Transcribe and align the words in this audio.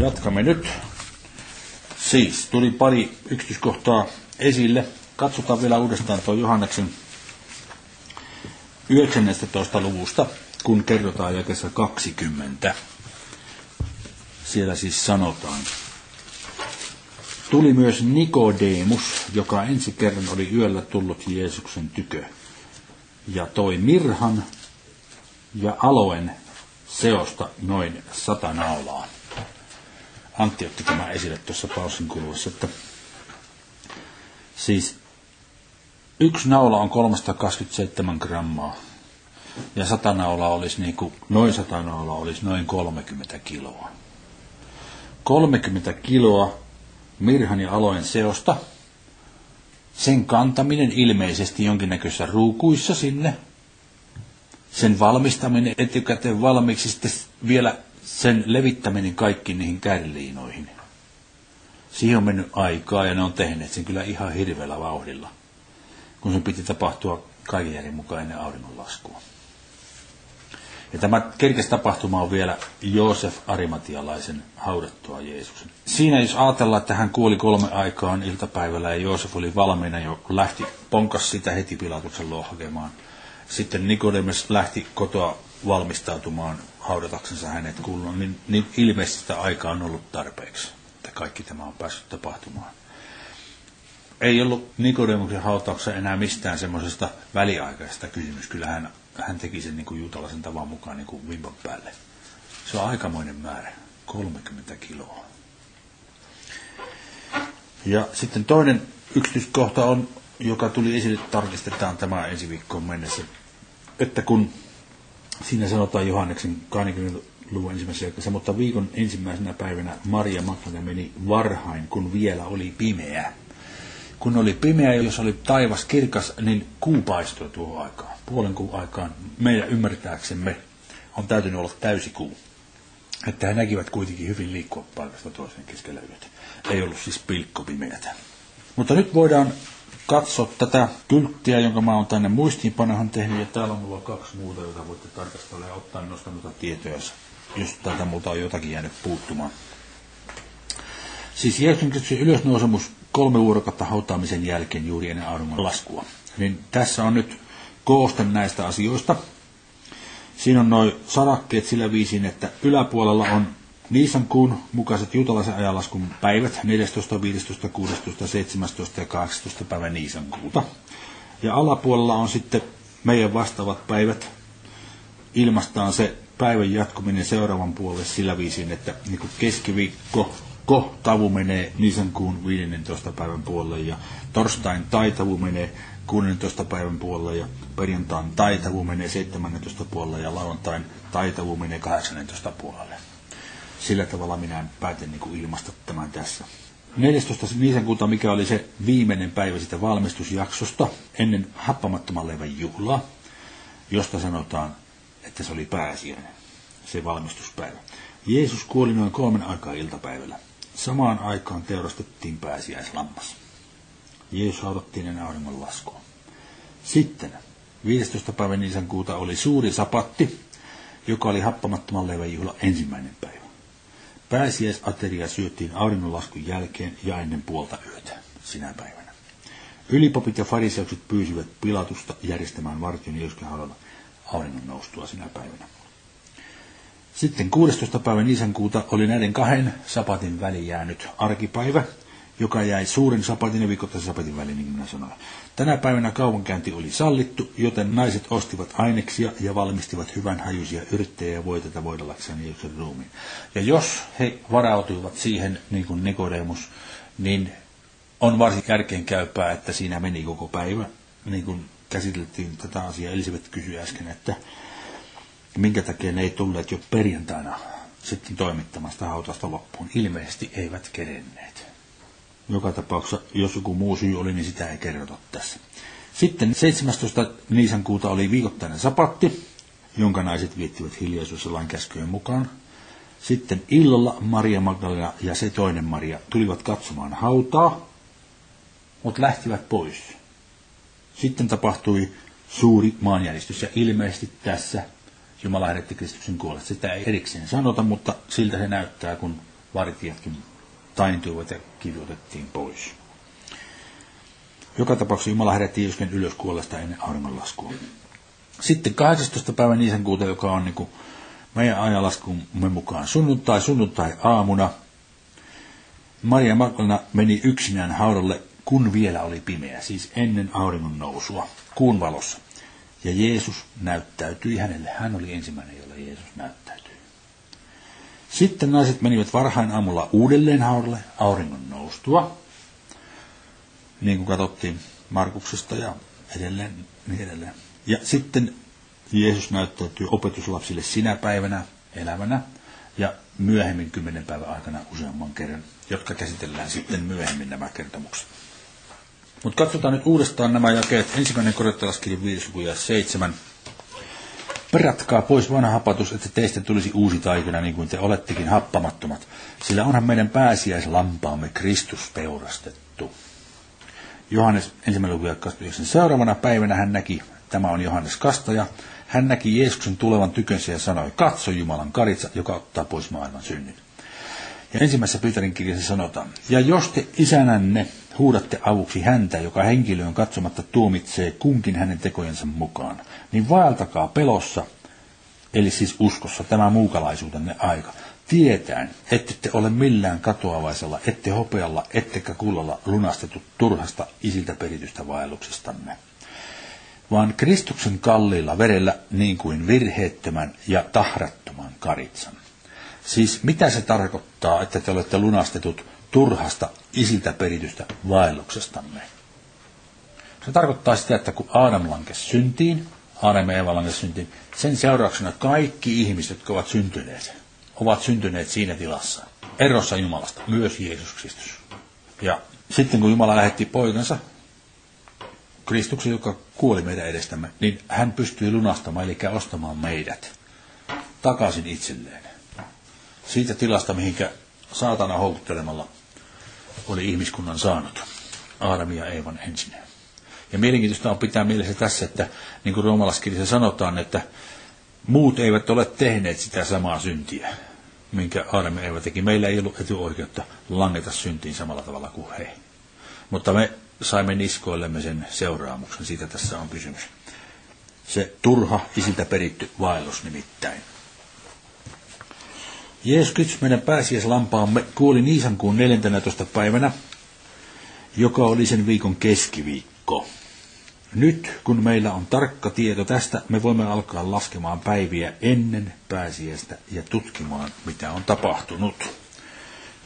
Jatkamme 0.00 0.42
nyt. 0.42 0.68
Siis 1.98 2.46
tuli 2.50 2.70
pari 2.70 3.18
yksityiskohtaa 3.30 4.06
esille. 4.38 4.84
Katsotaan 5.16 5.62
vielä 5.62 5.78
uudestaan 5.78 6.20
tuo 6.20 6.34
Johanneksen 6.34 6.90
19. 8.88 9.80
luvusta, 9.80 10.26
kun 10.64 10.84
kerrotaan 10.84 11.36
jakessa 11.36 11.70
20. 11.70 12.74
Siellä 14.44 14.74
siis 14.74 15.06
sanotaan. 15.06 15.58
Tuli 17.50 17.72
myös 17.72 18.02
Nikodemus, 18.02 19.00
joka 19.34 19.62
ensi 19.62 19.92
kerran 19.92 20.28
oli 20.32 20.50
yöllä 20.54 20.82
tullut 20.82 21.22
Jeesuksen 21.28 21.90
tykö, 21.90 22.24
ja 23.34 23.46
toi 23.46 23.76
mirhan 23.78 24.44
ja 25.54 25.76
aloen 25.78 26.30
seosta 26.88 27.48
noin 27.62 28.02
sata 28.12 28.52
naulaa. 28.52 29.06
Antti 30.38 30.66
otti 30.66 30.84
tämä 30.84 31.10
esille 31.10 31.38
tuossa 31.38 31.68
pausin 31.76 32.08
kuluessa, 32.08 32.50
että 32.50 32.68
siis 34.56 34.96
yksi 36.20 36.48
naula 36.48 36.78
on 36.78 36.90
327 36.90 38.16
grammaa 38.20 38.76
ja 39.76 39.86
sata 39.86 40.14
naulaa 40.14 40.48
olisi 40.54 40.80
niin 40.82 40.96
kuin, 40.96 41.12
noin 41.28 41.52
sata 41.52 41.82
naulaa 41.82 42.16
olisi 42.16 42.40
noin 42.44 42.66
30 42.66 43.38
kiloa. 43.38 43.88
30 45.24 45.92
kiloa 45.92 46.58
mirhan 47.18 47.60
ja 47.60 47.72
aloen 47.72 48.04
seosta, 48.04 48.56
sen 49.94 50.24
kantaminen 50.24 50.92
ilmeisesti 50.92 51.64
jonkinnäköisissä 51.64 52.26
ruukuissa 52.26 52.94
sinne, 52.94 53.36
sen 54.72 54.98
valmistaminen 54.98 55.74
etukäteen 55.78 56.40
valmiiksi, 56.40 56.88
sitten 56.88 57.10
vielä 57.48 57.76
sen 58.06 58.44
levittäminen 58.46 59.14
kaikki 59.14 59.54
niihin 59.54 59.80
kärliinoihin. 59.80 60.70
Siihen 61.92 62.16
on 62.16 62.24
mennyt 62.24 62.48
aikaa 62.52 63.06
ja 63.06 63.14
ne 63.14 63.22
on 63.22 63.32
tehneet 63.32 63.72
sen 63.72 63.84
kyllä 63.84 64.02
ihan 64.02 64.32
hirveällä 64.32 64.80
vauhdilla, 64.80 65.28
kun 66.20 66.32
se 66.32 66.40
piti 66.40 66.62
tapahtua 66.62 67.24
kaiken 67.48 67.74
järjen 67.74 67.94
mukaan 67.94 68.22
ennen 68.22 68.38
auringonlaskua. 68.38 69.20
Ja 70.92 70.98
tämä 70.98 71.20
kerkes 71.38 71.66
tapahtuma 71.66 72.22
on 72.22 72.30
vielä 72.30 72.56
Joosef 72.82 73.38
Arimatialaisen 73.46 74.42
haudattua 74.56 75.20
Jeesuksen. 75.20 75.70
Siinä 75.86 76.20
jos 76.20 76.34
ajatellaan, 76.34 76.80
että 76.80 76.94
hän 76.94 77.10
kuoli 77.10 77.36
kolme 77.36 77.68
aikaan 77.72 78.22
iltapäivällä 78.22 78.90
ja 78.90 78.96
Joosef 78.96 79.36
oli 79.36 79.54
valmiina 79.54 79.98
jo 79.98 80.20
lähti, 80.28 80.64
ponkas 80.90 81.30
sitä 81.30 81.50
heti 81.50 81.76
Pilatuksen 81.76 82.30
luo 82.30 82.42
hakemaan. 82.42 82.90
Sitten 83.48 83.88
Nikodemus 83.88 84.50
lähti 84.50 84.86
kotoa 84.94 85.38
valmistautumaan 85.66 86.58
haudataksensa 86.86 87.48
hänet 87.48 87.80
kuulun, 87.80 88.18
niin, 88.18 88.40
niin 88.48 88.66
ilmeisesti 88.76 89.20
sitä 89.20 89.40
aikaa 89.40 89.72
on 89.72 89.82
ollut 89.82 90.12
tarpeeksi, 90.12 90.68
että 90.96 91.10
kaikki 91.10 91.42
tämä 91.42 91.64
on 91.64 91.72
päässyt 91.72 92.08
tapahtumaan. 92.08 92.70
Ei 94.20 94.40
ollut 94.42 94.72
Nikodemuksen 94.78 95.42
hautauksessa 95.42 95.94
enää 95.94 96.16
mistään 96.16 96.58
semmoisesta 96.58 97.08
väliaikaisesta 97.34 98.06
kysymys. 98.06 98.46
Kyllä 98.46 98.66
hän, 98.66 98.90
hän 99.14 99.38
teki 99.38 99.60
sen 99.60 99.76
niin 99.76 99.84
kuin 99.86 100.00
juutalaisen 100.00 100.42
tavan 100.42 100.68
mukaan 100.68 100.96
niin 100.96 101.06
kuin 101.06 101.28
vimpan 101.28 101.52
päälle. 101.62 101.90
Se 102.70 102.78
on 102.78 102.88
aikamoinen 102.88 103.36
määrä, 103.36 103.72
30 104.06 104.76
kiloa. 104.76 105.24
Ja 107.86 108.08
sitten 108.12 108.44
toinen 108.44 108.82
yksityiskohta 109.14 109.84
on, 109.84 110.08
joka 110.38 110.68
tuli 110.68 110.96
esille, 110.96 111.20
tarkistetaan 111.30 111.96
tämä 111.96 112.26
ensi 112.26 112.48
viikkoon 112.48 112.82
mennessä, 112.82 113.22
että 113.98 114.22
kun 114.22 114.52
siinä 115.44 115.68
sanotaan 115.68 116.08
Johanneksen 116.08 116.56
20 116.68 117.18
luvun 117.50 117.72
ensimmäisessä 117.72 118.06
jaksossa, 118.06 118.30
mutta 118.30 118.58
viikon 118.58 118.88
ensimmäisenä 118.94 119.52
päivänä 119.52 119.96
Maria 120.04 120.42
Magdalena 120.42 120.80
meni 120.84 121.12
varhain, 121.28 121.88
kun 121.88 122.12
vielä 122.12 122.44
oli 122.44 122.74
pimeä. 122.78 123.32
Kun 124.18 124.36
oli 124.36 124.52
pimeä, 124.52 124.94
jos 124.94 125.18
oli 125.18 125.32
taivas 125.32 125.84
kirkas, 125.84 126.32
niin 126.40 126.66
kuu 126.80 127.02
paistoi 127.02 127.50
tuohon 127.50 127.82
aikaan. 127.82 128.12
Puolen 128.26 128.54
kuun 128.54 128.74
aikaan 128.80 129.14
meidän 129.38 129.68
ymmärtääksemme 129.68 130.56
on 131.16 131.26
täytynyt 131.26 131.60
olla 131.60 131.72
täysi 131.80 132.10
kuu. 132.10 132.36
Että 133.28 133.46
he 133.46 133.54
näkivät 133.54 133.90
kuitenkin 133.90 134.28
hyvin 134.28 134.52
liikkua 134.52 134.84
paikasta 134.94 135.30
toiseen 135.30 135.64
keskellä 135.66 136.00
yötä. 136.00 136.26
Ei 136.70 136.82
ollut 136.82 136.98
siis 137.04 137.18
pilkko 137.18 137.64
pimeätä. 137.64 138.14
Mutta 138.76 138.94
nyt 138.94 139.14
voidaan 139.14 139.52
katso 140.06 140.50
tätä 140.58 140.88
kylttiä, 141.08 141.60
jonka 141.60 141.80
mä 141.80 141.94
oon 141.94 142.06
tänne 142.06 142.28
muistiinpanohan 142.28 143.10
tehnyt, 143.10 143.38
ja 143.40 143.46
täällä 143.46 143.74
on 143.74 143.80
mulla 143.80 144.00
kaksi 144.00 144.36
muuta, 144.36 144.60
joita 144.60 144.88
voitte 144.88 145.08
tarkastella 145.08 145.66
ja 145.66 145.74
ottaa 145.74 146.02
noista 146.02 146.30
noita 146.30 146.50
tietoja, 146.60 146.94
jos 146.94 147.12
täältä 147.82 148.04
muuta 148.04 148.30
on 148.30 148.40
jotakin 148.40 148.70
jäänyt 148.70 148.92
puuttumaan. 149.02 149.50
Siis 151.34 151.60
Jeesuksen 151.60 151.90
Kristuksen 151.90 152.18
ylösnousemus 152.28 152.90
kolme 153.12 153.38
vuorokautta 153.38 153.84
hautaamisen 153.84 154.46
jälkeen 154.46 154.86
juuri 154.86 155.10
ennen 155.10 155.26
auringon 155.28 155.62
laskua. 155.62 156.04
Niin 156.38 156.64
tässä 156.70 157.04
on 157.04 157.14
nyt 157.14 157.38
kooste 157.84 158.24
näistä 158.24 158.66
asioista. 158.66 159.16
Siinä 160.36 160.60
on 160.60 160.70
noin 160.70 160.92
sarakkeet 161.06 161.66
sillä 161.66 161.92
viisin, 161.92 162.24
että 162.24 162.48
yläpuolella 162.62 163.24
on 163.24 163.46
Niisan 163.90 164.26
kuun 164.26 164.58
mukaiset 164.72 165.14
juutalaisen 165.14 165.54
ajanlaskun 165.54 166.06
päivät 166.20 166.60
14, 166.64 167.22
15, 167.22 167.68
16, 167.68 168.26
17 168.26 169.00
ja 169.00 169.06
18 169.06 169.64
päivä 169.64 169.88
Niisan 169.90 170.24
kuuta. 170.26 170.62
Ja 171.42 171.54
alapuolella 171.54 172.14
on 172.14 172.28
sitten 172.28 172.62
meidän 173.04 173.34
vastaavat 173.34 173.86
päivät. 173.86 174.28
Ilmastaan 175.34 175.92
se 175.92 176.16
päivän 176.38 176.72
jatkuminen 176.72 177.24
seuraavan 177.24 177.72
puolelle 177.72 178.04
sillä 178.04 178.38
viisin, 178.38 178.72
että 178.72 178.94
niin 179.08 179.20
keskiviikko 179.38 180.34
ko 180.66 180.94
tavu 181.02 181.28
menee 181.28 181.72
Niisan 181.78 182.12
kuun 182.12 182.46
15 182.46 183.12
päivän 183.12 183.42
puolelle 183.42 183.80
ja 183.80 183.96
torstain 184.32 184.84
taitavu 184.90 185.38
menee 185.38 185.72
16 186.06 186.64
päivän 186.64 186.98
puolelle 186.98 187.36
ja 187.36 187.46
perjantain 187.76 188.30
taitavu 188.36 188.84
menee 188.84 189.08
17 189.08 189.84
puolelle 189.84 190.20
ja 190.20 190.34
lauantain 190.34 190.84
taitavu 191.12 191.56
menee 191.56 191.78
18 191.78 192.52
puolelle 192.52 192.94
sillä 193.80 194.06
tavalla 194.06 194.36
minä 194.36 194.64
päätin 194.80 195.10
niin 195.10 195.20
kuin 195.20 195.40
ilmaista 195.40 195.72
tämän 195.86 196.12
tässä. 196.12 196.44
14. 196.96 197.46
niisankuuta, 197.58 198.06
mikä 198.06 198.32
oli 198.32 198.46
se 198.46 198.64
viimeinen 198.86 199.30
päivä 199.30 199.58
sitä 199.58 199.80
valmistusjaksosta 199.80 200.88
ennen 201.18 201.46
happamattoman 201.54 202.26
leivän 202.26 202.58
juhlaa, 202.58 203.00
josta 203.90 204.20
sanotaan, 204.20 204.76
että 205.24 205.42
se 205.42 205.52
oli 205.52 205.64
pääsiäinen, 205.64 206.28
se 206.86 207.04
valmistuspäivä. 207.04 207.76
Jeesus 208.26 208.64
kuoli 208.64 208.92
noin 208.92 209.10
kolmen 209.10 209.42
aikaa 209.42 209.72
iltapäivällä. 209.72 210.38
Samaan 210.74 211.18
aikaan 211.18 211.62
teurastettiin 211.62 212.38
pääsiäislammas. 212.38 213.36
Jeesus 214.32 214.62
haudattiin 214.62 215.06
ennen 215.06 215.24
auringon 215.24 215.60
laskua. 215.60 216.00
Sitten 216.84 217.32
15. 217.86 218.32
päivän 218.32 218.60
niisankuuta 218.60 219.16
oli 219.16 219.36
suuri 219.36 219.72
sapatti, 219.72 220.40
joka 221.06 221.28
oli 221.28 221.40
happamattoman 221.40 222.06
leivän 222.06 222.32
juhla 222.32 222.54
ensimmäinen 222.62 223.16
päivä. 223.20 223.45
Pääsiäisateria 224.30 225.28
syöttiin 225.28 225.70
auringonlaskun 225.74 226.46
jälkeen 226.46 226.96
ja 227.04 227.20
ennen 227.20 227.42
puolta 227.42 227.78
yötä 227.86 228.12
sinä 228.44 228.74
päivänä. 228.76 229.12
Ylipopit 229.88 230.38
ja 230.38 230.44
fariseukset 230.44 230.98
pyysivät 231.08 231.46
Pilatusta 231.60 232.14
järjestämään 232.22 232.80
vartion 232.80 233.16
Jeesuksen 233.16 233.48
auringon 234.26 234.66
noustua 234.66 235.06
sinä 235.06 235.28
päivänä. 235.34 235.66
Sitten 237.14 237.50
16. 237.50 237.98
päivän 237.98 238.28
isänkuuta 238.30 238.84
oli 238.90 239.06
näiden 239.06 239.32
kahden 239.32 239.74
sapatin 239.86 240.40
väliin 240.40 240.66
jäänyt 240.66 241.08
arkipäivä, 241.18 241.82
joka 242.40 242.62
jäi 242.62 242.86
suuren 242.86 243.22
sapatin 243.24 243.62
ja 243.62 243.68
viikoittaisen 243.68 244.06
sapatin 244.06 244.36
väliin, 244.36 244.56
niin 244.58 244.72
minä 244.72 244.86
sanoin. 244.86 245.12
Tänä 245.56 245.76
päivänä 245.76 246.10
kaupankäynti 246.10 246.72
oli 246.72 246.90
sallittu, 246.90 247.52
joten 247.58 247.94
naiset 247.94 248.24
ostivat 248.30 248.74
aineksia 248.78 249.32
ja 249.40 249.54
valmistivat 249.54 250.16
hyvän 250.16 250.40
hajuisia 250.40 250.82
yrttejä 250.92 251.32
ja 251.34 251.44
voiteta 251.44 251.84
voidellakseen 251.84 252.42
Jeesuksen 252.44 252.76
ruumiin. 252.78 253.10
Ja 253.54 253.60
jos 253.60 254.02
he 254.18 254.38
varautuivat 254.52 255.16
siihen, 255.16 255.58
niin 255.70 255.84
kuin 255.84 256.04
Nikodemus, 256.04 256.68
niin 257.18 257.52
on 258.20 258.38
varsin 258.38 258.62
käypää, 259.06 259.52
että 259.52 259.72
siinä 259.72 260.00
meni 260.00 260.22
koko 260.22 260.48
päivä, 260.48 260.84
niin 261.24 261.44
kuin 261.44 261.64
käsiteltiin 261.90 262.56
tätä 262.56 262.82
asiaa. 262.82 263.12
Elisabeth 263.12 263.50
kysyi 263.50 263.78
äsken, 263.78 264.08
että 264.08 264.34
minkä 265.58 265.82
takia 265.82 266.12
ne 266.12 266.22
ei 266.22 266.30
tulleet 266.30 266.70
jo 266.70 266.80
perjantaina 266.90 267.58
sitten 268.02 268.36
toimittamasta 268.36 269.06
hautasta 269.08 269.50
loppuun. 269.50 269.90
Ilmeisesti 269.94 270.50
eivät 270.54 270.88
kerenneet. 270.92 271.55
Joka 272.48 272.72
tapauksessa, 272.72 273.20
jos 273.34 273.54
joku 273.54 273.74
muu 273.74 273.96
syy 273.96 274.20
oli, 274.20 274.32
niin 274.32 274.44
sitä 274.44 274.70
ei 274.70 274.78
kerrota 274.78 275.14
tässä. 275.32 275.60
Sitten 276.14 276.54
17. 276.54 277.30
niisankuuta 277.50 278.10
oli 278.10 278.30
viikoittainen 278.30 278.78
sapatti, 278.78 279.46
jonka 279.96 280.22
naiset 280.22 280.58
viettivät 280.58 281.00
hiljaisuudessa 281.00 281.52
lain 281.52 281.68
käskyjen 281.68 282.08
mukaan. 282.08 282.50
Sitten 283.22 283.62
illalla 283.68 284.16
Maria 284.20 284.60
Magdalena 284.60 285.12
ja 285.20 285.34
se 285.34 285.50
toinen 285.50 285.84
Maria 285.84 286.18
tulivat 286.30 286.62
katsomaan 286.62 287.14
hautaa, 287.14 287.88
mutta 289.02 289.22
lähtivät 289.22 289.68
pois. 289.68 289.96
Sitten 291.14 291.48
tapahtui 291.48 292.08
suuri 292.48 292.94
maanjäristys 293.00 293.62
ja 293.62 293.68
ilmeisesti 293.74 294.30
tässä 294.42 294.82
Jumala 295.42 295.66
herätti 295.66 295.94
Kristuksen 295.94 296.38
kuolleet. 296.38 296.66
Sitä 296.66 296.92
ei 296.92 297.02
erikseen 297.06 297.48
sanota, 297.48 297.82
mutta 297.82 298.14
siltä 298.28 298.58
se 298.58 298.68
näyttää, 298.68 299.16
kun 299.16 299.40
vartijatkin 299.74 300.36
taintuivat 300.96 301.50
ja 301.50 301.58
kirjoitettiin 301.80 302.46
pois. 302.52 302.94
Joka 304.78 304.96
tapauksessa 304.96 305.30
Jumala 305.30 305.52
herätti 305.52 305.82
Jeesuksen 305.82 306.10
ylös 306.10 306.34
kuolesta 306.34 306.78
ennen 306.78 307.02
auringonlaskua. 307.02 307.72
Sitten 308.60 308.94
18. 308.94 309.52
päivä 309.52 309.74
kuuta, 310.04 310.24
joka 310.24 310.52
on 310.52 310.64
niin 310.64 310.74
kuin 310.74 310.88
meidän 311.54 311.80
ajanlaskumme 311.80 312.68
mukaan 312.68 313.06
sunnuntai, 313.06 313.60
sunnuntai 313.60 314.12
aamuna. 314.24 314.70
Maria 316.22 316.54
Magdalena 316.54 317.00
meni 317.12 317.40
yksinään 317.44 317.92
haudalle, 317.92 318.42
kun 318.64 318.92
vielä 318.92 319.22
oli 319.22 319.40
pimeä, 319.40 319.80
siis 319.80 320.10
ennen 320.16 320.50
auringon 320.52 320.98
nousua, 320.98 321.48
kuun 321.74 322.00
valossa. 322.00 322.38
Ja 323.04 323.12
Jeesus 323.14 323.64
näyttäytyi 323.80 324.56
hänelle. 324.56 324.90
Hän 324.98 325.14
oli 325.14 325.32
ensimmäinen, 325.32 325.76
jolle 325.78 326.00
Jeesus 326.00 326.24
näyttäytyi. 326.36 326.65
Sitten 328.36 328.72
naiset 328.72 329.02
menivät 329.02 329.32
varhain 329.32 329.70
aamulla 329.70 330.08
uudelleen 330.12 330.62
haudalle 330.62 330.98
auringon 331.18 331.70
noustua, 331.70 332.38
niin 334.00 334.16
kuin 334.16 334.26
katsottiin 334.26 334.80
Markuksesta 335.10 335.74
ja 335.74 335.94
edelleen, 336.36 336.86
niin 337.06 337.20
edelleen. 337.20 337.54
Ja 337.86 337.98
sitten 338.02 338.54
Jeesus 339.12 339.50
näyttäytyy 339.50 340.06
opetuslapsille 340.10 340.82
sinä 340.82 341.16
päivänä 341.16 341.64
elävänä 341.94 342.40
ja 342.98 343.14
myöhemmin 343.38 343.90
kymmenen 343.90 344.24
päivän 344.24 344.48
aikana 344.48 344.78
useamman 344.92 345.34
kerran, 345.34 345.64
jotka 345.90 346.14
käsitellään 346.14 346.70
sitten 346.70 347.00
myöhemmin 347.02 347.50
nämä 347.50 347.68
kertomukset. 347.68 348.26
Mutta 349.44 349.64
katsotaan 349.64 349.94
nyt 349.94 350.06
uudestaan 350.06 350.52
nämä 350.52 350.70
jakeet. 350.72 351.06
Ensimmäinen 351.16 351.54
korinttalaiskirja 351.54 352.22
5 352.22 352.50
ja 352.64 352.74
7. 352.74 353.34
Perätkaa 354.76 355.22
pois 355.22 355.52
vanha 355.52 355.70
hapatus, 355.70 356.12
että 356.12 356.28
teistä 356.34 356.60
tulisi 356.60 356.90
uusi 356.94 357.18
taikina, 357.18 357.60
niin 357.60 357.74
kuin 357.74 357.88
te 357.88 357.98
olettekin 357.98 358.48
happamattomat. 358.48 359.28
Sillä 359.64 359.84
onhan 359.84 360.04
meidän 360.04 360.28
pääsiäislampaamme 360.28 361.48
Kristus 361.54 362.10
peurastettu. 362.14 363.10
Johannes 364.30 364.72
ensimmäinen 364.86 365.20
luku 365.22 365.50
Seuraavana 365.70 366.34
päivänä 366.34 366.74
hän 366.74 366.92
näki, 366.92 367.22
tämä 367.48 367.68
on 367.68 367.80
Johannes 367.80 368.16
Kastaja, 368.16 368.66
hän 369.06 369.28
näki 369.28 369.58
Jeesuksen 369.58 369.96
tulevan 369.96 370.30
tykönsä 370.30 370.72
ja 370.72 370.78
sanoi, 370.78 371.12
katso 371.16 371.50
Jumalan 371.50 371.92
karitsa, 371.92 372.30
joka 372.34 372.54
ottaa 372.54 372.84
pois 372.84 373.10
maailman 373.10 373.42
synnin. 373.42 373.76
Ja 374.74 374.80
ensimmäisessä 374.80 375.18
Pytarin 375.18 375.54
kirjassa 375.54 375.86
sanotaan, 375.86 376.28
ja 376.48 376.60
jos 376.60 376.88
te 376.88 377.06
isänänne 377.18 377.86
huudatte 378.18 378.60
avuksi 378.62 379.00
häntä, 379.00 379.38
joka 379.38 379.62
henkilöön 379.62 380.14
katsomatta 380.14 380.62
tuomitsee 380.62 381.30
kunkin 381.30 381.76
hänen 381.76 381.98
tekojensa 381.98 382.46
mukaan, 382.46 383.00
niin 383.32 383.48
vaeltakaa 383.48 384.08
pelossa, 384.08 384.64
eli 385.54 385.70
siis 385.70 385.94
uskossa 385.98 386.44
tämä 386.44 386.70
muukalaisuutenne 386.70 387.56
aika, 387.58 387.92
tietäen, 388.28 388.90
ette 389.10 389.34
te 389.42 389.50
ole 389.52 389.70
millään 389.70 390.20
katoavaisella, 390.20 391.00
ette 391.06 391.30
hopealla, 391.30 391.86
ettekä 391.94 392.34
kullalla 392.34 392.78
lunastetut 392.86 393.42
turhasta 393.58 394.06
isiltä 394.22 394.54
peritystä 394.54 395.08
vaelluksestanne 395.08 395.96
vaan 397.10 397.34
Kristuksen 397.36 397.98
kalliilla 397.98 398.58
verellä 398.58 398.96
niin 399.10 399.36
kuin 399.38 399.66
virheettömän 399.66 400.54
ja 400.68 400.84
tahrattoman 400.92 401.72
karitsan. 401.78 402.32
Siis 403.04 403.42
mitä 403.42 403.70
se 403.70 403.80
tarkoittaa, 403.82 404.62
että 404.62 404.80
te 404.80 404.90
olette 404.90 405.18
lunastetut 405.18 405.84
turhasta 406.10 406.68
isiltä 406.92 407.32
peritystä 407.32 407.86
vaelluksestanne? 408.08 409.00
Se 410.46 410.52
tarkoittaa 410.52 410.96
sitä, 410.96 411.16
että 411.16 411.32
kun 411.32 411.46
Aadam 411.54 411.90
lankesi 411.90 412.20
syntiin, 412.20 412.88
Aadam 413.22 413.50
ja 413.50 413.56
Eeva 413.56 413.74
lankesi 413.74 413.98
syntiin, 413.98 414.32
sen 414.56 414.76
seurauksena 414.76 415.32
kaikki 415.32 416.02
ihmiset, 416.02 416.38
jotka 416.38 416.52
ovat 416.52 416.68
syntyneet, 416.68 417.32
ovat 417.76 418.02
syntyneet 418.02 418.48
siinä 418.48 418.74
tilassa, 418.74 419.24
erossa 419.58 419.96
Jumalasta, 419.96 420.40
myös 420.46 420.80
Jeesus 420.80 421.12
Kristus. 421.12 421.54
Ja 422.22 422.40
sitten 422.70 423.00
kun 423.00 423.10
Jumala 423.10 423.36
lähetti 423.36 423.64
poikansa, 423.64 424.18
Kristuksen, 425.66 426.12
joka 426.12 426.36
kuoli 426.56 426.82
meidän 426.82 427.06
edestämme, 427.06 427.50
niin 427.60 427.78
hän 427.88 428.12
pystyi 428.12 428.52
lunastamaan, 428.52 429.04
eli 429.04 429.18
ostamaan 429.32 429.78
meidät 429.78 430.32
takaisin 431.22 431.66
itselleen. 431.66 432.24
Siitä 433.26 433.54
tilasta, 433.54 433.94
mihinkä 433.94 434.30
saatana 434.72 435.18
houkuttelemalla 435.18 435.88
oli 436.88 437.08
ihmiskunnan 437.08 437.58
saanut. 437.58 438.04
Aadam 438.60 438.92
ja 438.92 439.06
Eevan 439.06 439.38
ensin. 439.38 439.85
Ja 440.56 440.60
mielenkiintoista 440.60 441.10
on 441.10 441.18
pitää 441.18 441.44
mielessä 441.44 441.74
tässä, 441.74 442.04
että 442.04 442.28
niin 442.64 442.74
kuin 442.74 442.84
roomalaskirjassa 442.84 443.46
sanotaan, 443.50 443.98
että 443.98 444.20
muut 445.06 445.38
eivät 445.38 445.70
ole 445.70 445.84
tehneet 445.84 446.38
sitä 446.40 446.64
samaa 446.64 446.98
syntiä, 447.00 447.48
minkä 448.12 448.44
Aadam 448.52 448.78
Eeva 448.78 449.00
teki. 449.00 449.22
Meillä 449.22 449.48
ei 449.48 449.58
ollut 449.58 449.80
etuoikeutta 449.80 450.42
langeta 450.68 451.10
syntiin 451.10 451.54
samalla 451.54 451.82
tavalla 451.82 452.08
kuin 452.08 452.26
he. 452.38 452.50
Mutta 453.30 453.52
me 453.52 453.72
saimme 454.02 454.34
niskoillemme 454.34 455.00
sen 455.02 455.26
seuraamuksen. 455.30 456.06
Siitä 456.06 456.26
tässä 456.26 456.58
on 456.58 456.68
kysymys. 456.68 457.00
Se 458.08 458.32
turha 458.42 458.80
isiltä 458.96 459.24
peritty 459.24 459.70
vaellus 459.80 460.24
nimittäin. 460.24 460.80
Jeesus 463.04 463.34
Kristus, 463.34 463.60
meidän 463.60 463.80
pääsiäislampaamme, 463.80 464.84
kuoli 464.94 465.22
Niisankuun 465.22 465.76
14. 465.76 466.44
päivänä, 466.44 466.92
joka 468.16 468.42
oli 468.44 468.66
sen 468.66 468.86
viikon 468.86 469.16
keskiviikko. 469.16 470.26
Nyt, 471.14 471.60
kun 471.64 471.84
meillä 471.84 472.12
on 472.12 472.26
tarkka 472.26 472.70
tieto 472.70 473.04
tästä, 473.04 473.42
me 473.48 473.62
voimme 473.62 473.84
alkaa 473.86 474.30
laskemaan 474.30 474.80
päiviä 474.80 475.32
ennen 475.42 475.94
pääsiäistä 476.08 476.78
ja 476.92 477.02
tutkimaan, 477.02 477.70
mitä 477.86 478.12
on 478.12 478.24
tapahtunut. 478.24 478.94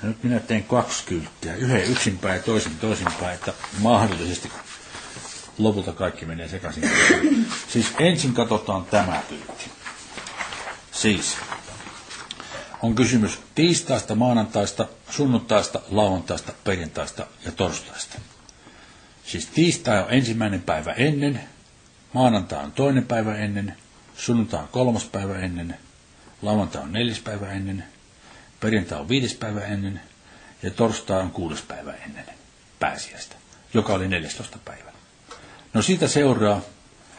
Ja 0.03 0.09
nyt 0.09 0.23
minä 0.25 0.41
teen 0.41 0.65
kaksi 0.65 1.05
kylttiä, 1.07 1.55
yhden 1.55 1.85
yksinpäin 1.85 2.37
ja 2.37 2.43
toisen 2.43 2.73
toisinpäin, 2.81 3.35
että 3.35 3.53
mahdollisesti 3.79 4.51
lopulta 5.59 5.93
kaikki 5.93 6.27
menee 6.27 6.49
sekaisin. 6.49 6.91
Siis 7.69 7.87
ensin 7.99 8.35
katsotaan 8.35 8.85
tämä 8.85 9.23
kyltti. 9.29 9.71
Siis 10.93 11.37
on 12.83 12.95
kysymys 12.95 13.39
tiistaista, 13.55 14.15
maanantaista, 14.15 14.87
sunnuntaista, 15.11 15.81
lauantaista, 15.91 16.53
perjantaista 16.65 17.27
ja 17.45 17.53
torstaista. 17.53 18.19
Siis 19.31 19.47
tiistai 19.47 20.03
on 20.03 20.11
ensimmäinen 20.11 20.63
päivä 20.63 20.93
ennen, 20.93 21.41
maanantai 22.13 22.65
on 22.65 22.73
toinen 22.73 23.07
päivä 23.07 23.37
ennen, 23.37 23.77
sunnuntai 24.17 24.61
on 24.61 24.69
kolmas 24.69 25.05
päivä 25.05 25.39
ennen, 25.39 25.77
lauantai 26.43 26.83
on 26.83 26.93
neljäs 26.93 27.21
päivä 27.21 27.53
ennen, 27.53 27.85
perjantai 28.61 29.01
on 29.01 29.09
viides 29.09 29.35
päivä 29.35 29.61
ennen 29.61 30.01
ja 30.63 30.71
torstai 30.71 31.21
on 31.21 31.31
kuudes 31.31 31.63
päivä 31.63 31.93
ennen 31.93 32.25
pääsiäistä, 32.79 33.37
joka 33.75 33.93
oli 33.95 34.09
14. 34.09 34.59
päivä. 34.65 34.93
No 35.75 35.83
siitä 35.83 36.09
seuraa, 36.09 36.61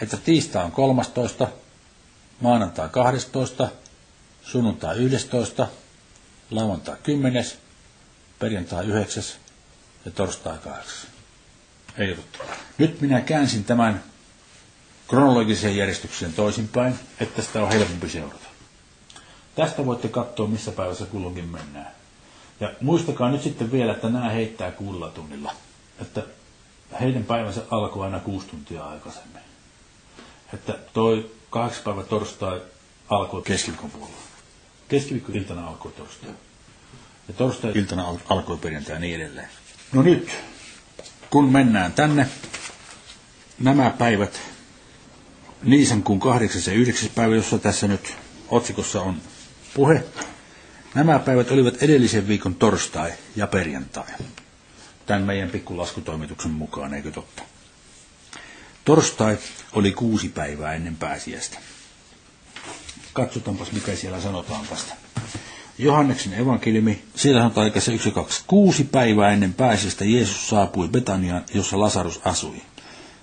että 0.01 0.17
tiistai 0.17 0.63
on 0.63 0.71
13, 0.71 1.47
maanantai 2.39 2.89
12, 2.89 3.69
sunnuntai 4.43 4.97
11, 4.97 5.67
lauantai 6.50 6.95
10, 7.03 7.45
perjantai 8.39 8.86
9 8.86 9.24
ja 10.05 10.12
torstai 10.12 10.57
8. 10.57 11.11
Ei 11.98 12.10
juttu. 12.10 12.39
Nyt 12.77 13.01
minä 13.01 13.21
käänsin 13.21 13.63
tämän 13.63 14.03
kronologiseen 15.07 15.77
järjestykseen 15.77 16.33
toisinpäin, 16.33 16.95
että 17.19 17.41
sitä 17.41 17.63
on 17.63 17.69
helpompi 17.71 18.10
seurata. 18.10 18.45
Tästä 19.55 19.86
voitte 19.86 20.07
katsoa, 20.07 20.48
missä 20.48 20.71
päivässä 20.71 21.05
kulloinkin 21.05 21.45
mennään. 21.45 21.91
Ja 22.60 22.74
muistakaa 22.81 23.31
nyt 23.31 23.41
sitten 23.41 23.71
vielä, 23.71 23.91
että 23.93 24.10
nämä 24.10 24.29
heittää 24.29 24.71
kuudella 24.71 25.10
tunnilla. 25.10 25.53
Että 26.01 26.24
heidän 27.01 27.24
päivänsä 27.24 27.62
alkoi 27.71 28.05
aina 28.05 28.19
kuusi 28.19 28.48
tuntia 28.48 28.83
aikaisemmin. 28.86 29.41
Että 30.53 30.77
toi 30.93 31.31
kahdeksan 31.50 31.83
päivä 31.83 32.03
torstai 32.03 32.62
alkoi 33.10 33.41
keskiviikon 33.41 33.91
puolella. 33.91 34.17
Keskiviikko-iltana 34.88 35.67
alkoi 35.67 35.91
torstai. 35.91 36.29
Ja 37.27 37.33
torstai-iltana 37.33 38.05
alkoi 38.29 38.57
perjantai 38.57 38.95
ja 38.95 39.00
niin 39.00 39.15
edelleen. 39.15 39.50
No 39.93 40.01
nyt, 40.01 40.31
kun 41.31 41.51
mennään 41.51 41.93
tänne, 41.93 42.27
nämä 43.59 43.89
päivät, 43.89 44.41
Niisan 45.63 46.03
kuun 46.03 46.19
8. 46.19 46.61
ja 46.67 46.73
9. 46.73 47.09
päivä, 47.15 47.35
jossa 47.35 47.57
tässä 47.57 47.88
nyt 47.88 48.15
otsikossa 48.50 49.01
on 49.01 49.21
puhe. 49.73 50.03
Nämä 50.93 51.19
päivät 51.19 51.51
olivat 51.51 51.83
edellisen 51.83 52.27
viikon 52.27 52.55
torstai 52.55 53.11
ja 53.35 53.47
perjantai. 53.47 54.07
Tämän 55.05 55.23
meidän 55.23 55.50
pikkulaskutoimituksen 55.50 56.51
mukaan, 56.51 56.93
eikö 56.93 57.11
totta? 57.11 57.43
Torstai 58.85 59.38
oli 59.73 59.91
kuusi 59.91 60.29
päivää 60.29 60.73
ennen 60.73 60.95
pääsiäistä. 60.95 61.57
Katsotaanpas, 63.13 63.71
mikä 63.71 63.95
siellä 63.95 64.21
sanotaan 64.21 64.67
tästä. 64.67 64.93
Johanneksen 65.81 66.33
evankeliumi, 66.33 67.03
siellä 67.15 67.41
sanotaan 67.41 67.63
aikassa 67.63 67.91
1 67.91 68.11
2. 68.11 68.43
Kuusi 68.47 68.83
päivää 68.83 69.31
ennen 69.31 69.53
pääsiäistä 69.53 70.05
Jeesus 70.05 70.50
saapui 70.50 70.88
Betaniaan, 70.88 71.43
jossa 71.53 71.79
Lasarus 71.79 72.21
asui. 72.25 72.61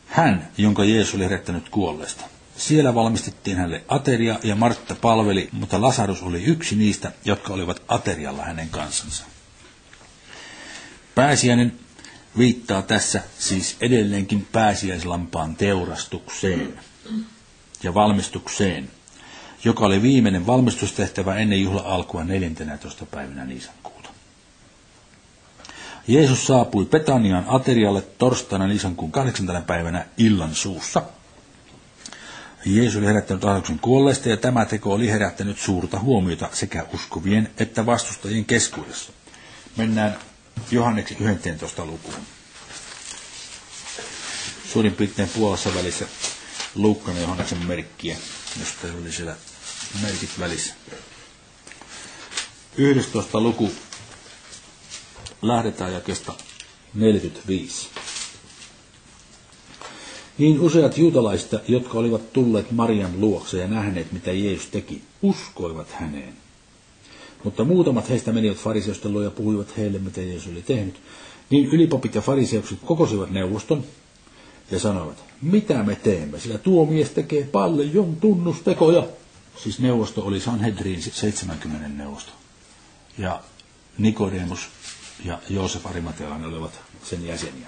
Hän, 0.07 0.49
jonka 0.59 0.85
Jeesus 0.85 1.15
oli 1.15 1.25
herättänyt 1.25 1.69
kuolleesta. 1.69 2.25
Siellä 2.57 2.95
valmistettiin 2.95 3.57
hänelle 3.57 3.85
ateria 3.89 4.39
ja 4.43 4.57
Martta 4.57 4.95
palveli, 4.95 5.49
mutta 5.53 5.81
Lasarus 5.81 6.23
oli 6.23 6.45
yksi 6.45 6.77
niistä, 6.77 7.13
jotka 7.25 7.53
olivat 7.53 7.83
aterialla 7.89 8.45
hänen 8.45 8.69
kansansa. 8.69 9.25
Pääsiäinen 11.15 11.73
viittaa 12.39 12.83
tässä 12.83 13.23
siis 13.39 13.77
edelleenkin 13.81 14.47
pääsiäislampaan 14.53 15.57
teurastukseen 15.57 16.81
ja 17.83 17.95
valmistukseen, 17.95 18.91
joka 19.65 19.87
oli 19.87 20.03
viimeinen 20.03 20.47
valmistustehtävä 20.47 21.35
ennen 21.35 21.63
juhla 21.63 21.81
alkua 21.81 22.25
14. 22.25 23.07
päivänä 23.07 23.45
niisankuuta. 23.45 24.09
Jeesus 26.09 26.47
saapui 26.47 26.85
Petanian 26.85 27.45
aterialle 27.49 28.01
torstaina 28.03 28.67
niisankuun 28.67 29.13
8. 29.13 29.47
päivänä 29.67 30.07
illan 30.19 30.55
suussa. 30.55 31.03
Jeesus 32.67 32.97
oli 32.97 33.07
herättänyt 33.07 33.45
Lahduksen 33.45 33.79
kuolleista 33.79 34.29
ja 34.29 34.37
tämä 34.37 34.65
teko 34.65 34.93
oli 34.93 35.11
herättänyt 35.11 35.59
suurta 35.59 35.99
huomiota 36.01 36.49
sekä 36.53 36.87
uskovien 36.95 37.51
että 37.59 37.87
vastustajien 37.87 38.45
keskuudessa. 38.45 39.13
Mennään 39.77 40.17
Johanneksi 40.71 41.17
11 41.21 41.85
lukuun. 41.85 42.15
Suurin 44.73 44.93
piirtein 44.95 45.29
puolessa 45.29 45.75
välissä 45.75 46.05
Luukkan 46.75 47.15
ja 47.17 47.21
Johanneksen 47.21 47.67
merkkiä, 47.67 48.17
jos 48.61 48.69
teillä 48.83 49.01
oli 49.01 49.13
siellä 49.13 49.37
merkit 50.03 50.31
välissä. 50.41 50.75
11 52.77 53.41
luku 53.41 53.71
lähdetään 55.43 55.93
jakesta 55.93 56.33
45. 56.95 57.89
Niin 60.39 60.61
useat 60.61 60.99
juutalaiset, 60.99 61.51
jotka 61.69 61.99
olivat 61.99 62.33
tulleet 62.33 62.71
Marian 62.71 63.21
luokse 63.21 63.59
ja 63.59 63.69
nähneet, 63.69 64.13
mitä 64.13 64.33
Jeesus 64.33 64.67
teki, 64.67 65.03
uskoivat 65.23 65.91
häneen. 65.91 66.33
Mutta 67.45 67.65
muutamat 67.65 68.09
heistä 68.09 68.33
menivät 68.33 68.57
fariseusten 68.57 69.13
luo 69.13 69.23
ja 69.23 69.31
puhuivat 69.31 69.77
heille, 69.77 69.99
mitä 69.99 70.21
Jeesus 70.21 70.53
oli 70.53 70.63
tehnyt. 70.63 71.01
Niin 71.51 71.67
ylipapit 71.67 72.15
ja 72.15 72.21
fariseukset 72.21 72.79
kokosivat 72.85 73.31
neuvoston 73.31 73.85
ja 74.71 74.79
sanoivat, 74.79 75.25
mitä 75.43 75.83
me 75.83 75.97
teemme, 75.97 76.41
sillä 76.41 76.59
tuo 76.59 76.87
mies 76.87 77.11
tekee 77.11 77.43
paljon 77.45 78.17
tunnustekoja. 78.17 79.07
Siis 79.63 79.79
neuvosto 79.79 80.23
oli 80.23 80.41
Sanhedrin 80.41 81.03
70 81.03 81.89
neuvosto. 81.89 82.33
Ja 83.19 83.41
Nikodemus 83.99 84.69
ja 85.25 85.39
Joosef 85.49 85.87
Arimatealainen 85.87 86.49
olivat 86.49 86.81
sen 87.05 87.27
jäseniä. 87.27 87.67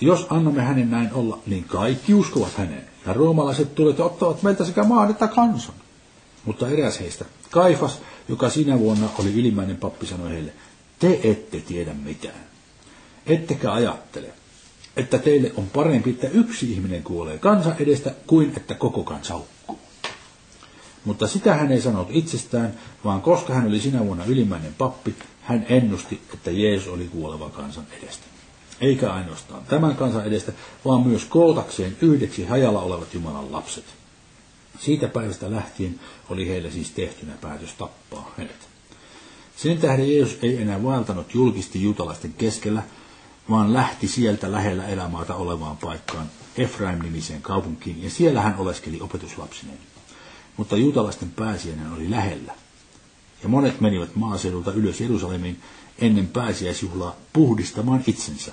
Jos 0.00 0.26
annamme 0.30 0.62
hänen 0.62 0.90
näin 0.90 1.12
olla, 1.12 1.38
niin 1.46 1.64
kaikki 1.64 2.14
uskovat 2.14 2.54
häneen. 2.54 2.84
Ja 3.06 3.12
roomalaiset 3.12 3.74
tulevat 3.74 3.98
ja 3.98 4.04
ottavat 4.04 4.42
meiltä 4.42 4.64
sekä 4.64 4.84
maan 4.84 5.10
että 5.10 5.26
kansan. 5.26 5.74
Mutta 6.44 6.68
eräs 6.68 7.00
heistä, 7.00 7.24
Kaifas, 7.50 7.98
joka 8.28 8.50
sinä 8.50 8.78
vuonna 8.78 9.08
oli 9.18 9.32
ylimmäinen 9.32 9.76
pappi, 9.76 10.06
sanoi 10.06 10.30
heille, 10.30 10.52
te 10.98 11.20
ette 11.24 11.60
tiedä 11.60 11.94
mitään. 11.94 12.46
Ettekä 13.26 13.72
ajattele, 13.72 14.26
että 14.96 15.18
teille 15.18 15.52
on 15.56 15.70
parempi, 15.70 16.10
että 16.10 16.28
yksi 16.28 16.72
ihminen 16.72 17.02
kuolee 17.02 17.38
kansa 17.38 17.74
edestä, 17.78 18.14
kuin 18.26 18.52
että 18.56 18.74
koko 18.74 19.04
kansa 19.04 19.34
hukkuu. 19.38 19.85
Mutta 21.06 21.26
sitä 21.26 21.54
hän 21.54 21.72
ei 21.72 21.80
sanonut 21.80 22.08
itsestään, 22.10 22.74
vaan 23.04 23.22
koska 23.22 23.54
hän 23.54 23.66
oli 23.66 23.80
sinä 23.80 24.04
vuonna 24.04 24.24
ylimmäinen 24.24 24.74
pappi, 24.74 25.14
hän 25.42 25.66
ennusti, 25.68 26.20
että 26.34 26.50
Jeesus 26.50 26.88
oli 26.88 27.04
kuoleva 27.04 27.50
kansan 27.50 27.86
edestä. 28.02 28.24
Eikä 28.80 29.12
ainoastaan 29.12 29.64
tämän 29.64 29.96
kansan 29.96 30.26
edestä, 30.26 30.52
vaan 30.84 31.06
myös 31.06 31.24
kootakseen 31.24 31.96
yhdeksi 32.02 32.44
hajalla 32.44 32.80
olevat 32.80 33.14
Jumalan 33.14 33.52
lapset. 33.52 33.84
Siitä 34.80 35.08
päivästä 35.08 35.50
lähtien 35.50 36.00
oli 36.28 36.48
heille 36.48 36.70
siis 36.70 36.90
tehtynä 36.90 37.32
päätös 37.40 37.72
tappaa 37.72 38.34
hänet. 38.36 38.68
Sen 39.56 39.78
tähden 39.78 40.16
Jeesus 40.16 40.38
ei 40.42 40.62
enää 40.62 40.82
vaeltanut 40.82 41.34
julkisti 41.34 41.82
juutalaisten 41.82 42.32
keskellä, 42.32 42.82
vaan 43.50 43.72
lähti 43.72 44.08
sieltä 44.08 44.52
lähellä 44.52 44.88
elämaata 44.88 45.34
olevaan 45.34 45.76
paikkaan 45.76 46.26
Efraim-nimiseen 46.56 47.42
kaupunkiin, 47.42 48.02
ja 48.02 48.10
siellä 48.10 48.42
hän 48.42 48.58
oleskeli 48.58 49.00
opetuslapsineen. 49.00 49.78
Mutta 50.56 50.76
juutalaisten 50.76 51.30
pääsiäinen 51.30 51.92
oli 51.92 52.10
lähellä, 52.10 52.54
ja 53.42 53.48
monet 53.48 53.80
menivät 53.80 54.14
maaseudulta 54.16 54.72
ylös 54.72 55.00
Jerusalemiin 55.00 55.60
ennen 55.98 56.26
pääsiäisjuhlaa 56.28 57.16
puhdistamaan 57.32 58.04
itsensä. 58.06 58.52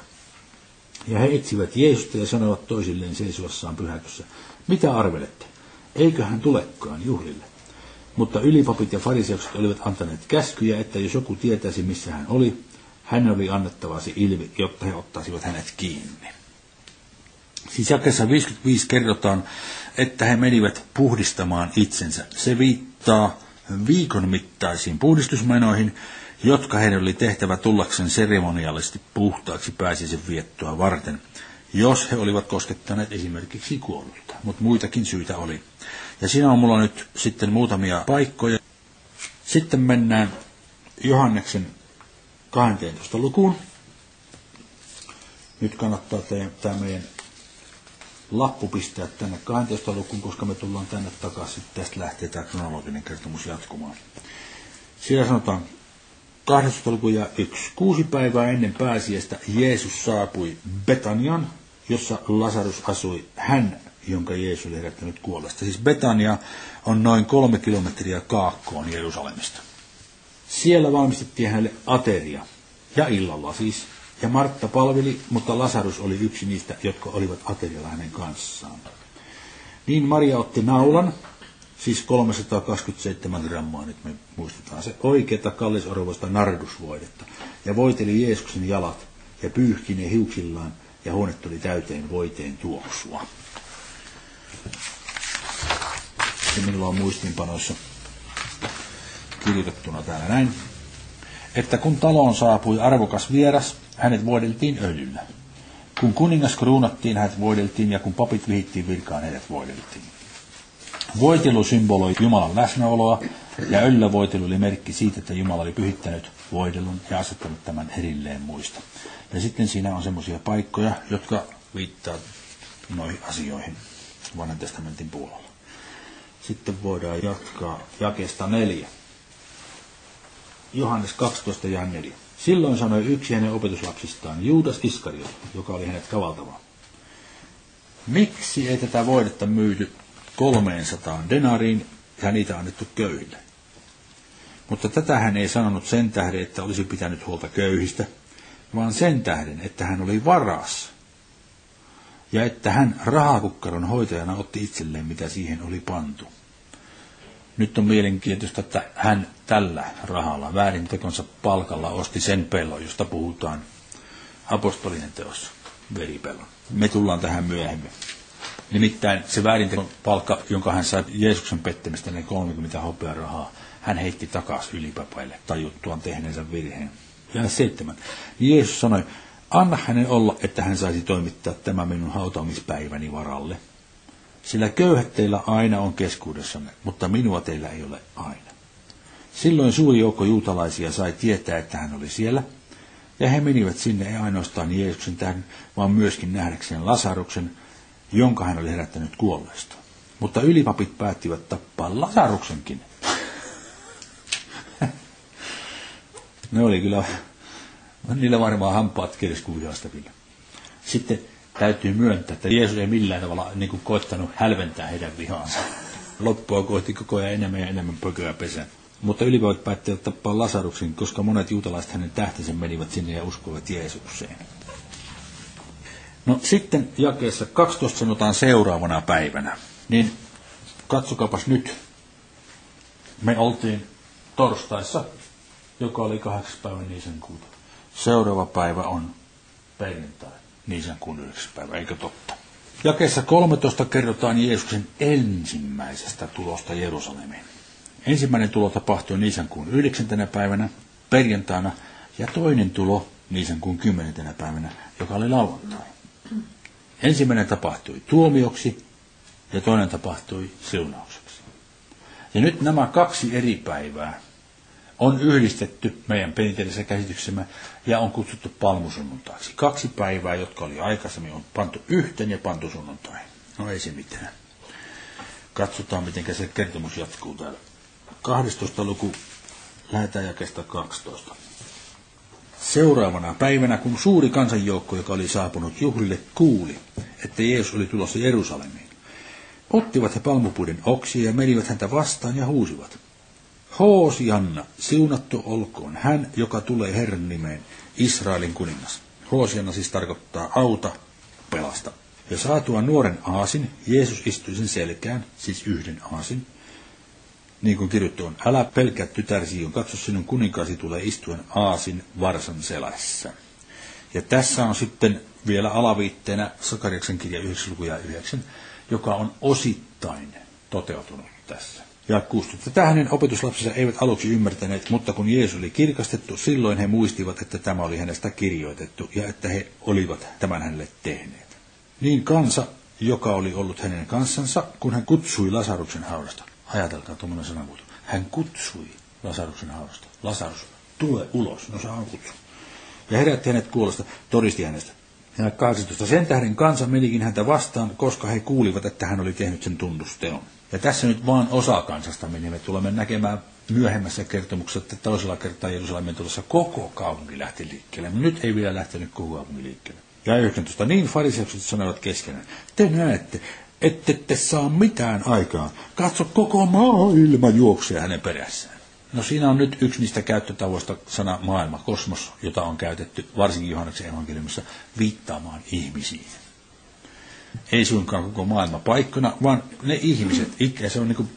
Ja 1.08 1.20
he 1.20 1.36
etsivät 1.36 1.76
Jeesusta 1.78 2.18
ja 2.18 2.26
sanoivat 2.28 2.68
toisilleen 2.68 3.16
seisovassaan 3.16 3.76
pyhäkössä, 3.76 4.24
mitä 4.68 4.98
arvelette? 4.98 5.46
Eikö 5.96 6.26
hän 6.26 6.40
tulekaan 6.42 7.06
juhlille? 7.06 7.44
Mutta 8.16 8.40
ylipapit 8.42 8.94
ja 8.94 9.00
fariseukset 9.00 9.56
olivat 9.56 9.78
antaneet 9.88 10.20
käskyjä, 10.28 10.80
että 10.80 11.00
jos 11.00 11.14
joku 11.14 11.36
tietäisi, 11.36 11.84
missä 11.84 12.12
hän 12.12 12.26
oli, 12.30 12.54
hän 13.04 13.30
oli 13.32 13.50
annettavasi 13.50 14.14
ilmi, 14.16 14.52
jotta 14.58 14.86
he 14.86 14.96
ottaisivat 14.96 15.44
hänet 15.44 15.74
kiinni. 15.78 16.28
Siis 17.70 17.90
jakessa 17.90 18.30
55 18.30 18.88
kerrotaan, 18.88 19.44
että 19.98 20.26
he 20.26 20.36
menivät 20.36 20.84
puhdistamaan 20.94 21.72
itsensä. 21.76 22.26
Se 22.36 22.58
viittaa 22.58 23.40
viikon 23.88 24.30
mittaisiin 24.30 25.00
puhdistusmenoihin, 25.00 25.96
jotka 26.44 26.78
heidän 26.78 27.02
oli 27.02 27.14
tehtävä 27.14 27.58
tullakseen 27.58 28.10
seremoniallisesti 28.10 29.02
puhtaaksi 29.14 29.72
pääsisen 29.72 30.20
viettoa 30.30 30.78
varten, 30.78 31.22
jos 31.74 32.12
he 32.12 32.16
olivat 32.18 32.48
koskettaneet 32.48 33.12
esimerkiksi 33.12 33.78
kuollutta, 33.78 34.34
mutta 34.44 34.64
muitakin 34.64 35.06
syitä 35.06 35.38
oli. 35.38 35.64
Ja 36.22 36.28
siinä 36.28 36.52
on 36.52 36.60
mulla 36.60 36.82
nyt 36.82 37.08
sitten 37.16 37.52
muutamia 37.54 38.04
paikkoja. 38.08 38.60
Sitten 39.46 39.80
mennään 39.80 40.32
Johanneksen 41.04 41.68
12 42.50 43.18
lukuun. 43.18 43.56
Nyt 45.62 45.76
kannattaa 45.76 46.20
tämä 46.62 46.76
meidän 46.80 47.04
lappu 48.34 48.68
pistää 48.68 49.08
tänne 49.08 49.38
12 49.44 49.92
lukuun, 49.92 50.22
koska 50.22 50.46
me 50.46 50.56
tullaan 50.56 50.86
tänne 50.86 51.12
takaisin. 51.22 51.64
Tästä 51.74 52.00
lähtee 52.00 52.30
tämä 52.30 52.46
kronologinen 52.46 53.04
kertomus 53.04 53.46
jatkumaan. 53.46 53.96
Siellä 55.02 55.28
sanotaan 55.28 55.62
12 56.46 56.92
luku 56.92 57.10
ja 57.10 57.28
1. 57.38 57.72
Kuusi 57.76 58.04
päivää 58.04 58.50
ennen 58.50 58.74
pääsiäistä 58.74 59.40
Jeesus 59.48 60.06
saapui 60.06 60.58
Betanian, 60.86 61.48
jossa 61.90 62.20
Lasarus 62.28 62.82
asui. 62.88 63.26
Hän, 63.36 63.80
jonka 64.08 64.36
Jeesus 64.36 64.66
oli 64.66 64.76
herättänyt 64.76 65.20
kuolesta. 65.20 65.60
Siis 65.60 65.78
Betania 65.78 66.38
on 66.86 67.04
noin 67.04 67.26
kolme 67.26 67.60
kilometriä 67.60 68.22
kaakkoon 68.22 68.92
Jerusalemista. 68.92 69.60
Siellä 70.50 70.92
valmistettiin 70.92 71.50
hänelle 71.50 71.72
ateria, 71.88 72.46
ja 72.96 73.08
illalla 73.08 73.54
siis. 73.54 73.84
Ja 74.22 74.30
Martta 74.30 74.68
palveli, 74.68 75.20
mutta 75.30 75.60
Lasarus 75.60 76.00
oli 76.00 76.18
yksi 76.22 76.46
niistä, 76.46 76.76
jotka 76.84 77.10
olivat 77.10 77.40
aterialla 77.46 77.88
hänen 77.88 78.12
kanssaan. 78.12 78.76
Niin 79.88 80.04
Maria 80.04 80.38
otti 80.38 80.62
naulan, 80.62 81.14
siis 81.78 82.02
327 82.02 83.42
grammaa, 83.42 83.86
nyt 83.86 84.04
me 84.04 84.12
muistetaan 84.36 84.84
se, 84.84 84.96
oikeata 85.04 85.52
kallisarvoista 85.52 86.28
nardusvoidetta, 86.30 87.26
ja 87.66 87.76
voiteli 87.76 88.22
Jeesuksen 88.22 88.68
jalat, 88.68 89.08
ja 89.44 89.50
pyyhki 89.50 89.94
ne 89.94 90.10
hiuksillaan, 90.10 90.74
ja 91.06 91.14
huone 91.14 91.34
tuli 91.34 91.60
täyteen 91.60 92.10
voiteen 92.10 92.58
tuoksua. 92.58 93.26
Ja 96.58 96.62
minulla 96.66 96.88
on 96.88 96.96
muistinpanoissa 96.96 97.74
kirjoitettuna 99.46 100.02
täällä 100.02 100.28
näin, 100.28 100.54
että 101.56 101.78
kun 101.78 101.96
taloon 101.98 102.36
saapui 102.36 102.80
arvokas 102.80 103.32
vieras, 103.32 103.76
hänet 103.98 104.26
voideltiin 104.26 104.80
öljyllä. 104.82 105.22
Kun 106.00 106.14
kuningas 106.14 106.56
kruunattiin, 106.56 107.18
hänet 107.18 107.40
voideltiin, 107.40 107.92
ja 107.92 108.00
kun 108.00 108.14
papit 108.14 108.48
vihittiin 108.48 108.88
virkaan, 108.88 109.24
heidät 109.24 109.50
voideltiin. 109.50 110.04
Voitelu 111.20 111.64
symboloi 111.64 112.16
Jumalan 112.20 112.56
läsnäoloa, 112.56 113.22
ja 113.70 113.80
öljyvoitelu 113.80 114.46
oli 114.46 114.58
merkki 114.58 114.94
siitä, 114.94 115.20
että 115.20 115.34
Jumala 115.34 115.62
oli 115.62 115.72
pyhittänyt 115.72 116.32
voidelun 116.52 117.02
ja 117.10 117.20
asettanut 117.20 117.64
tämän 117.64 117.92
erilleen 117.98 118.42
muista. 118.42 118.82
Ja 119.34 119.42
sitten 119.42 119.68
siinä 119.68 119.96
on 119.96 120.04
semmoisia 120.04 120.40
paikkoja, 120.40 120.92
jotka 121.10 121.44
viittaa 121.76 122.16
noihin 122.96 123.20
asioihin 123.30 123.78
vanhan 124.38 124.58
testamentin 124.58 125.10
puolella. 125.10 125.50
Sitten 126.42 126.84
voidaan 126.84 127.24
jatkaa 127.24 127.80
jakesta 128.00 128.48
neljä. 128.48 128.88
Johannes 130.74 131.14
12 131.14 131.68
ja 131.68 131.86
4. 131.86 132.16
Silloin 132.46 132.78
sanoi 132.78 133.06
yksi 133.06 133.34
hänen 133.34 133.52
opetuslapsistaan, 133.52 134.46
Juudas 134.46 134.80
Iskariot, 134.84 135.36
joka 135.56 135.74
oli 135.74 135.86
hänet 135.86 136.08
kavaltava. 136.08 136.60
Miksi 138.08 138.70
ei 138.70 138.78
tätä 138.78 139.06
voidetta 139.06 139.46
myyty 139.46 139.92
300 140.36 141.24
denariin 141.30 141.86
ja 142.22 142.32
niitä 142.32 142.60
annettu 142.60 142.88
köyhille? 142.96 143.38
Mutta 144.70 144.90
tätä 144.90 145.20
hän 145.20 145.38
ei 145.38 145.48
sanonut 145.48 145.86
sen 145.86 146.12
tähden, 146.12 146.42
että 146.42 146.64
olisi 146.64 146.84
pitänyt 146.84 147.28
huolta 147.28 147.48
köyhistä, 147.48 148.06
vaan 148.76 148.94
sen 148.94 149.22
tähden, 149.24 149.60
että 149.60 149.86
hän 149.86 150.02
oli 150.02 150.26
varas 150.26 150.90
ja 152.32 152.44
että 152.44 152.72
hän 152.72 153.02
rahakukkaron 153.06 153.86
hoitajana 153.86 154.36
otti 154.36 154.64
itselleen, 154.64 155.06
mitä 155.06 155.30
siihen 155.30 155.64
oli 155.64 155.80
pantu. 155.80 156.26
Nyt 157.58 157.78
on 157.78 157.84
mielenkiintoista, 157.86 158.62
että 158.62 158.84
hän 158.96 159.28
tällä 159.46 159.84
rahalla 160.04 160.54
väärintekonsa 160.54 161.24
palkalla 161.42 161.90
osti 161.90 162.20
sen 162.22 162.46
pellon, 162.46 162.82
josta 162.84 163.06
puhutaan 163.06 163.62
apostolinen 164.46 165.12
teossa, 165.12 165.52
veripellon. 165.98 166.46
Me 166.70 166.88
tullaan 166.88 167.20
tähän 167.20 167.44
myöhemmin. 167.44 167.90
Nimittäin 168.72 169.24
se 169.28 169.44
väärintekon 169.44 169.88
palkka, 170.04 170.42
jonka 170.50 170.72
hän 170.72 170.84
sai 170.84 171.04
Jeesuksen 171.10 171.60
pettämistä, 171.60 172.12
ne 172.12 172.22
30 172.24 172.80
rahaa, 173.16 173.52
hän 173.82 173.98
heitti 173.98 174.28
takaisin 174.28 174.80
ylipapaille 174.80 175.40
tajuttuaan 175.48 176.02
tehneensä 176.02 176.52
virheen. 176.52 176.92
Ja 177.34 177.50
seitsemän. 177.50 177.96
Jeesus 178.40 178.80
sanoi, 178.80 179.04
anna 179.50 179.78
hänen 179.88 180.08
olla, 180.08 180.36
että 180.44 180.64
hän 180.64 180.78
saisi 180.78 181.02
toimittaa 181.02 181.54
tämä 181.54 181.86
minun 181.86 182.12
hautaamispäiväni 182.12 183.12
varalle. 183.12 183.58
Sillä 184.44 184.70
köyhät 184.70 185.14
teillä 185.14 185.44
aina 185.48 185.80
on 185.80 185.94
keskuudessanne, 185.94 186.72
mutta 186.84 187.08
minua 187.08 187.42
teillä 187.42 187.70
ei 187.70 187.84
ole 187.84 188.02
aina. 188.16 188.52
Silloin 189.36 189.74
suuri 189.74 190.00
joukko 190.00 190.26
juutalaisia 190.26 190.92
sai 190.92 191.12
tietää, 191.12 191.58
että 191.58 191.78
hän 191.78 191.94
oli 191.96 192.10
siellä, 192.10 192.44
ja 193.20 193.30
he 193.30 193.42
menivät 193.42 193.78
sinne 193.78 194.10
ei 194.10 194.16
ainoastaan 194.18 194.80
Jeesuksen 194.80 195.16
tähden, 195.18 195.46
vaan 195.78 195.92
myöskin 195.92 196.34
nähdäkseen 196.34 196.86
Lasaruksen, 196.86 197.52
jonka 198.12 198.46
hän 198.46 198.58
oli 198.58 198.72
herättänyt 198.72 199.16
kuolleesta. 199.16 199.76
Mutta 200.20 200.42
ylipapit 200.42 200.98
päättivät 200.98 201.50
tappaa 201.50 202.02
Lasaruksenkin. 202.02 202.82
ne 206.52 206.64
oli 206.64 206.82
kyllä, 206.82 207.04
niillä 208.16 208.40
varmaan 208.40 208.74
hampaat 208.74 209.16
kirskuvioista 209.16 209.90
kyllä. 209.90 210.12
Sitten 210.86 211.20
täytyy 211.60 211.94
myöntää, 211.94 212.34
että 212.34 212.50
Jeesus 212.50 212.78
ei 212.78 212.88
millään 212.88 213.22
tavalla 213.22 213.52
niin 213.56 213.70
kuin, 213.70 213.82
koittanut 213.84 214.30
hälventää 214.36 214.88
heidän 214.88 215.12
vihaansa. 215.18 215.60
Loppua 216.20 216.64
kohti 216.64 216.94
koko 216.94 217.16
ajan 217.16 217.32
enemmän 217.34 217.62
ja 217.62 217.68
enemmän 217.68 217.98
pököä 218.02 218.34
pesän. 218.34 218.66
Mutta 219.02 219.26
ylipäätään 219.26 219.64
päättivät 219.64 220.04
tappaa 220.04 220.38
Lasaruksen, 220.38 220.94
koska 220.94 221.24
monet 221.24 221.52
juutalaiset 221.52 221.92
hänen 221.92 222.12
tähtensä 222.12 222.54
menivät 222.54 222.92
sinne 222.92 223.12
ja 223.14 223.24
uskoivat 223.24 223.70
Jeesukseen. 223.70 224.36
No 226.26 226.40
sitten 226.44 226.90
jakeessa 226.98 227.46
12 227.46 228.00
sanotaan 228.00 228.34
seuraavana 228.34 229.02
päivänä. 229.02 229.58
Niin 229.90 230.12
katsokapas 230.88 231.48
nyt. 231.48 231.76
Me 233.22 233.38
oltiin 233.38 233.88
torstaissa, 234.36 235.04
joka 235.80 236.02
oli 236.02 236.20
kahdeksas 236.20 236.56
päivä 236.56 236.82
Niisen 236.82 237.20
kuuta. 237.20 237.46
Seuraava 237.96 238.46
päivä 238.46 238.82
on 238.84 239.12
perjantai, 239.78 240.30
Niisen 240.68 240.96
kuun 241.00 241.20
yhdeksäs 241.20 241.50
päivä, 241.56 241.78
eikö 241.78 241.96
totta? 241.96 242.34
Jakeessa 242.84 243.22
13 243.22 243.86
kerrotaan 243.86 244.38
Jeesuksen 244.48 244.88
ensimmäisestä 245.00 246.28
tulosta 246.28 246.74
Jerusalemiin. 246.74 247.44
Ensimmäinen 248.08 248.50
tulo 248.50 248.70
tapahtui 248.70 249.18
Niisan 249.18 249.48
kuun 249.48 249.70
yhdeksäntenä 249.70 250.28
päivänä, 250.28 250.70
perjantaina, 251.10 251.72
ja 252.20 252.28
toinen 252.28 252.70
tulo 252.70 253.08
Niisan 253.30 253.60
kuun 253.60 253.78
kymmenentenä 253.78 254.34
päivänä, 254.34 254.72
joka 255.00 255.16
oli 255.16 255.30
lauantai. 255.30 255.80
Ensimmäinen 257.04 257.48
tapahtui 257.48 258.02
tuomioksi 258.08 258.86
ja 259.54 259.62
toinen 259.62 259.90
tapahtui 259.90 260.52
siunaukseksi. 260.72 261.36
Ja 262.34 262.42
nyt 262.42 262.62
nämä 262.62 262.88
kaksi 262.88 263.36
eri 263.38 263.56
päivää 263.56 264.20
on 265.00 265.22
yhdistetty 265.22 266.04
meidän 266.08 266.34
perinteellisessä 266.34 266.84
käsityksemme 266.84 267.46
ja 267.88 268.00
on 268.00 268.12
kutsuttu 268.12 268.50
palmusunnuntaaksi. 268.60 269.52
Kaksi 269.56 269.88
päivää, 269.88 270.36
jotka 270.36 270.66
oli 270.66 270.80
aikaisemmin, 270.80 271.32
on 271.34 271.46
pantu 271.54 271.80
yhteen 271.88 272.32
ja 272.32 272.38
pantu 272.38 272.70
sunnuntai. 272.70 273.20
No 273.58 273.70
ei 273.70 273.80
se 273.80 273.92
mitään. 273.92 274.30
Katsotaan, 275.54 276.04
miten 276.04 276.36
se 276.36 276.48
kertomus 276.54 276.98
jatkuu 276.98 277.34
täällä. 277.36 277.60
12. 278.22 278.84
luku 278.84 279.12
lähetään 279.92 280.26
jakesta 280.26 280.64
12. 280.64 281.36
Seuraavana 282.62 283.34
päivänä, 283.40 283.78
kun 283.78 283.98
suuri 283.98 284.30
kansanjoukko, 284.30 284.96
joka 284.96 285.14
oli 285.14 285.28
saapunut 285.28 285.82
juhlille, 285.82 286.20
kuuli, 286.36 286.80
että 287.26 287.44
Jeesus 287.44 287.74
oli 287.74 287.86
tulossa 287.86 288.20
Jerusalemiin, 288.20 288.90
ottivat 289.70 290.16
he 290.16 290.20
palmupuiden 290.20 290.80
oksia 290.86 291.26
ja 291.26 291.34
menivät 291.34 291.68
häntä 291.68 291.92
vastaan 291.92 292.38
ja 292.38 292.46
huusivat. 292.46 293.00
Hoosianna, 293.80 294.66
siunattu 294.80 295.44
olkoon 295.46 295.96
hän, 295.96 296.32
joka 296.36 296.62
tulee 296.62 296.94
Herran 296.94 297.30
nimeen, 297.30 297.62
Israelin 297.98 298.54
kuningas. 298.54 299.02
Hoosianna 299.32 299.72
siis 299.72 299.90
tarkoittaa 299.90 300.52
auta, 300.56 300.92
pelasta. 301.50 301.92
Ja 302.30 302.38
saatua 302.38 302.82
nuoren 302.82 303.20
aasin, 303.24 303.72
Jeesus 303.88 304.22
istui 304.26 304.56
sen 304.56 304.68
selkään, 304.68 305.26
siis 305.38 305.68
yhden 305.68 306.02
aasin, 306.12 306.48
niin 307.62 307.78
kuin 307.78 307.90
kirjoittu 307.90 308.26
on, 308.26 308.36
älä 308.46 308.64
pelkää 308.64 309.06
tytär 309.06 309.46
Sion, 309.46 309.72
katso 309.72 309.98
sinun 309.98 310.24
kuninkaasi 310.26 310.78
tulee 310.78 311.04
istuen 311.04 311.40
aasin 311.56 312.04
varsan 312.20 312.64
selässä. 312.64 313.34
Ja 314.14 314.22
tässä 314.22 314.66
on 314.66 314.76
sitten 314.76 315.22
vielä 315.48 315.70
alaviitteenä 315.70 316.52
Sakariaksen 316.62 317.18
kirja 317.18 317.40
9 317.40 317.70
luku 317.72 317.84
ja 317.84 317.98
9, 317.98 318.44
joka 318.92 319.16
on 319.16 319.34
osittain 319.42 320.34
toteutunut 320.70 321.26
tässä. 321.48 321.93
Ja 322.08 322.22
16. 322.22 322.70
Tätä 322.70 322.86
hänen 322.86 323.12
opetuslapsensa 323.12 323.74
eivät 323.76 323.96
aluksi 324.02 324.30
ymmärtäneet, 324.34 324.90
mutta 324.90 325.14
kun 325.14 325.30
Jeesus 325.30 325.58
oli 325.60 325.70
kirkastettu, 325.70 326.38
silloin 326.38 326.78
he 326.78 326.88
muistivat, 326.88 327.42
että 327.42 327.58
tämä 327.58 327.84
oli 327.84 327.98
hänestä 327.98 328.30
kirjoitettu 328.30 329.10
ja 329.16 329.28
että 329.28 329.48
he 329.48 329.68
olivat 329.82 330.28
tämän 330.40 330.62
hänelle 330.62 330.88
tehneet. 331.04 331.58
Niin 332.02 332.24
kansa, 332.24 332.68
joka 333.00 333.36
oli 333.36 333.54
ollut 333.54 333.80
hänen 333.80 334.06
kanssansa, 334.06 334.64
kun 334.80 334.94
hän 334.94 335.06
kutsui 335.06 335.52
Lasaruksen 335.52 336.04
haudasta. 336.04 336.44
Ajatelkaa 336.74 337.16
tuommoinen 337.16 337.46
sanamuoto. 337.46 337.84
Hän 338.06 338.26
kutsui 338.32 338.88
Lasaruksen 339.24 339.70
haudasta. 339.70 340.08
Lasarus, 340.24 340.66
tule 340.98 341.28
ulos. 341.34 341.70
No 341.70 341.80
se 341.80 341.88
on 341.88 342.06
kutsu. 342.06 342.34
Ja 343.10 343.18
herätti 343.18 343.50
hänet 343.50 343.68
kuulosta, 343.68 344.04
todisti 344.30 344.64
hänestä. 344.64 344.92
Ja 345.38 345.52
18. 345.52 346.06
Sen 346.06 346.26
tähden 346.26 346.56
kansa 346.56 346.88
menikin 346.88 347.22
häntä 347.22 347.48
vastaan, 347.48 347.92
koska 347.98 348.28
he 348.28 348.40
kuulivat, 348.40 348.86
että 348.86 349.08
hän 349.08 349.20
oli 349.20 349.34
tehnyt 349.34 349.64
sen 349.64 349.78
tunnusteon. 349.78 350.42
Ja 350.74 350.80
tässä 350.80 351.08
nyt 351.08 351.26
vaan 351.26 351.48
osa 351.52 351.82
kansasta 351.82 352.28
meni. 352.28 352.50
Me 352.50 352.60
tulemme 352.60 352.92
näkemään 352.92 353.42
myöhemmässä 353.70 354.24
kertomuksessa, 354.24 354.80
että 354.80 354.96
toisella 354.96 355.36
kertaa 355.36 355.70
Jerusalemin 355.70 356.16
tulossa 356.16 356.42
koko 356.48 356.92
kaupunki 356.96 357.40
lähti 357.40 357.68
liikkeelle. 357.72 358.10
Nyt 358.10 358.44
ei 358.44 358.56
vielä 358.56 358.76
lähtenyt 358.76 359.10
koko 359.14 359.36
kaupunki 359.36 359.64
liikkeelle. 359.64 360.02
Ja 360.26 360.38
19. 360.38 360.86
Niin 360.86 361.06
fariseukset 361.06 361.62
sanoivat 361.62 362.00
keskenään, 362.00 362.46
te 362.76 362.90
näette, 362.90 363.42
ette 363.82 364.14
te 364.14 364.36
saa 364.36 364.70
mitään 364.70 365.28
aikaa. 365.28 365.72
Katso, 365.96 366.26
koko 366.26 366.66
maailma 366.66 367.50
juoksee 367.50 368.00
hänen 368.00 368.22
perässään. 368.22 368.80
No 369.14 369.24
siinä 369.24 369.50
on 369.50 369.58
nyt 369.58 369.78
yksi 369.82 370.00
niistä 370.00 370.22
käyttötavoista 370.22 370.96
sana 371.08 371.40
maailma, 371.42 371.82
kosmos, 371.86 372.32
jota 372.42 372.64
on 372.64 372.78
käytetty 372.78 373.26
varsinkin 373.38 373.72
Johanneksen 373.72 374.10
evankeliumissa 374.10 374.62
viittaamaan 375.00 375.62
ihmisiin. 375.72 376.26
Ei 377.72 377.86
suinkaan 377.86 378.24
koko 378.24 378.46
maailma 378.46 378.80
paikkana, 378.80 379.38
vaan 379.44 379.64
ne 379.84 379.96
ihmiset, 380.02 380.52
ikään 380.60 380.90
se 380.92 381.00
on 381.00 381.08
niin 381.08 381.16
kuin 381.16 381.30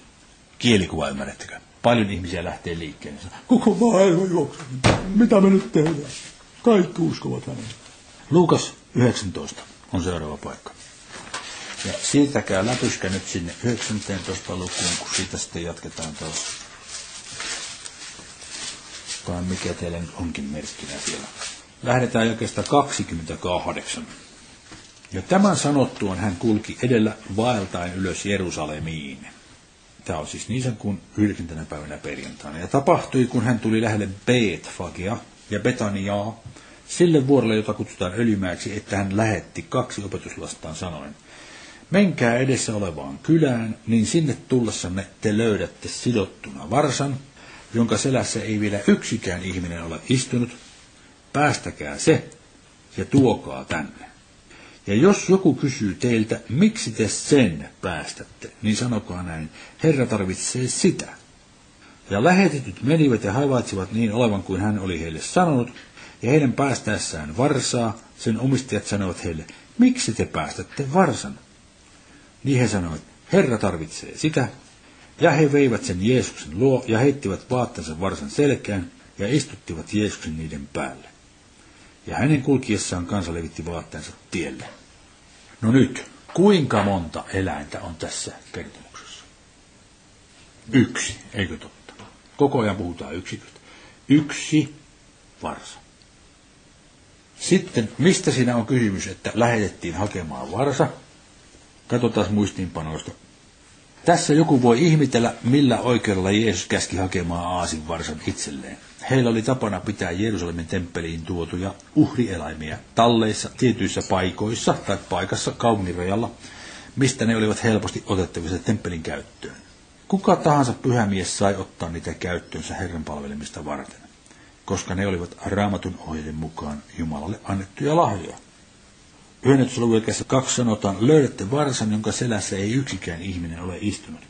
kielikuva, 0.59 1.09
ymmärrettekö? 1.09 1.61
Paljon 1.83 2.11
ihmisiä 2.11 2.45
lähtee 2.45 2.79
liikkeelle. 2.79 3.21
Koko 3.47 3.75
maailma 3.75 4.25
juoksee. 4.27 4.65
Mitä 5.15 5.41
me 5.41 5.51
nyt 5.51 5.73
tehdään? 5.73 5.97
Kaikki 6.63 7.03
uskovat 7.03 7.47
häneen. 7.47 7.67
Luukas 8.31 8.73
19 8.95 9.63
on 9.93 10.03
seuraava 10.03 10.37
paikka. 10.37 10.71
Ja 11.85 11.93
siitä 12.03 12.43
käy 12.43 12.67
läpyskä 12.67 13.09
nyt 13.09 13.29
sinne 13.29 13.53
19 13.65 14.53
lukuun, 14.53 14.97
kun 14.99 15.09
siitä 15.17 15.39
sitten 15.39 15.63
jatketaan 15.63 16.15
taas. 16.15 16.45
Tai 19.27 19.43
mikä 19.43 19.75
teillä 19.75 19.99
nyt 19.99 20.11
onkin 20.17 20.45
merkkinä 20.45 20.93
siellä. 21.05 21.27
Lähdetään 21.83 22.29
jokeesta 22.29 22.63
28. 22.63 24.07
Ja 25.13 25.23
tämän 25.23 25.57
sanottuaan 25.57 26.19
hän 26.19 26.37
kulki 26.37 26.79
edellä 26.83 27.13
vaeltaen 27.37 27.95
ylös 27.95 28.27
Jerusalemiin. 28.27 29.19
Tämä 30.05 30.19
on 30.19 30.27
siis 30.27 30.49
niin 30.49 30.77
kuin 30.77 31.01
9. 31.17 31.47
päivänä 31.69 31.97
perjantaina. 31.97 32.59
Ja 32.59 32.67
tapahtui, 32.67 33.25
kun 33.25 33.45
hän 33.45 33.59
tuli 33.59 33.83
lähelle 33.83 34.09
Beetfagia 34.27 35.17
ja 35.51 35.61
Betaniaa, 35.61 36.41
sille 36.89 37.27
vuorelle, 37.27 37.57
jota 37.57 37.73
kutsutaan 37.75 38.13
öljymäksi, 38.17 38.77
että 38.77 38.97
hän 38.97 39.17
lähetti 39.17 39.63
kaksi 39.63 40.03
opetuslastaan 40.05 40.77
sanoen, 40.77 41.15
Menkää 41.91 42.39
edessä 42.39 42.75
olevaan 42.75 43.19
kylään, 43.19 43.79
niin 43.87 44.07
sinne 44.07 44.37
tullessanne 44.49 45.07
te 45.21 45.39
löydätte 45.39 45.89
sidottuna 45.89 46.71
varsan, 46.71 47.17
jonka 47.75 47.97
selässä 47.97 48.43
ei 48.43 48.61
vielä 48.61 48.79
yksikään 48.87 49.43
ihminen 49.43 49.83
ole 49.83 50.01
istunut. 50.09 50.57
Päästäkää 51.33 51.99
se 51.99 52.25
ja 52.97 53.05
tuokaa 53.05 53.65
tänne. 53.65 54.16
Ja 54.87 54.95
jos 54.95 55.29
joku 55.29 55.55
kysyy 55.55 55.95
teiltä, 55.95 56.41
miksi 56.49 56.93
te 56.93 57.09
sen 57.09 57.69
päästätte, 57.83 58.51
niin 58.63 58.77
sanokaa 58.77 59.23
näin, 59.23 59.51
Herra 59.83 60.07
tarvitsee 60.07 60.69
sitä. 60.69 61.09
Ja 62.11 62.25
lähetetyt 62.25 62.83
menivät 62.83 63.25
ja 63.25 63.33
havaitsivat 63.33 63.93
niin 63.93 64.13
olevan 64.13 64.43
kuin 64.43 64.61
hän 64.61 64.79
oli 64.79 65.01
heille 65.01 65.21
sanonut, 65.21 65.69
ja 66.23 66.31
heidän 66.31 66.53
päästäessään 66.53 67.37
varsaa, 67.37 67.99
sen 68.19 68.41
omistajat 68.41 68.87
sanovat 68.87 69.25
heille, 69.25 69.45
miksi 69.79 70.13
te 70.13 70.25
päästätte 70.25 70.93
varsan? 70.95 71.39
Niin 72.45 72.61
he 72.61 72.69
sanoivat, 72.69 73.03
Herra 73.33 73.59
tarvitsee 73.59 74.17
sitä. 74.17 74.49
Ja 75.21 75.31
he 75.31 75.53
veivät 75.53 75.85
sen 75.85 76.07
Jeesuksen 76.07 76.59
luo 76.59 76.85
ja 76.89 76.99
heittivät 76.99 77.51
vaatteensa 77.51 78.01
varsan 78.01 78.31
selkään 78.31 78.91
ja 79.19 79.35
istuttivat 79.35 79.95
Jeesuksen 79.95 80.39
niiden 80.39 80.69
päälle. 80.73 81.09
Ja 82.07 82.17
hänen 82.17 82.43
kulkiessaan 82.43 83.07
kansa 83.07 83.35
levitti 83.35 83.65
vaatteensa 83.65 84.13
tielle. 84.31 84.65
No 85.61 85.73
nyt, 85.73 86.11
kuinka 86.35 86.83
monta 86.83 87.25
eläintä 87.33 87.81
on 87.81 87.95
tässä 87.95 88.33
kertomuksessa? 88.53 89.25
Yksi, 90.73 91.17
eikö 91.35 91.57
totta? 91.59 91.77
Koko 92.37 92.59
ajan 92.61 92.77
puhutaan 92.77 93.15
yksiköstä. 93.15 93.61
Yksi 94.09 94.75
varsa. 95.43 95.79
Sitten, 97.41 97.89
mistä 97.99 98.31
siinä 98.31 98.57
on 98.57 98.67
kysymys, 98.67 99.07
että 99.07 99.33
lähetettiin 99.35 99.95
hakemaan 99.95 100.53
varsa? 100.53 100.89
Katsotaan 101.89 102.35
muistiinpanoista. 102.35 103.11
Tässä 104.07 104.35
joku 104.35 104.63
voi 104.63 104.87
ihmitellä, 104.87 105.35
millä 105.43 105.81
oikeudella 105.81 106.31
Jeesus 106.31 106.67
käski 106.67 106.97
hakemaan 106.97 107.47
aasin 107.47 107.89
varsan 107.89 108.21
itselleen. 108.27 108.79
Heillä 109.11 109.31
oli 109.31 109.43
tapana 109.43 109.81
pitää 109.81 110.11
Jerusalemin 110.11 110.67
temppeliin 110.67 111.23
tuotuja 111.23 111.75
uhrieläimiä 111.95 112.79
talleissa 112.95 113.51
tietyissä 113.57 114.03
paikoissa 114.09 114.75
tai 114.87 114.99
paikassa 115.11 115.51
kaupungin 115.53 115.95
rajalla, 115.95 116.31
mistä 116.97 117.25
ne 117.25 117.37
olivat 117.37 117.65
helposti 117.65 118.03
otettavissa 118.07 118.59
temppelin 118.59 119.03
käyttöön. 119.03 119.57
Kuka 120.09 120.37
tahansa 120.37 120.73
pyhämies 120.73 121.39
sai 121.39 121.55
ottaa 121.55 121.89
niitä 121.91 122.15
käyttöönsä 122.15 122.75
Herran 122.75 123.05
palvelemista 123.05 123.65
varten, 123.65 124.01
koska 124.65 124.95
ne 124.95 125.07
olivat 125.07 125.37
raamatun 125.47 125.95
ohjeiden 126.07 126.35
mukaan 126.35 126.83
Jumalalle 126.99 127.41
annettuja 127.45 127.97
lahjoja. 127.97 128.37
Yhdennetysluvun 129.47 130.03
kaksi 130.27 130.55
sanotaan, 130.55 130.97
löydätte 131.01 131.51
varsan, 131.51 131.93
jonka 131.93 132.13
selässä 132.13 132.57
ei 132.57 132.73
yksikään 132.73 133.23
ihminen 133.23 133.61
ole 133.63 133.79
istunut. 133.81 134.21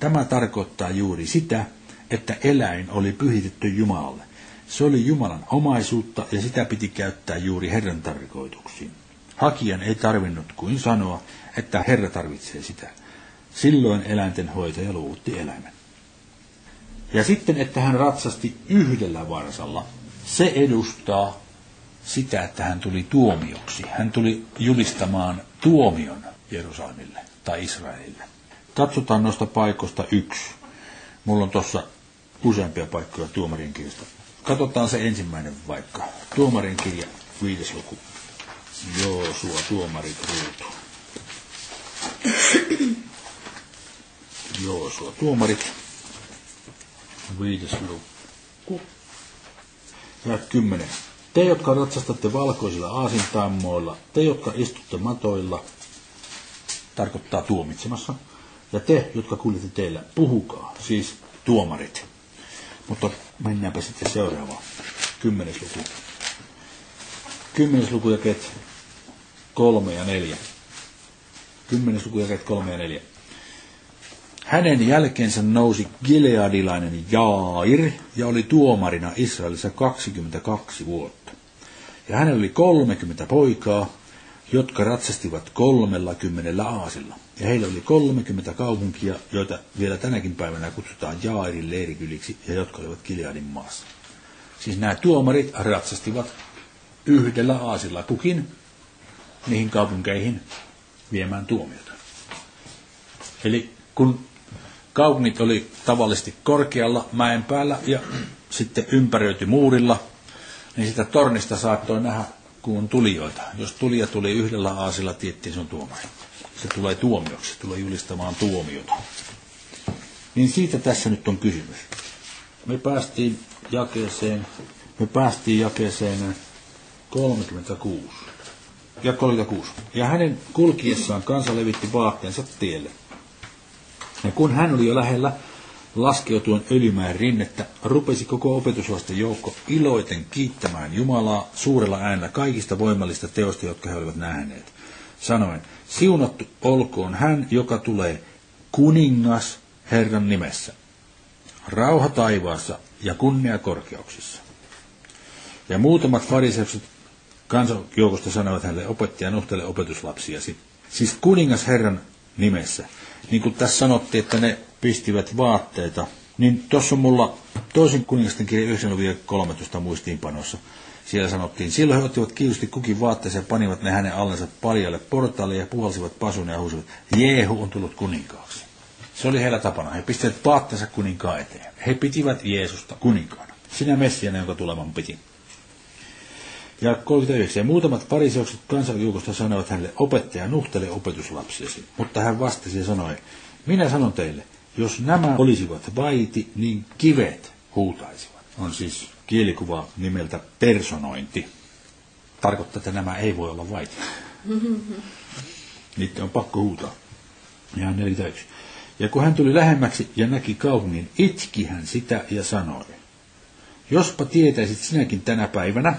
Tämä 0.00 0.24
tarkoittaa 0.24 0.90
juuri 0.90 1.26
sitä, 1.26 1.64
että 2.10 2.36
eläin 2.44 2.90
oli 2.90 3.12
pyhitetty 3.12 3.68
Jumalalle. 3.68 4.22
Se 4.68 4.84
oli 4.84 5.06
Jumalan 5.06 5.44
omaisuutta 5.50 6.26
ja 6.32 6.42
sitä 6.42 6.64
piti 6.64 6.88
käyttää 6.88 7.36
juuri 7.36 7.70
Herran 7.70 8.02
tarkoituksiin. 8.02 8.90
Hakijan 9.36 9.82
ei 9.82 9.94
tarvinnut 9.94 10.52
kuin 10.56 10.78
sanoa, 10.78 11.22
että 11.56 11.84
Herra 11.88 12.10
tarvitsee 12.10 12.62
sitä. 12.62 12.90
Silloin 13.54 14.02
eläinten 14.02 14.48
hoitaja 14.48 14.92
luutti 14.92 15.38
eläimen. 15.38 15.72
Ja 17.12 17.24
sitten, 17.24 17.56
että 17.56 17.80
hän 17.80 17.94
ratsasti 17.94 18.56
yhdellä 18.68 19.28
varsalla, 19.28 19.86
se 20.26 20.52
edustaa 20.56 21.45
sitä, 22.06 22.44
että 22.44 22.64
hän 22.64 22.80
tuli 22.80 23.06
tuomioksi. 23.10 23.82
Hän 23.98 24.12
tuli 24.12 24.46
julistamaan 24.58 25.42
tuomion 25.60 26.24
Jerusalemille 26.50 27.20
tai 27.44 27.64
Israelille. 27.64 28.24
Katsotaan 28.74 29.22
noista 29.22 29.46
paikoista 29.46 30.04
yksi. 30.12 30.50
Mulla 31.24 31.44
on 31.44 31.50
tuossa 31.50 31.82
useampia 32.44 32.86
paikkoja 32.86 33.28
tuomarin 33.28 33.72
kirjasta. 33.72 34.02
Katsotaan 34.42 34.88
se 34.88 35.06
ensimmäinen 35.06 35.56
vaikka. 35.68 36.04
Tuomarin 36.34 36.76
kirja, 36.76 37.06
viides 37.42 37.74
luku. 37.74 37.98
Joosua, 39.02 39.60
tuomarit, 39.68 40.16
ruutu. 40.28 40.74
Joosua, 44.64 45.12
tuomarit, 45.20 45.72
viides 47.40 47.76
luku. 47.88 48.80
Ja 50.26 50.38
kymmenen. 50.38 50.88
Te, 51.36 51.44
jotka 51.44 51.74
ratsastatte 51.74 52.32
valkoisilla 52.32 52.88
aasintammoilla, 52.88 53.96
te, 54.12 54.22
jotka 54.22 54.52
istutte 54.54 54.96
matoilla, 54.96 55.64
tarkoittaa 56.94 57.42
tuomitsemassa, 57.42 58.14
ja 58.72 58.80
te, 58.80 59.10
jotka 59.14 59.36
kuljette 59.36 59.68
teillä, 59.68 60.04
puhukaa, 60.14 60.74
siis 60.86 61.14
tuomarit. 61.44 62.04
Mutta 62.88 63.10
mennäänpä 63.44 63.80
sitten 63.80 64.10
seuraavaan. 64.10 64.62
Kymmenes 65.20 65.62
luku. 65.62 65.88
Kymmenes 67.54 67.90
luku 67.90 68.10
jakeet 68.10 68.52
kolme 69.54 69.94
ja 69.94 70.04
neljä. 70.04 70.36
Kymmenes 71.68 72.06
luku 72.06 72.18
jakeet 72.18 72.42
kolme 72.42 72.72
ja 72.72 72.78
neljä. 72.78 73.00
Hänen 74.46 74.88
jälkeensä 74.88 75.42
nousi 75.42 75.88
Gileadilainen 76.04 77.04
Jair 77.10 77.90
ja 78.16 78.26
oli 78.26 78.42
tuomarina 78.42 79.12
Israelissa 79.16 79.70
22 79.70 80.86
vuotta. 80.86 81.32
Ja 82.08 82.16
hänellä 82.16 82.38
oli 82.38 82.48
30 82.48 83.26
poikaa, 83.26 83.92
jotka 84.52 84.84
ratsastivat 84.84 85.50
kolmella 85.50 86.14
kymmenellä 86.14 86.64
aasilla. 86.68 87.14
Ja 87.40 87.46
heillä 87.46 87.66
oli 87.66 87.80
30 87.80 88.52
kaupunkia, 88.52 89.14
joita 89.32 89.58
vielä 89.78 89.96
tänäkin 89.96 90.34
päivänä 90.34 90.70
kutsutaan 90.70 91.16
Jairin 91.22 91.70
leirikyliksi 91.70 92.36
ja 92.48 92.54
jotka 92.54 92.78
olivat 92.78 93.02
Gileadin 93.04 93.44
maassa. 93.44 93.86
Siis 94.60 94.78
nämä 94.78 94.94
tuomarit 94.94 95.50
ratsastivat 95.54 96.26
yhdellä 97.06 97.56
aasilla 97.56 98.02
kukin 98.02 98.48
niihin 99.46 99.70
kaupunkeihin 99.70 100.40
viemään 101.12 101.46
tuomiota. 101.46 101.92
Eli 103.44 103.70
kun 103.94 104.25
kaupungit 104.96 105.40
oli 105.40 105.70
tavallisesti 105.86 106.34
korkealla 106.42 107.08
mäen 107.12 107.44
päällä 107.44 107.78
ja 107.86 108.00
sitten 108.50 108.86
ympäröity 108.92 109.46
muurilla, 109.46 110.00
niin 110.76 110.88
sitä 110.88 111.04
tornista 111.04 111.56
saattoi 111.56 112.00
nähdä 112.00 112.24
kuun 112.62 112.88
tulijoita. 112.88 113.42
Jos 113.58 113.72
tulija 113.72 114.06
tuli 114.06 114.30
yhdellä 114.32 114.72
aasilla, 114.72 115.14
tiettiin 115.14 115.52
se 115.54 115.60
on 115.60 115.66
tuomari. 115.68 116.02
Se 116.62 116.68
tulee 116.68 116.94
tuomioksi, 116.94 117.52
se 117.52 117.58
tulee 117.60 117.78
julistamaan 117.78 118.34
tuomiota. 118.34 118.92
Niin 120.34 120.48
siitä 120.48 120.78
tässä 120.78 121.10
nyt 121.10 121.28
on 121.28 121.36
kysymys. 121.38 121.76
Me 122.66 122.78
päästiin 122.78 123.38
jakeeseen, 123.70 124.46
me 124.98 125.06
päästiin 125.06 125.60
jakeeseen 125.60 126.36
36. 127.10 128.08
Ja 129.02 129.12
36. 129.12 129.70
Ja 129.94 130.06
hänen 130.06 130.38
kulkiessaan 130.52 131.22
kansa 131.22 131.56
levitti 131.56 131.92
vaatteensa 131.92 132.44
tielle. 132.58 132.90
Ja 134.24 134.30
kun 134.32 134.54
hän 134.54 134.74
oli 134.74 134.86
jo 134.86 134.94
lähellä 134.94 135.32
laskeutuen 135.96 136.64
öljymäen 136.70 137.16
rinnettä, 137.16 137.66
rupesi 137.84 138.24
koko 138.24 138.56
opetuslasten 138.56 139.18
joukko 139.18 139.54
iloiten 139.68 140.26
kiittämään 140.30 140.94
Jumalaa 140.94 141.48
suurella 141.54 141.98
äänellä 141.98 142.28
kaikista 142.28 142.78
voimallista 142.78 143.28
teosta, 143.28 143.66
jotka 143.66 143.90
he 143.90 143.96
olivat 143.96 144.16
nähneet. 144.16 144.72
Sanoen, 145.20 145.62
siunattu 145.88 146.44
olkoon 146.62 147.14
hän, 147.14 147.46
joka 147.50 147.78
tulee 147.78 148.22
kuningas 148.72 149.58
Herran 149.90 150.28
nimessä. 150.28 150.72
Rauha 151.68 152.08
taivaassa 152.08 152.78
ja 153.02 153.14
kunnia 153.14 153.58
korkeuksissa. 153.58 154.42
Ja 155.68 155.78
muutamat 155.78 156.22
fariseukset 156.22 156.82
kansanjoukosta 157.48 158.30
sanoivat 158.30 158.62
hänelle 158.62 158.86
opettaja 158.86 159.30
nuhtele 159.30 159.64
opetuslapsiasi. 159.64 160.56
Siis 160.90 161.16
kuningas 161.20 161.66
Herran 161.66 162.00
nimessä 162.36 162.86
niin 163.30 163.42
kuin 163.42 163.54
tässä 163.54 163.78
sanottiin, 163.78 164.24
että 164.24 164.40
ne 164.40 164.58
pistivät 164.80 165.36
vaatteita, 165.36 166.06
niin 166.38 166.64
tuossa 166.68 166.94
on 166.94 166.98
mulla 166.98 167.34
toisen 167.74 168.04
kuningasten 168.04 168.46
kirja 168.46 168.76
9.13 168.76 169.80
muistiinpanossa. 169.80 170.58
Siellä 171.06 171.28
sanottiin, 171.28 171.72
silloin 171.72 172.00
he 172.00 172.06
ottivat 172.06 172.32
kiirusti 172.32 172.66
kukin 172.66 173.00
vaatteeseen 173.00 173.42
ja 173.42 173.46
panivat 173.48 173.82
ne 173.82 173.90
hänen 173.90 174.14
allensa 174.14 174.46
paljalle 174.60 174.98
portaalle 174.98 175.56
ja 175.56 175.66
puhalsivat 175.66 176.18
pasun 176.18 176.48
ja 176.48 176.58
huusivat, 176.58 176.84
Jeehu 177.16 177.62
on 177.62 177.70
tullut 177.70 177.94
kuninkaaksi. 177.94 178.64
Se 179.14 179.28
oli 179.28 179.40
heillä 179.40 179.58
tapana. 179.58 179.90
He 179.90 180.02
pistivät 180.02 180.44
vaatteensa 180.44 180.86
kuninkaan 180.86 181.40
eteen. 181.40 181.66
He 181.86 181.94
pitivät 181.94 182.44
Jeesusta 182.44 182.94
kuninkaana. 183.00 183.54
Sinä 183.72 183.96
Messiana, 183.96 184.38
jonka 184.38 184.54
tuleman 184.54 184.92
piti. 184.92 185.18
Ja 186.80 186.94
39. 186.94 187.60
Ja 187.60 187.64
muutamat 187.64 188.08
pariseukset 188.08 188.60
kansanjuukosta 188.68 189.34
sanoivat 189.34 189.68
hänelle, 189.68 189.92
opettaja 189.96 190.48
nuhtele 190.48 190.90
opetuslapsiasi. 190.90 191.84
Mutta 191.96 192.20
hän 192.20 192.40
vastasi 192.40 192.78
ja 192.78 192.84
sanoi, 192.84 193.16
minä 193.66 193.88
sanon 193.88 194.12
teille, 194.12 194.42
jos 194.76 195.00
nämä 195.00 195.36
olisivat 195.38 195.96
vaiti, 195.96 196.50
niin 196.56 196.84
kivet 196.98 197.52
huutaisivat. 197.76 198.42
On 198.58 198.74
siis 198.74 199.08
kielikuva 199.26 199.88
nimeltä 199.96 200.40
personointi. 200.58 201.46
Tarkoittaa, 202.40 202.80
että 202.80 202.92
nämä 202.92 203.16
ei 203.16 203.36
voi 203.36 203.50
olla 203.50 203.70
vaiti. 203.70 203.96
Niitä 205.96 206.22
on 206.22 206.30
pakko 206.30 206.60
huutaa. 206.60 206.94
Ja 207.76 207.90
41. 207.90 208.44
Ja 208.98 209.08
kun 209.08 209.24
hän 209.24 209.34
tuli 209.34 209.54
lähemmäksi 209.54 210.10
ja 210.16 210.26
näki 210.26 210.54
kaupungin, 210.54 211.10
itki 211.18 211.64
hän 211.64 211.86
sitä 211.86 212.24
ja 212.30 212.44
sanoi, 212.44 212.84
jospa 213.90 214.24
tietäisit 214.24 214.78
sinäkin 214.78 215.20
tänä 215.20 215.48
päivänä, 215.48 215.94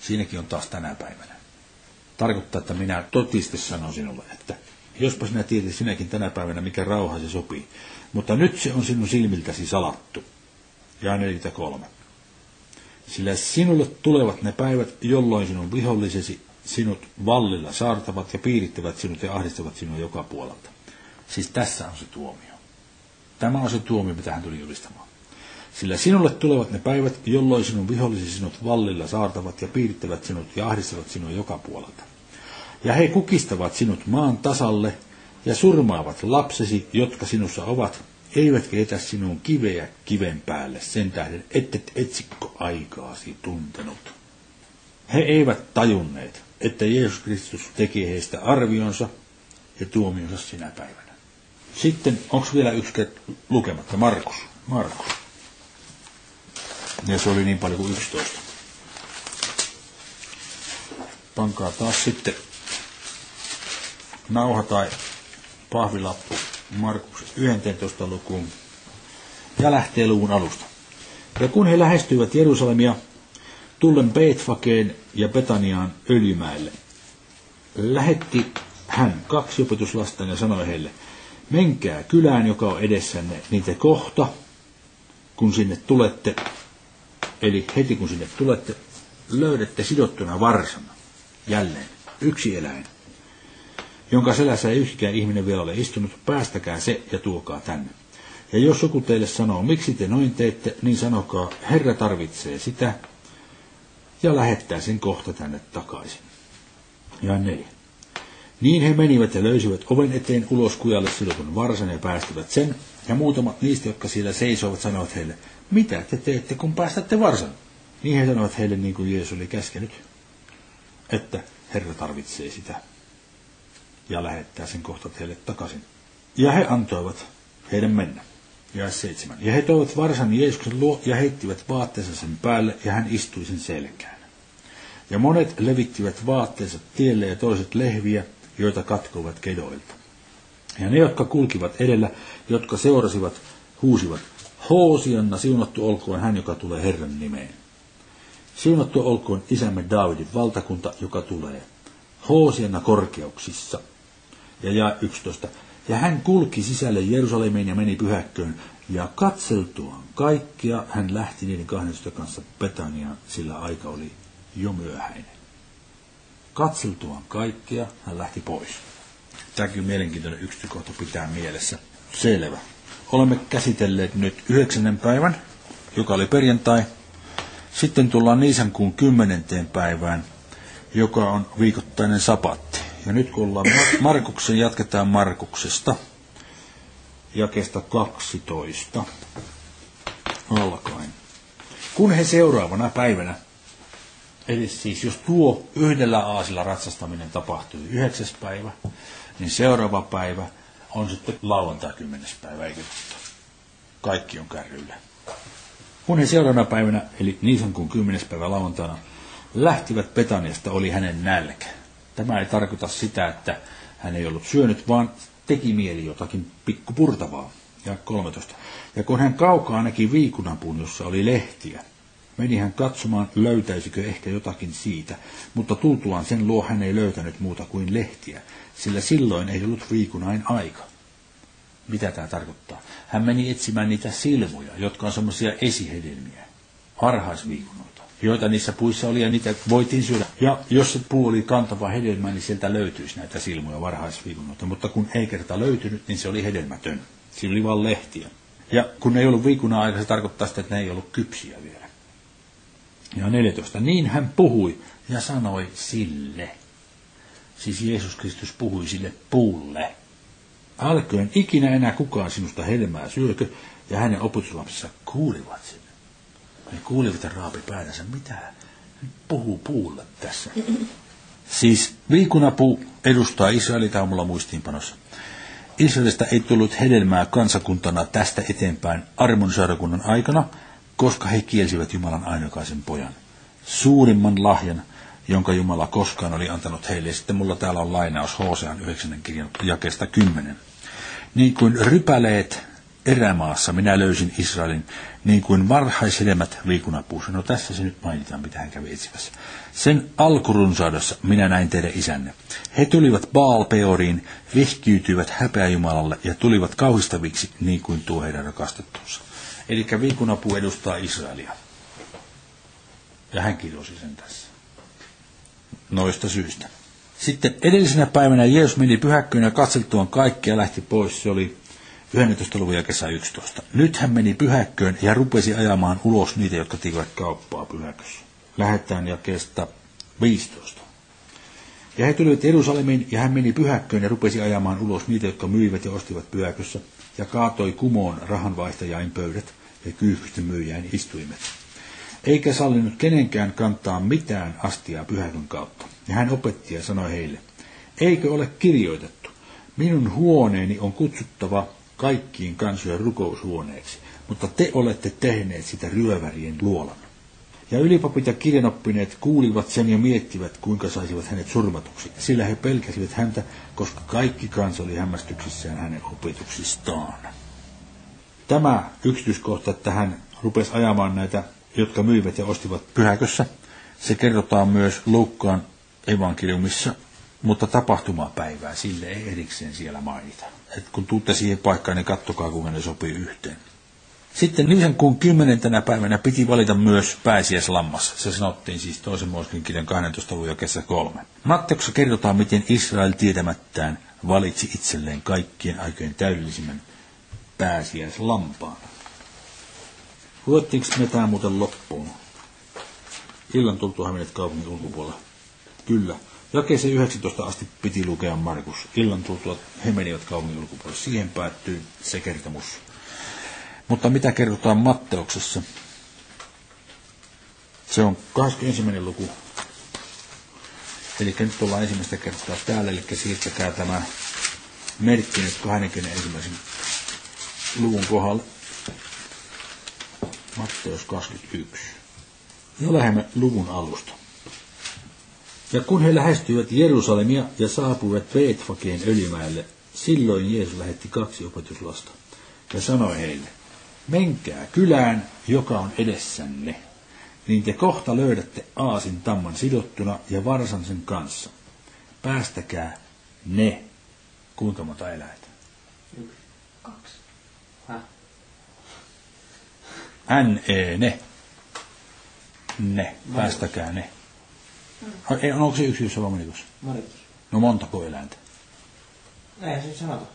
Siinäkin 0.00 0.38
on 0.38 0.46
taas 0.46 0.66
tänä 0.66 0.94
päivänä. 0.94 1.34
Tarkoittaa, 2.16 2.60
että 2.60 2.74
minä 2.74 3.04
totisesti 3.10 3.58
sanon 3.58 3.94
sinulle, 3.94 4.22
että 4.32 4.54
jospa 5.00 5.26
sinä 5.26 5.42
tiedät 5.42 5.74
sinäkin 5.74 6.08
tänä 6.08 6.30
päivänä, 6.30 6.60
mikä 6.60 6.84
rauha 6.84 7.18
se 7.18 7.28
sopii. 7.28 7.68
Mutta 8.12 8.36
nyt 8.36 8.58
se 8.60 8.72
on 8.72 8.84
sinun 8.84 9.08
silmiltäsi 9.08 9.66
salattu. 9.66 10.24
Ja 11.02 11.16
43. 11.16 11.86
Sillä 13.06 13.34
sinulle 13.36 13.86
tulevat 13.86 14.42
ne 14.42 14.52
päivät, 14.52 14.88
jolloin 15.04 15.46
sinun 15.46 15.72
vihollisesi, 15.72 16.40
sinut 16.64 16.98
vallilla 17.26 17.72
saartavat 17.72 18.32
ja 18.32 18.38
piirittävät 18.38 18.98
sinut 18.98 19.22
ja 19.22 19.34
ahdistavat 19.34 19.76
sinua 19.76 19.98
joka 19.98 20.22
puolelta. 20.22 20.70
Siis 21.28 21.48
tässä 21.50 21.88
on 21.88 21.96
se 21.96 22.04
tuomio. 22.04 22.54
Tämä 23.38 23.58
on 23.60 23.70
se 23.70 23.78
tuomio, 23.78 24.14
mitä 24.14 24.32
hän 24.34 24.42
tuli 24.42 24.60
julistamaan. 24.60 25.07
Sillä 25.80 25.96
sinulle 25.96 26.30
tulevat 26.30 26.70
ne 26.70 26.78
päivät, 26.78 27.14
jolloin 27.26 27.64
sinun 27.64 27.88
vihollisi 27.88 28.30
sinut 28.30 28.64
vallilla 28.64 29.06
saartavat 29.06 29.62
ja 29.62 29.68
piirittävät 29.68 30.24
sinut 30.24 30.46
ja 30.56 30.68
ahdistavat 30.68 31.10
sinua 31.10 31.30
joka 31.30 31.58
puolelta. 31.58 32.02
Ja 32.84 32.92
he 32.92 33.08
kukistavat 33.08 33.74
sinut 33.74 34.06
maan 34.06 34.36
tasalle 34.36 34.94
ja 35.44 35.54
surmaavat 35.54 36.22
lapsesi, 36.22 36.88
jotka 36.92 37.26
sinussa 37.26 37.64
ovat, 37.64 38.02
eivätkä 38.36 38.76
etä 38.76 38.98
sinun 38.98 39.40
kiveä 39.40 39.88
kiven 40.04 40.42
päälle 40.46 40.80
sen 40.80 41.10
tähden, 41.10 41.44
ettet 41.50 41.92
etsikko 41.94 42.52
aikaasi 42.58 43.36
tuntenut. 43.42 44.12
He 45.14 45.20
eivät 45.20 45.74
tajunneet, 45.74 46.42
että 46.60 46.84
Jeesus 46.84 47.18
Kristus 47.18 47.62
teki 47.76 48.06
heistä 48.06 48.40
arvionsa 48.40 49.08
ja 49.80 49.86
tuomionsa 49.86 50.36
sinä 50.36 50.72
päivänä. 50.76 51.12
Sitten, 51.74 52.18
onko 52.30 52.48
vielä 52.54 52.70
yksi 52.70 52.92
lukematta? 53.48 53.96
Markus. 53.96 54.36
Markus. 54.66 55.27
Ja 57.06 57.18
se 57.18 57.30
oli 57.30 57.44
niin 57.44 57.58
paljon 57.58 57.80
kuin 57.80 57.92
11. 57.92 58.40
Pankaa 61.34 61.70
taas 61.70 62.04
sitten 62.04 62.34
nauha 64.28 64.62
tai 64.62 64.88
pahvilappu 65.72 66.34
Markus 66.76 67.24
11 67.36 68.06
lukuun 68.06 68.48
ja 69.58 69.70
lähtee 69.70 70.06
luvun 70.06 70.30
alusta. 70.30 70.64
Ja 71.40 71.48
kun 71.48 71.66
he 71.66 71.78
lähestyivät 71.78 72.34
Jerusalemia, 72.34 72.94
tullen 73.78 74.10
Beetfakeen 74.10 74.96
ja 75.14 75.28
Betaniaan 75.28 75.92
Öljymäelle, 76.10 76.72
lähetti 77.76 78.46
hän 78.88 79.24
kaksi 79.28 79.62
opetuslasta 79.62 80.24
ja 80.24 80.36
sanoi 80.36 80.66
heille, 80.66 80.90
menkää 81.50 82.02
kylään, 82.02 82.46
joka 82.46 82.66
on 82.68 82.80
edessänne, 82.80 83.40
te 83.64 83.74
kohta, 83.74 84.28
kun 85.36 85.52
sinne 85.52 85.76
tulette, 85.76 86.36
eli 87.42 87.66
heti 87.76 87.96
kun 87.96 88.08
sinne 88.08 88.28
tulette, 88.38 88.74
löydätte 89.30 89.84
sidottuna 89.84 90.40
varsana, 90.40 90.92
jälleen, 91.46 91.86
yksi 92.20 92.56
eläin, 92.56 92.84
jonka 94.12 94.34
selässä 94.34 94.70
ei 94.70 94.78
yksikään 94.78 95.14
ihminen 95.14 95.46
vielä 95.46 95.62
ole 95.62 95.74
istunut, 95.74 96.10
päästäkää 96.26 96.80
se 96.80 97.02
ja 97.12 97.18
tuokaa 97.18 97.60
tänne. 97.60 97.90
Ja 98.52 98.58
jos 98.58 98.82
joku 98.82 99.00
teille 99.00 99.26
sanoo, 99.26 99.62
miksi 99.62 99.94
te 99.94 100.08
noin 100.08 100.34
teette, 100.34 100.76
niin 100.82 100.96
sanokaa, 100.96 101.50
Herra 101.70 101.94
tarvitsee 101.94 102.58
sitä, 102.58 102.94
ja 104.22 104.36
lähettää 104.36 104.80
sen 104.80 105.00
kohta 105.00 105.32
tänne 105.32 105.60
takaisin. 105.72 106.20
Ja 107.22 107.38
neljä. 107.38 107.77
Niin 108.60 108.82
he 108.82 108.94
menivät 108.94 109.34
ja 109.34 109.42
löysivät 109.42 109.80
oven 109.90 110.12
eteen 110.12 110.46
ulos 110.50 110.76
kujalle 110.76 111.10
sidotun 111.10 111.54
varsan 111.54 111.88
ja 111.88 111.98
päästivät 111.98 112.50
sen, 112.50 112.74
ja 113.08 113.14
muutamat 113.14 113.62
niistä, 113.62 113.88
jotka 113.88 114.08
siellä 114.08 114.32
seisoivat, 114.32 114.80
sanoivat 114.80 115.16
heille, 115.16 115.34
mitä 115.70 116.02
te 116.10 116.16
teette, 116.16 116.54
kun 116.54 116.74
päästätte 116.74 117.20
varsan? 117.20 117.50
Niin 118.02 118.18
he 118.18 118.26
sanoivat 118.26 118.58
heille 118.58 118.76
niin 118.76 118.94
kuin 118.94 119.12
Jeesus 119.12 119.32
oli 119.32 119.46
käskenyt, 119.46 119.90
että 121.10 121.40
Herra 121.74 121.94
tarvitsee 121.94 122.50
sitä 122.50 122.80
ja 124.08 124.22
lähettää 124.22 124.66
sen 124.66 124.82
kohta 124.82 125.10
heille 125.18 125.36
takaisin. 125.46 125.84
Ja 126.36 126.52
he 126.52 126.66
antoivat 126.68 127.26
heidän 127.72 127.90
mennä. 127.90 128.22
Ja 128.74 128.90
seitsemän. 128.90 129.38
Ja 129.40 129.52
he 129.52 129.62
toivat 129.62 129.96
varsan 129.96 130.34
Jeesuksen 130.34 130.80
luo 130.80 131.00
ja 131.06 131.16
heittivät 131.16 131.64
vaatteensa 131.68 132.16
sen 132.16 132.38
päälle 132.42 132.74
ja 132.84 132.92
hän 132.92 133.06
istui 133.10 133.44
sen 133.44 133.60
selkään. 133.60 134.18
Ja 135.10 135.18
monet 135.18 135.60
levittivät 135.60 136.26
vaatteensa 136.26 136.78
tielle 136.96 137.26
ja 137.26 137.36
toiset 137.36 137.74
lehviä, 137.74 138.24
joita 138.58 138.82
katkoivat 138.82 139.38
kedoilta. 139.38 139.94
Ja 140.80 140.90
ne, 140.90 140.98
jotka 140.98 141.24
kulkivat 141.24 141.80
edellä, 141.80 142.10
jotka 142.48 142.76
seurasivat, 142.76 143.32
huusivat, 143.82 144.20
Hoosianna, 144.70 145.38
siunattu 145.38 145.88
olkoon 145.88 146.20
hän, 146.20 146.36
joka 146.36 146.54
tulee 146.54 146.82
Herran 146.82 147.20
nimeen. 147.20 147.48
Siunattu 148.56 149.08
olkoon 149.08 149.42
isämme 149.50 149.84
Davidin 149.90 150.28
valtakunta, 150.34 150.92
joka 151.00 151.22
tulee. 151.22 151.62
Hoosianna 152.28 152.80
korkeuksissa. 152.80 153.80
Ja 154.62 154.72
ja 154.72 154.96
11. 155.02 155.48
Ja 155.88 155.96
hän 155.96 156.20
kulki 156.20 156.62
sisälle 156.62 157.00
Jerusalemiin 157.00 157.68
ja 157.68 157.74
meni 157.74 157.96
pyhäkköön, 157.96 158.54
ja 158.90 159.08
katseltuaan 159.14 160.02
kaikkia 160.14 160.84
hän 160.88 161.14
lähti 161.14 161.46
niiden 161.46 161.66
12 161.66 162.10
kanssa 162.10 162.42
Betaniaan, 162.58 163.18
sillä 163.28 163.58
aika 163.58 163.88
oli 163.88 164.12
jo 164.56 164.72
myöhäinen. 164.72 165.37
Katseltuaan 166.58 167.22
kaikkia 167.28 167.86
hän 168.06 168.18
lähti 168.18 168.40
pois. 168.40 168.68
Tämäkin 169.56 169.84
mielenkiintoinen 169.84 170.40
yksityiskohta 170.40 170.92
pitää 170.98 171.26
mielessä. 171.26 171.78
Selvä. 172.12 172.58
Olemme 173.12 173.36
käsitelleet 173.50 174.14
nyt 174.14 174.44
yhdeksännen 174.48 174.98
päivän, 174.98 175.36
joka 175.96 176.14
oli 176.14 176.26
perjantai. 176.26 176.82
Sitten 177.72 178.10
tullaan 178.10 178.40
Niisan 178.40 178.70
kuun 178.70 178.92
kymmenenteen 178.92 179.66
päivään, 179.66 180.24
joka 180.94 181.30
on 181.30 181.46
viikoittainen 181.60 182.20
sapatti. 182.20 182.78
Ja 183.06 183.12
nyt 183.12 183.30
kun 183.30 183.48
ollaan 183.48 183.66
Markuksen, 184.00 184.58
jatketaan 184.58 185.08
Markuksesta 185.08 185.94
jakesta 187.34 187.80
12 187.80 189.04
alkaen. 190.50 191.12
Kun 191.94 192.10
he 192.12 192.24
seuraavana 192.24 192.88
päivänä, 192.88 193.34
eli 194.48 194.68
siis 194.68 195.04
jos 195.04 195.16
tuo 195.16 195.68
yhdellä 195.76 196.18
aasilla 196.18 196.62
ratsastaminen 196.62 197.30
tapahtui 197.30 197.80
yhdeksäs 197.90 198.34
päivä, 198.40 198.70
niin 199.38 199.50
seuraava 199.50 200.02
päivä 200.02 200.46
on 200.94 201.10
sitten 201.10 201.38
lauantai 201.42 201.92
kymmenes 201.96 202.34
päivä, 202.42 202.66
eikö 202.66 202.80
Kaikki 204.00 204.38
on 204.38 204.48
kärryillä. 204.48 204.94
Kun 206.06 206.18
he 206.18 206.26
seuraavana 206.26 206.64
päivänä, 206.64 207.02
eli 207.20 207.38
niin 207.42 207.72
kuin 207.72 207.88
kymmenes 207.88 208.24
päivä 208.24 208.50
lauantaina, 208.50 208.98
lähtivät 209.54 210.14
Petaniasta, 210.14 210.72
oli 210.72 210.90
hänen 210.90 211.24
nälkä. 211.24 211.66
Tämä 212.16 212.40
ei 212.40 212.46
tarkoita 212.46 212.88
sitä, 212.88 213.28
että 213.28 213.56
hän 213.98 214.16
ei 214.16 214.26
ollut 214.26 214.46
syönyt, 214.46 214.88
vaan 214.88 215.10
teki 215.46 215.72
mieli 215.72 216.04
jotakin 216.04 216.50
pikkupurtavaa. 216.64 217.50
Ja 217.86 217.96
13. 218.04 218.54
Ja 218.96 219.02
kun 219.02 219.20
hän 219.20 219.34
kaukaa 219.34 219.82
näki 219.82 220.12
viikunapuun, 220.12 220.80
jossa 220.80 221.06
oli 221.06 221.26
lehtiä, 221.26 221.84
meni 222.38 222.56
hän 222.56 222.72
katsomaan, 222.72 223.30
löytäisikö 223.34 224.04
ehkä 224.04 224.30
jotakin 224.30 224.72
siitä, 224.72 225.16
mutta 225.54 225.74
tultuaan 225.74 226.24
sen 226.24 226.46
luo 226.46 226.62
hän 226.62 226.82
ei 226.82 226.94
löytänyt 226.94 227.40
muuta 227.40 227.64
kuin 227.64 227.94
lehtiä, 227.94 228.42
sillä 228.76 229.00
silloin 229.00 229.48
ei 229.48 229.64
ollut 229.64 229.90
viikunain 229.90 230.42
aika. 230.44 230.82
Mitä 231.88 232.10
tämä 232.10 232.26
tarkoittaa? 232.26 232.80
Hän 233.08 233.22
meni 233.22 233.50
etsimään 233.50 233.88
niitä 233.88 234.10
silmuja, 234.10 234.72
jotka 234.76 235.06
on 235.06 235.12
semmoisia 235.12 235.52
esihedelmiä, 235.60 236.44
varhaisviikunoita 237.02 237.88
joita 238.22 238.48
niissä 238.48 238.72
puissa 238.72 239.08
oli 239.08 239.22
ja 239.22 239.30
niitä 239.30 239.54
voitiin 239.68 240.02
syödä. 240.02 240.26
Ja 240.40 240.58
jos 240.70 240.92
se 240.92 241.00
puu 241.08 241.26
oli 241.26 241.42
kantava 241.42 241.88
hedelmä, 241.88 242.30
niin 242.30 242.42
sieltä 242.42 242.72
löytyisi 242.72 243.18
näitä 243.18 243.38
silmuja 243.38 243.80
varhaisviikunoita. 243.80 244.66
Mutta 244.66 244.88
kun 244.88 245.08
ei 245.14 245.26
kerta 245.26 245.58
löytynyt, 245.58 246.02
niin 246.08 246.18
se 246.18 246.28
oli 246.28 246.44
hedelmätön. 246.44 247.00
Siinä 247.30 247.52
oli 247.52 247.64
vain 247.64 247.82
lehtiä. 247.82 248.28
Ja 248.72 248.84
kun 249.00 249.16
ei 249.16 249.26
ollut 249.26 249.44
viikuna 249.44 249.80
aika, 249.80 249.98
se 249.98 250.04
tarkoittaa 250.04 250.48
sitä, 250.48 250.60
että 250.60 250.74
ne 250.74 250.80
ei 250.80 250.90
ollut 250.90 251.08
kypsiä 251.12 251.56
vielä. 251.62 251.67
Ja 253.16 253.30
14. 253.30 253.80
Niin 253.80 254.06
hän 254.06 254.32
puhui 254.36 254.78
ja 255.08 255.20
sanoi 255.20 255.68
sille. 255.74 256.50
Siis 257.58 257.80
Jeesus 257.80 258.16
Kristus 258.16 258.52
puhui 258.52 258.86
sille 258.86 259.12
puulle. 259.30 259.94
Alkoen 260.78 261.30
ikinä 261.34 261.70
enää 261.70 261.92
kukaan 261.92 262.30
sinusta 262.30 262.64
hedelmää 262.64 263.08
syökö, 263.08 263.46
ja 263.90 263.98
hänen 263.98 264.20
opetuslapsensa 264.20 264.88
kuulivat 265.04 265.64
sen. 265.64 265.78
Ne 266.72 266.78
kuulivat 266.84 267.22
ja 267.22 267.30
raapi 267.36 267.58
päätänsä, 267.68 268.04
mitä 268.14 268.34
puhuu 269.28 269.58
puulle 269.58 270.02
tässä. 270.20 270.50
Siis 271.50 271.94
viikunapuu 272.10 272.84
edustaa 273.04 273.48
Israelin 273.48 273.90
mulla 274.06 274.24
muistiinpanossa. 274.24 274.96
Israelista 275.78 276.24
ei 276.24 276.40
tullut 276.40 276.80
hedelmää 276.80 277.26
kansakuntana 277.26 278.04
tästä 278.04 278.42
eteenpäin 278.50 279.02
armon 279.16 279.50
aikana, 280.04 280.48
koska 280.98 281.28
he 281.28 281.42
kielsivät 281.42 281.92
Jumalan 281.92 282.24
ainokaisen 282.24 282.82
pojan. 282.82 283.14
Suurimman 283.66 284.42
lahjan, 284.42 284.82
jonka 285.28 285.52
Jumala 285.52 285.86
koskaan 285.86 286.34
oli 286.34 286.48
antanut 286.48 286.88
heille. 286.88 287.12
Sitten 287.12 287.36
mulla 287.36 287.56
täällä 287.56 287.80
on 287.80 287.92
lainaus 287.92 288.38
Hosean 288.38 288.80
9. 288.80 289.20
kirjan 289.22 289.50
jakesta 289.62 290.06
10. 290.06 290.56
Niin 291.34 291.54
kuin 291.54 291.86
rypäleet 291.86 292.62
erämaassa 293.06 293.72
minä 293.72 293.98
löysin 293.98 294.34
Israelin, 294.38 294.86
niin 295.24 295.40
kuin 295.40 295.68
varhaishedelmät 295.68 296.58
viikunapuussa. 296.66 297.32
No 297.32 297.42
tässä 297.42 297.74
se 297.74 297.82
nyt 297.82 298.02
mainitaan, 298.04 298.40
mitä 298.40 298.58
hän 298.58 298.70
kävi 298.70 298.92
etsimässä. 298.92 299.32
Sen 299.72 300.10
alkurunsaudessa 300.16 301.16
minä 301.22 301.48
näin 301.48 301.68
teidän 301.68 301.92
isänne. 301.94 302.34
He 302.78 302.84
tulivat 302.84 303.28
Baal 303.32 303.64
Peoriin, 303.64 304.26
vihkiytyivät 304.54 305.30
häpeäjumalalle 305.30 306.18
ja 306.24 306.34
tulivat 306.34 306.74
kauhistaviksi 306.74 307.50
niin 307.60 307.80
kuin 307.80 308.00
tuo 308.00 308.22
heidän 308.22 308.44
rakastettunsa. 308.44 309.27
Eli 309.68 309.86
viikunapuu 310.00 310.56
edustaa 310.56 310.96
Israelia. 310.96 311.52
Ja 313.32 313.42
hän 313.42 313.56
kirjoisi 313.56 313.92
sen 314.00 314.16
tässä. 314.16 314.46
noista 315.90 316.28
syistä. 316.28 316.68
Sitten 317.18 317.54
edellisenä 317.62 318.06
päivänä 318.06 318.44
Jeesus 318.44 318.76
meni 318.76 318.96
pyhäkköön 318.96 319.44
ja 319.44 319.50
katseltuaan 319.50 320.08
kaikkea 320.08 320.56
lähti 320.56 320.80
pois. 320.80 321.22
Se 321.22 321.30
oli 321.30 321.56
11. 322.14 322.58
luvun 322.58 322.74
ja 322.74 322.82
kesä 322.82 323.08
11. 323.08 323.62
Nyt 323.74 323.96
hän 323.96 324.10
meni 324.10 324.34
pyhäkköön 324.34 324.98
ja 325.02 325.14
rupesi 325.14 325.54
ajamaan 325.54 326.00
ulos 326.04 326.36
niitä, 326.36 326.56
jotka 326.56 326.76
tekivät 326.76 327.08
kauppaa 327.14 327.64
pyhäkössä. 327.64 328.20
Lähetään 328.56 329.08
jakeesta 329.08 329.66
15. 330.20 330.80
Ja 331.98 332.06
he 332.06 332.12
tulivat 332.12 332.44
Jerusalemiin 332.44 333.08
ja 333.10 333.20
hän 333.20 333.32
meni 333.32 333.52
pyhäkköön 333.52 334.02
ja 334.02 334.08
rupesi 334.08 334.40
ajamaan 334.40 334.80
ulos 334.80 335.08
niitä, 335.08 335.26
jotka 335.26 335.46
myivät 335.46 335.84
ja 335.84 335.90
ostivat 335.90 336.30
pyhäkössä 336.30 336.80
ja 337.18 337.24
kaatoi 337.24 337.72
kumoon 337.72 338.18
rahanvaihtajain 338.28 339.10
pöydät 339.10 339.54
ja 339.86 339.92
kyyhkysten 339.92 340.44
myyjäin 340.44 340.88
istuimet. 340.92 341.38
Eikä 342.24 342.52
sallinut 342.52 342.94
kenenkään 342.98 343.52
kantaa 343.52 344.00
mitään 344.00 344.54
astiaa 344.62 345.04
pyhäkön 345.04 345.48
kautta. 345.48 345.86
Ja 346.08 346.14
hän 346.14 346.30
opetti 346.30 346.74
ja 346.74 346.82
sanoi 346.82 347.10
heille, 347.10 347.38
eikö 348.00 348.32
ole 348.32 348.46
kirjoitettu, 348.58 349.30
minun 349.76 350.14
huoneeni 350.14 350.78
on 350.78 350.92
kutsuttava 350.92 351.68
kaikkiin 351.96 352.56
kansojen 352.56 353.00
rukoushuoneeksi, 353.00 353.98
mutta 354.28 354.48
te 354.48 354.70
olette 354.74 355.10
tehneet 355.20 355.64
sitä 355.64 355.88
ryövärien 355.88 356.56
luolan. 356.62 357.07
Ja 357.70 357.78
ylipapit 357.78 358.26
ja 358.26 358.32
kirjanoppineet 358.32 359.16
kuulivat 359.20 359.68
sen 359.68 359.88
ja 359.88 359.98
miettivät, 359.98 360.56
kuinka 360.60 360.88
saisivat 360.88 361.24
hänet 361.26 361.48
surmatuksi, 361.48 362.12
sillä 362.18 362.44
he 362.44 362.54
pelkäsivät 362.56 363.12
häntä, 363.12 363.42
koska 363.74 364.00
kaikki 364.06 364.48
kansa 364.48 364.82
oli 364.82 364.96
hämmästyksissään 364.96 365.76
hänen 365.78 366.00
opetuksistaan. 366.12 367.14
Tämä 368.48 368.90
yksityiskohta, 369.04 369.70
että 369.70 369.90
hän 369.90 370.22
rupesi 370.42 370.70
ajamaan 370.72 371.14
näitä, 371.14 371.44
jotka 371.76 372.02
myivät 372.02 372.38
ja 372.38 372.44
ostivat 372.44 372.94
pyhäkössä, 372.94 373.46
se 374.00 374.14
kerrotaan 374.14 374.68
myös 374.68 375.02
Lukkaan 375.06 375.62
evankeliumissa, 376.06 376.94
mutta 377.42 377.66
tapahtumapäivää 377.66 378.74
sille 378.74 379.06
ei 379.06 379.28
erikseen 379.32 379.74
siellä 379.74 380.00
mainita. 380.00 380.44
Et 380.78 380.84
kun 380.92 381.06
tuutte 381.06 381.34
siihen 381.34 381.58
paikkaan, 381.58 381.96
niin 381.96 382.04
kattokaa, 382.04 382.50
kuinka 382.50 382.70
ne 382.70 382.80
sopii 382.82 383.12
yhteen. 383.12 383.56
Sitten 384.38 384.66
niiden 384.66 384.94
kuun 384.94 385.18
kymmenentenä 385.18 385.82
päivänä 385.82 386.18
piti 386.18 386.48
valita 386.48 386.74
myös 386.74 387.16
pääsiäislammas. 387.24 388.14
Se 388.16 388.32
sanottiin 388.32 388.78
siis 388.78 388.98
toisen 389.00 389.28
Mooskin 389.28 389.62
kirjan 389.62 389.86
12. 389.86 390.34
luvun 390.34 390.56
kesä 390.56 390.82
kolme. 390.82 391.20
Matteuksessa 391.44 391.92
kerrotaan, 391.92 392.36
miten 392.36 392.64
Israel 392.68 393.12
tietämättään 393.12 393.98
valitsi 394.28 394.66
itselleen 394.74 395.22
kaikkien 395.22 395.80
aikojen 395.80 396.14
täydellisimmän 396.14 396.82
pääsiäislampaan. 397.58 398.76
Luettiinko 400.46 400.86
me 400.98 401.06
tämä 401.06 401.26
muuten 401.26 401.58
loppuun? 401.58 402.08
Illan 403.54 403.78
tultua 403.78 404.12
menet 404.12 404.30
kaupungin 404.30 404.68
ulkopuolella. 404.68 405.18
Kyllä. 405.86 406.14
Jakeeseen 406.52 406.94
19 406.94 407.44
asti 407.44 407.68
piti 407.82 408.06
lukea 408.06 408.36
Markus. 408.36 408.76
Illan 408.96 409.22
tultua 409.24 409.56
he 409.84 409.90
menivät 409.92 410.24
kaupungin 410.24 410.58
ulkopuolelle. 410.58 410.96
Siihen 411.02 411.28
päättyy 411.28 411.82
se 412.02 412.20
kertomus. 412.20 412.64
Mutta 413.88 414.10
mitä 414.10 414.32
kerrotaan 414.32 414.76
Matteuksessa? 414.76 415.62
Se 417.90 418.02
on 418.02 418.16
21. 418.34 419.00
luku. 419.00 419.28
Eli 421.20 421.34
nyt 421.38 421.62
ollaan 421.62 421.82
ensimmäistä 421.82 422.16
kertaa 422.16 422.56
täällä, 422.66 422.90
eli 422.90 423.04
siirtäkää 423.14 423.70
tämä 423.70 424.02
merkki 425.00 425.40
nyt 425.40 425.58
21. 425.62 426.28
luvun 427.80 428.06
kohdalle. 428.10 428.42
Matteus 430.56 431.04
21. 431.04 431.82
Ja 432.80 432.92
lähdemme 432.92 433.24
luvun 433.34 433.68
alusta. 433.68 434.12
Ja 435.72 435.80
kun 435.80 436.02
he 436.02 436.14
lähestyivät 436.14 436.72
Jerusalemia 436.72 437.44
ja 437.58 437.68
saapuivat 437.68 438.32
Beetfakeen 438.32 439.00
öljymäelle, 439.06 439.64
silloin 439.94 440.54
Jeesus 440.54 440.78
lähetti 440.78 441.08
kaksi 441.08 441.44
opetuslasta 441.44 442.10
ja 442.74 442.80
sanoi 442.80 443.16
heille, 443.16 443.48
menkää 444.08 444.66
kylään, 444.72 445.26
joka 445.48 445.78
on 445.78 445.92
edessänne, 445.98 446.80
niin 447.46 447.62
te 447.62 447.72
kohta 447.72 448.16
löydätte 448.16 448.64
aasin 448.76 449.22
tamman 449.22 449.56
sidottuna 449.56 450.18
ja 450.30 450.44
varsan 450.44 450.84
sen 450.84 451.02
kanssa. 451.04 451.50
Päästäkää 452.22 452.98
ne. 453.46 453.82
Kuinka 454.56 454.84
monta 454.84 455.12
eläintä? 455.12 455.46
Yksi. 456.20 456.36
Kaksi. 456.82 457.14
Häh? 457.88 458.02
N-E, 460.42 460.98
ne. 460.98 461.18
Ne. 462.78 463.16
Päästäkää 463.34 463.92
ne. 463.92 464.10
Ei, 465.42 465.52
onko 465.52 465.76
se 465.76 465.84
yksi 465.84 466.18
monitus? 466.20 466.64
Maritus. 466.82 467.14
No 467.52 467.60
montako 467.60 468.04
eläintä? 468.04 468.36
Eihän 469.62 469.82
se 469.82 469.98
sanota. 469.98 470.26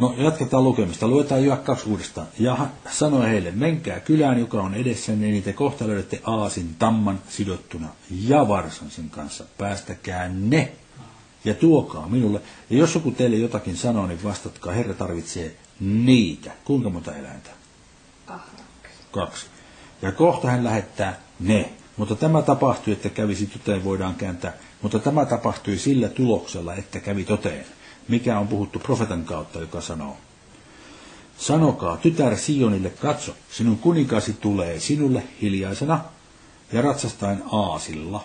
No 0.00 0.14
jatketaan 0.18 0.64
lukemista. 0.64 1.08
Luetaan 1.08 1.44
Jaak 1.44 1.64
kaksi 1.64 1.88
uudestaan. 1.88 2.26
Ja 2.38 2.56
sanoi 2.90 3.28
heille, 3.28 3.50
menkää 3.50 4.00
kylään, 4.00 4.40
joka 4.40 4.62
on 4.62 4.74
edessä, 4.74 5.12
niin 5.12 5.42
te 5.42 5.52
kohta 5.52 5.86
löydätte 5.86 6.20
aasin 6.24 6.74
tamman 6.78 7.20
sidottuna 7.28 7.88
ja 8.10 8.48
varsan 8.48 8.90
sen 8.90 9.10
kanssa. 9.10 9.44
Päästäkää 9.58 10.28
ne 10.28 10.72
ja 11.44 11.54
tuokaa 11.54 12.08
minulle. 12.08 12.40
Ja 12.70 12.78
jos 12.78 12.94
joku 12.94 13.10
teille 13.10 13.36
jotakin 13.36 13.76
sanoo, 13.76 14.06
niin 14.06 14.24
vastatkaa, 14.24 14.72
Herra 14.72 14.94
tarvitsee 14.94 15.56
niitä. 15.80 16.52
Kuinka 16.64 16.90
monta 16.90 17.16
eläintä? 17.16 17.50
Kaksi. 19.12 19.46
Ja 20.02 20.12
kohta 20.12 20.50
hän 20.50 20.64
lähettää 20.64 21.20
ne. 21.40 21.72
Mutta 21.96 22.14
tämä 22.14 22.42
tapahtui, 22.42 22.92
että 22.92 23.08
kävisi 23.08 23.46
toteen, 23.46 23.84
voidaan 23.84 24.14
kääntää. 24.14 24.52
Mutta 24.82 24.98
tämä 24.98 25.24
tapahtui 25.24 25.78
sillä 25.78 26.08
tuloksella, 26.08 26.74
että 26.74 27.00
kävi 27.00 27.24
toteen. 27.24 27.64
Mikä 28.10 28.38
on 28.38 28.48
puhuttu 28.48 28.78
profetan 28.78 29.24
kautta, 29.24 29.60
joka 29.60 29.80
sanoo. 29.80 30.16
Sanokaa, 31.38 31.96
tytär 31.96 32.36
Sionille, 32.36 32.90
katso, 32.90 33.36
sinun 33.52 33.78
kuninkaasi 33.78 34.32
tulee 34.32 34.80
sinulle 34.80 35.22
hiljaisena 35.42 36.04
ja 36.72 36.82
ratsastain 36.82 37.42
aasilla, 37.52 38.24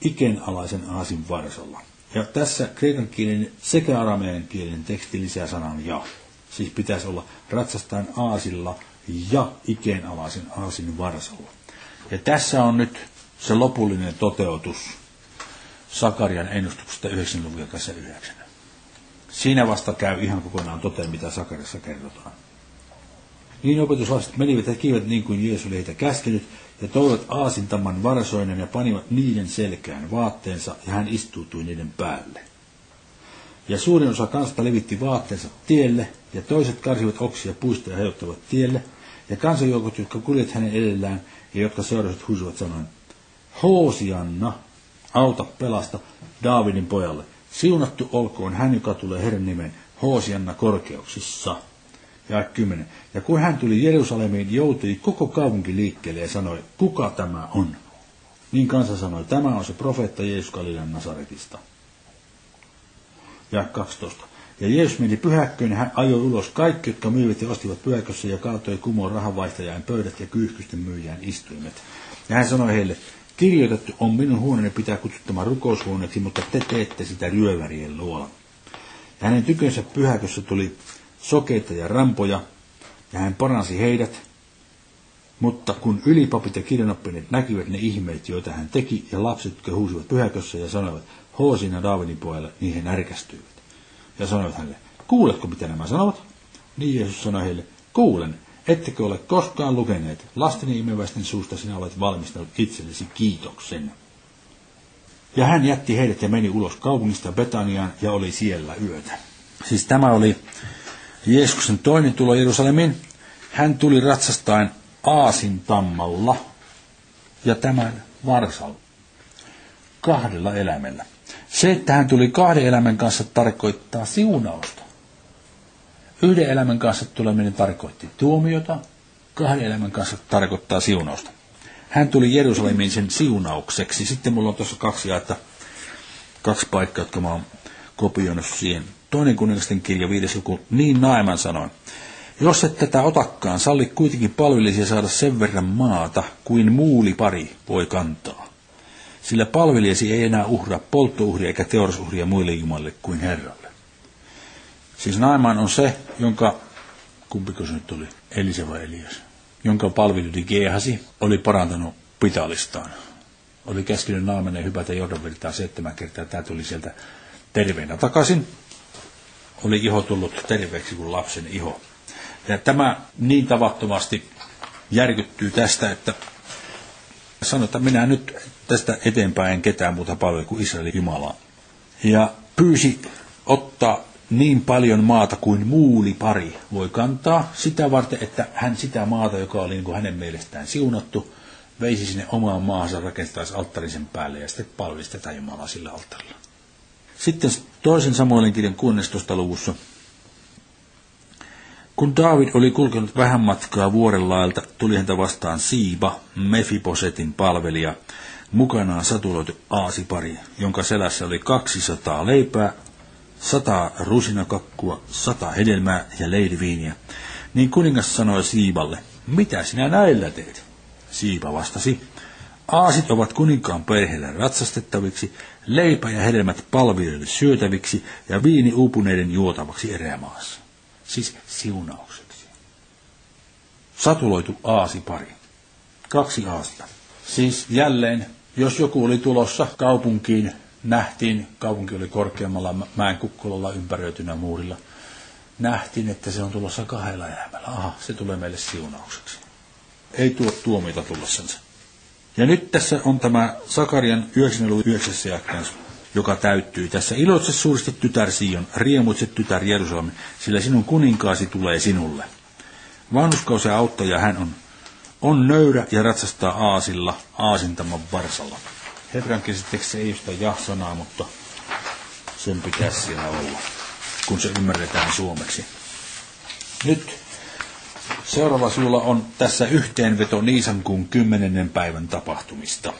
ikenalaisen 0.00 0.90
aasin 0.90 1.28
varsalla. 1.28 1.80
Ja 2.14 2.24
tässä 2.24 2.68
kreikan 2.74 3.08
kielinen 3.08 3.52
sekä 3.62 4.00
aramean 4.00 4.42
kielinen 4.42 4.84
teksti 4.84 5.20
lisää 5.20 5.46
sanan 5.46 5.86
ja. 5.86 6.02
Siis 6.50 6.70
pitäisi 6.70 7.06
olla 7.06 7.24
ratsastain 7.50 8.08
aasilla 8.16 8.78
ja 9.32 9.52
ikeenalaisen 9.66 10.46
aasin 10.56 10.98
varsalla. 10.98 11.50
Ja 12.10 12.18
tässä 12.18 12.64
on 12.64 12.76
nyt 12.76 12.98
se 13.38 13.54
lopullinen 13.54 14.14
toteutus 14.14 14.76
Sakarian 15.92 16.48
ennustuksesta 16.48 17.08
9 17.08 17.44
luvun 17.44 17.60
9. 17.60 18.41
Siinä 19.32 19.66
vasta 19.66 19.92
käy 19.92 20.24
ihan 20.24 20.42
kokonaan 20.42 20.80
toteen, 20.80 21.10
mitä 21.10 21.30
Sakariassa 21.30 21.78
kerrotaan. 21.78 22.32
Niin 23.62 23.80
opetuslaiset 23.80 24.36
menivät 24.36 24.66
ja 24.66 24.74
kiivät 24.74 25.06
niin 25.06 25.22
kuin 25.22 25.48
Jeesus 25.48 25.66
oli 25.66 25.74
heitä 25.74 25.94
käskenyt, 25.94 26.42
ja 26.82 26.88
toivat 26.88 27.24
aasintaman 27.28 28.02
varsoinen 28.02 28.60
ja 28.60 28.66
panivat 28.66 29.10
niiden 29.10 29.48
selkään 29.48 30.10
vaatteensa, 30.10 30.76
ja 30.86 30.92
hän 30.92 31.08
istuutui 31.08 31.64
niiden 31.64 31.92
päälle. 31.96 32.40
Ja 33.68 33.78
suurin 33.78 34.08
osa 34.08 34.26
kansasta 34.26 34.64
levitti 34.64 35.00
vaatteensa 35.00 35.48
tielle, 35.66 36.08
ja 36.34 36.42
toiset 36.42 36.80
karsivat 36.80 37.14
oksia 37.18 37.54
puista 37.60 37.90
ja 37.90 37.96
hejottavat 37.96 38.38
tielle, 38.48 38.82
ja 39.28 39.36
kansanjoukot, 39.36 39.98
jotka 39.98 40.18
kuljet 40.18 40.52
hänen 40.52 40.72
edellään, 40.72 41.20
ja 41.54 41.62
jotka 41.62 41.82
seurasivat 41.82 42.28
huusivat 42.28 42.56
sanoen, 42.56 42.88
Hoosianna, 43.62 44.52
auta 45.14 45.44
pelasta 45.44 45.98
Daavidin 46.42 46.86
pojalle. 46.86 47.24
Siunattu 47.52 48.08
olkoon 48.12 48.54
hän, 48.54 48.74
joka 48.74 48.94
tulee 48.94 49.22
Herran 49.22 49.46
nimen 49.46 49.74
Hoosianna 50.02 50.54
korkeuksissa. 50.54 51.56
Ja 52.28 52.44
10. 52.44 52.86
Ja 53.14 53.20
kun 53.20 53.40
hän 53.40 53.58
tuli 53.58 53.84
Jerusalemiin, 53.84 54.54
joutui 54.54 54.98
koko 55.02 55.26
kaupunki 55.26 55.76
liikkeelle 55.76 56.20
ja 56.20 56.28
sanoi, 56.28 56.58
kuka 56.78 57.10
tämä 57.10 57.48
on? 57.54 57.76
Niin 58.52 58.68
kansa 58.68 58.96
sanoi, 58.96 59.24
tämä 59.24 59.56
on 59.56 59.64
se 59.64 59.72
profeetta 59.72 60.22
Jeesus 60.22 60.52
Galilean 60.52 60.92
Nasaretista. 60.92 61.58
Ja 63.52 63.64
12. 63.64 64.24
Ja 64.60 64.68
Jeesus 64.68 64.98
meni 64.98 65.16
pyhäkköön 65.16 65.70
ja 65.70 65.76
hän 65.76 65.92
ajoi 65.94 66.20
ulos 66.20 66.48
kaikki, 66.48 66.90
jotka 66.90 67.10
myivät 67.10 67.42
ja 67.42 67.48
ostivat 67.48 67.82
pyhäkössä 67.82 68.28
ja 68.28 68.38
kaatoi 68.38 68.78
kumoon 68.78 69.12
rahanvaihtajain 69.12 69.82
pöydät 69.82 70.20
ja 70.20 70.26
kyyhkysten 70.26 70.80
myyjään 70.80 71.18
istuimet. 71.20 71.74
Ja 72.28 72.36
hän 72.36 72.48
sanoi 72.48 72.72
heille, 72.72 72.96
kirjoitettu 73.36 73.92
on 74.00 74.14
minun 74.14 74.40
huoneeni 74.40 74.70
pitää 74.70 74.96
kutsuttamaan 74.96 75.46
rukoushuoneeksi, 75.46 76.20
mutta 76.20 76.42
te 76.52 76.60
teette 76.60 77.04
sitä 77.04 77.28
ryövärien 77.28 77.96
luola. 77.96 78.28
Ja 79.20 79.28
hänen 79.28 79.44
tykönsä 79.44 79.82
pyhäkössä 79.82 80.42
tuli 80.42 80.76
sokeita 81.20 81.74
ja 81.74 81.88
rampoja, 81.88 82.40
ja 83.12 83.18
hän 83.18 83.34
paransi 83.34 83.78
heidät, 83.78 84.22
mutta 85.40 85.74
kun 85.74 86.02
ylipapit 86.06 86.56
ja 86.56 86.62
kirjanoppineet 86.62 87.30
näkivät 87.30 87.68
ne 87.68 87.78
ihmeet, 87.78 88.28
joita 88.28 88.52
hän 88.52 88.68
teki, 88.68 89.08
ja 89.12 89.22
lapset, 89.22 89.52
jotka 89.54 89.72
huusivat 89.72 90.08
pyhäkössä 90.08 90.58
ja 90.58 90.68
sanoivat, 90.68 91.02
Hoosina 91.38 91.82
Daavidin 91.82 92.16
pojalle, 92.16 92.52
niin 92.60 92.74
he 92.74 92.82
närkästyivät. 92.82 93.44
Ja 94.18 94.26
sanoivat 94.26 94.54
hänelle, 94.54 94.76
kuuletko 95.06 95.48
mitä 95.48 95.68
nämä 95.68 95.86
sanovat? 95.86 96.22
Niin 96.76 96.94
Jeesus 96.94 97.22
sanoi 97.22 97.42
heille, 97.42 97.64
kuulen. 97.92 98.38
Ettekö 98.68 99.06
ole 99.06 99.18
koskaan 99.18 99.76
lukeneet, 99.76 100.26
lasteni 100.36 100.78
imeväisten 100.78 101.24
suusta 101.24 101.56
sinä 101.56 101.76
olet 101.76 102.00
valmistanut 102.00 102.48
itsellesi 102.58 103.06
kiitoksen. 103.14 103.92
Ja 105.36 105.46
hän 105.46 105.64
jätti 105.64 105.96
heidät 105.98 106.22
ja 106.22 106.28
meni 106.28 106.48
ulos 106.48 106.76
kaupungista 106.76 107.32
Betaniaan 107.32 107.92
ja 108.02 108.12
oli 108.12 108.32
siellä 108.32 108.74
yötä. 108.74 109.12
Siis 109.64 109.84
tämä 109.86 110.10
oli 110.12 110.36
Jeesuksen 111.26 111.78
toinen 111.78 112.12
tulo 112.14 112.34
Jerusalemiin. 112.34 112.96
Hän 113.52 113.78
tuli 113.78 114.00
ratsastaen 114.00 114.70
Aasin 115.06 115.60
tammalla 115.60 116.36
ja 117.44 117.54
tämän 117.54 118.02
varsalla. 118.26 118.74
Kahdella 120.00 120.54
eläimellä. 120.54 121.04
Se, 121.48 121.72
että 121.72 121.92
hän 121.92 122.08
tuli 122.08 122.28
kahden 122.28 122.66
elämän 122.66 122.96
kanssa, 122.96 123.24
tarkoittaa 123.24 124.04
siunausta. 124.04 124.82
Yhden 126.22 126.50
elämän 126.50 126.78
kanssa 126.78 127.04
tuleminen 127.04 127.52
tarkoitti 127.52 128.08
tuomiota, 128.16 128.78
kahden 129.34 129.64
elämän 129.64 129.90
kanssa 129.90 130.16
tarkoittaa 130.28 130.80
siunausta. 130.80 131.30
Hän 131.88 132.08
tuli 132.08 132.34
Jerusalemiin 132.34 132.90
sen 132.90 133.10
siunaukseksi. 133.10 134.06
Sitten 134.06 134.32
mulla 134.32 134.48
on 134.48 134.54
tuossa 134.54 134.76
kaksi 134.78 135.08
jaetta, 135.08 135.36
kaksi 136.42 136.66
paikkaa, 136.70 137.02
jotka 137.04 137.20
mä 137.20 137.32
oon 137.32 137.42
kopioinut 137.96 138.46
siihen. 138.46 138.82
Toinen 139.10 139.36
kuningasten 139.36 139.80
kirja, 139.80 140.08
viides 140.08 140.36
luku, 140.36 140.60
niin 140.70 141.00
Naeman 141.00 141.38
sanoin. 141.38 141.70
Jos 142.40 142.64
et 142.64 142.78
tätä 142.78 143.02
otakkaan, 143.02 143.60
salli 143.60 143.86
kuitenkin 143.86 144.34
palvelisia 144.34 144.86
saada 144.86 145.08
sen 145.08 145.40
verran 145.40 145.64
maata, 145.64 146.22
kuin 146.44 146.72
muuli 146.72 147.14
pari 147.14 147.56
voi 147.68 147.86
kantaa. 147.86 148.46
Sillä 149.22 149.46
palvelijasi 149.46 150.12
ei 150.12 150.24
enää 150.24 150.46
uhraa 150.46 150.80
polttouhria 150.90 151.48
eikä 151.48 151.64
teorosuhria 151.64 152.26
muille 152.26 152.52
jumalle 152.52 152.94
kuin 153.02 153.20
Herralle. 153.20 153.61
Siis 155.02 155.18
Naaman 155.18 155.58
on 155.58 155.68
se, 155.70 155.96
jonka, 156.18 156.60
kumpiko 157.30 157.66
se 157.66 157.72
nyt 157.72 157.92
oli, 157.92 158.08
Elisa 158.30 158.68
vai 158.68 158.84
Elias, 158.84 159.22
jonka 159.64 159.90
palvelijoiden 159.90 160.44
Geehasi 160.48 161.04
oli 161.20 161.38
parantanut 161.38 161.94
pitalistaan. 162.20 162.90
Oli 163.66 163.82
käskenyt 163.82 164.24
Naamanen 164.24 164.64
hypätä 164.64 164.92
Jordanvirtaan 164.94 165.54
seitsemän 165.54 165.94
kertaa. 165.94 166.24
Tämä 166.24 166.42
tuli 166.42 166.64
sieltä 166.64 166.94
terveenä 167.52 167.96
takaisin. 167.96 168.46
Oli 169.64 169.76
iho 169.76 170.02
tullut 170.02 170.44
terveeksi 170.48 170.94
kuin 170.94 171.12
lapsen 171.12 171.46
iho. 171.46 171.80
Ja 172.48 172.58
tämä 172.58 173.00
niin 173.18 173.46
tavattomasti 173.46 174.30
järkyttyy 174.90 175.50
tästä, 175.50 175.90
että 175.90 176.14
sanoi, 177.42 177.64
että 177.64 177.78
minä 177.78 178.06
nyt 178.06 178.34
tästä 178.68 178.98
eteenpäin 179.04 179.52
en 179.54 179.62
ketään 179.62 179.94
muuta 179.94 180.16
paljon 180.16 180.46
kuin 180.46 180.62
Israelin 180.62 180.96
Jumalaa. 180.96 181.36
Ja 182.04 182.32
pyysi 182.56 183.02
ottaa 183.46 184.11
niin 184.38 184.60
paljon 184.60 185.04
maata 185.04 185.36
kuin 185.36 185.66
muuli 185.66 186.14
pari 186.14 186.58
voi 186.72 186.88
kantaa, 186.88 187.50
sitä 187.54 187.90
varten, 187.90 188.18
että 188.22 188.46
hän 188.54 188.76
sitä 188.76 189.06
maata, 189.06 189.38
joka 189.38 189.62
oli 189.62 189.74
niin 189.74 189.84
kuin 189.84 189.94
hänen 189.94 190.14
mielestään 190.14 190.66
siunattu, 190.66 191.32
veisi 191.80 192.06
sinne 192.06 192.26
omaan 192.32 192.62
maahansa, 192.62 193.00
rakentaisi 193.00 193.54
alttarisen 193.54 194.06
päälle 194.06 194.38
ja 194.38 194.48
sitten 194.48 194.66
palvelisi 194.76 195.10
tätä 195.10 195.32
Jumalaa 195.32 195.66
sillä 195.66 195.90
alttarilla. 195.90 196.34
Sitten 197.18 197.50
toisen 197.82 198.14
Samuelin 198.14 198.52
kirjan 198.52 198.74
16. 198.74 199.36
luvussa. 199.36 199.74
Kun 201.96 202.16
David 202.16 202.48
oli 202.54 202.70
kulkenut 202.70 203.16
vähän 203.16 203.40
matkaa 203.40 203.92
vuorenlaelta, 203.92 204.62
tuli 204.78 204.96
häntä 204.96 205.16
vastaan 205.16 205.58
Siiba, 205.58 206.20
Mefiposetin 206.34 207.32
palvelija, 207.32 207.94
mukanaan 208.52 209.04
satuloitu 209.04 209.56
aasipari, 209.70 210.38
jonka 210.58 210.82
selässä 210.82 211.26
oli 211.26 211.38
200 211.38 212.26
leipää, 212.26 212.72
100 213.42 213.90
rusinakakkua, 214.00 215.02
100 215.10 215.50
hedelmää 215.50 216.04
ja 216.20 216.30
leiliviiniä. 216.30 216.94
Niin 217.54 217.70
kuningas 217.70 218.16
sanoi 218.16 218.44
Siiballe, 218.44 218.98
mitä 219.26 219.64
sinä 219.64 219.88
näillä 219.88 220.30
teet? 220.30 220.64
Siiba 221.10 221.52
vastasi, 221.52 222.00
aasit 222.68 223.10
ovat 223.10 223.32
kuninkaan 223.32 223.84
perheelle 223.84 224.32
ratsastettaviksi, 224.32 225.34
leipä 225.66 226.10
ja 226.10 226.20
hedelmät 226.20 226.64
palvilijoille 226.70 227.26
syötäviksi 227.26 228.04
ja 228.28 228.42
viini 228.42 228.72
uupuneiden 228.72 229.32
juotavaksi 229.32 229.94
erämaassa. 229.94 230.60
Siis 231.04 231.36
siunaukseksi. 231.46 232.46
Satuloitu 233.96 234.54
aasipari. 234.64 235.32
Kaksi 236.08 236.46
aasta. 236.46 236.84
Siis 237.26 237.66
jälleen 237.70 238.26
jos 238.56 238.78
joku 238.78 239.04
oli 239.04 239.18
tulossa 239.18 239.66
kaupunkiin, 239.76 240.52
nähtiin, 240.84 241.48
kaupunki 241.58 241.94
oli 241.94 242.08
korkeammalla 242.08 242.74
mäen 242.96 243.16
kukkulalla 243.18 243.72
ympäröitynä 243.72 244.34
muurilla, 244.34 244.76
nähtiin, 245.58 246.08
että 246.08 246.30
se 246.30 246.42
on 246.42 246.50
tulossa 246.50 246.84
kahdella 246.84 247.26
elämällä. 247.28 247.66
Aha, 247.68 247.92
se 248.00 248.12
tulee 248.12 248.36
meille 248.36 248.56
siunaukseksi. 248.56 249.38
Ei 250.12 250.30
tuo 250.30 250.50
tuomita 250.50 251.02
tullessansa. 251.02 251.60
Ja 252.36 252.46
nyt 252.46 252.70
tässä 252.70 253.00
on 253.04 253.20
tämä 253.20 253.56
Sakarian 253.66 254.26
99 254.36 255.32
jakkeens, 255.32 255.72
joka 256.14 256.36
täyttyy. 256.36 256.88
Tässä 256.88 257.14
iloitse 257.14 257.52
suuresti 257.52 257.92
tytär 257.92 258.30
Sion, 258.30 258.66
riemuitse 258.76 259.26
tytär 259.26 259.64
Jerusalem, 259.64 260.10
sillä 260.40 260.60
sinun 260.60 260.84
kuninkaasi 260.84 261.46
tulee 261.46 261.80
sinulle. 261.80 262.24
Vanhuskaus 263.14 263.64
ja 263.64 263.76
auttaja 263.78 264.18
hän 264.18 264.36
on 264.38 264.48
on 265.22 265.48
nöyrä 265.48 265.86
ja 265.90 266.02
ratsastaa 266.02 266.52
aasilla 266.72 267.16
aasintaman 267.38 268.00
varsalla. 268.12 268.58
Hebrankielisesti 269.14 269.98
ei 269.98 270.14
sitä 270.14 270.32
ja-sanaa, 270.44 270.94
mutta 270.94 271.24
sen 272.36 272.62
pitäisi 272.62 273.00
siellä 273.00 273.28
olla, 273.28 273.58
kun 274.26 274.40
se 274.40 274.50
ymmärretään 274.58 275.12
suomeksi. 275.12 275.64
Nyt 276.84 277.10
seuraava 278.24 278.70
sulla 278.70 279.02
on 279.02 279.26
tässä 279.38 279.66
yhteenveto 279.66 280.40
Niisankuun 280.40 281.08
kymmenennen 281.08 281.68
päivän 281.68 282.08
tapahtumista. 282.08 282.92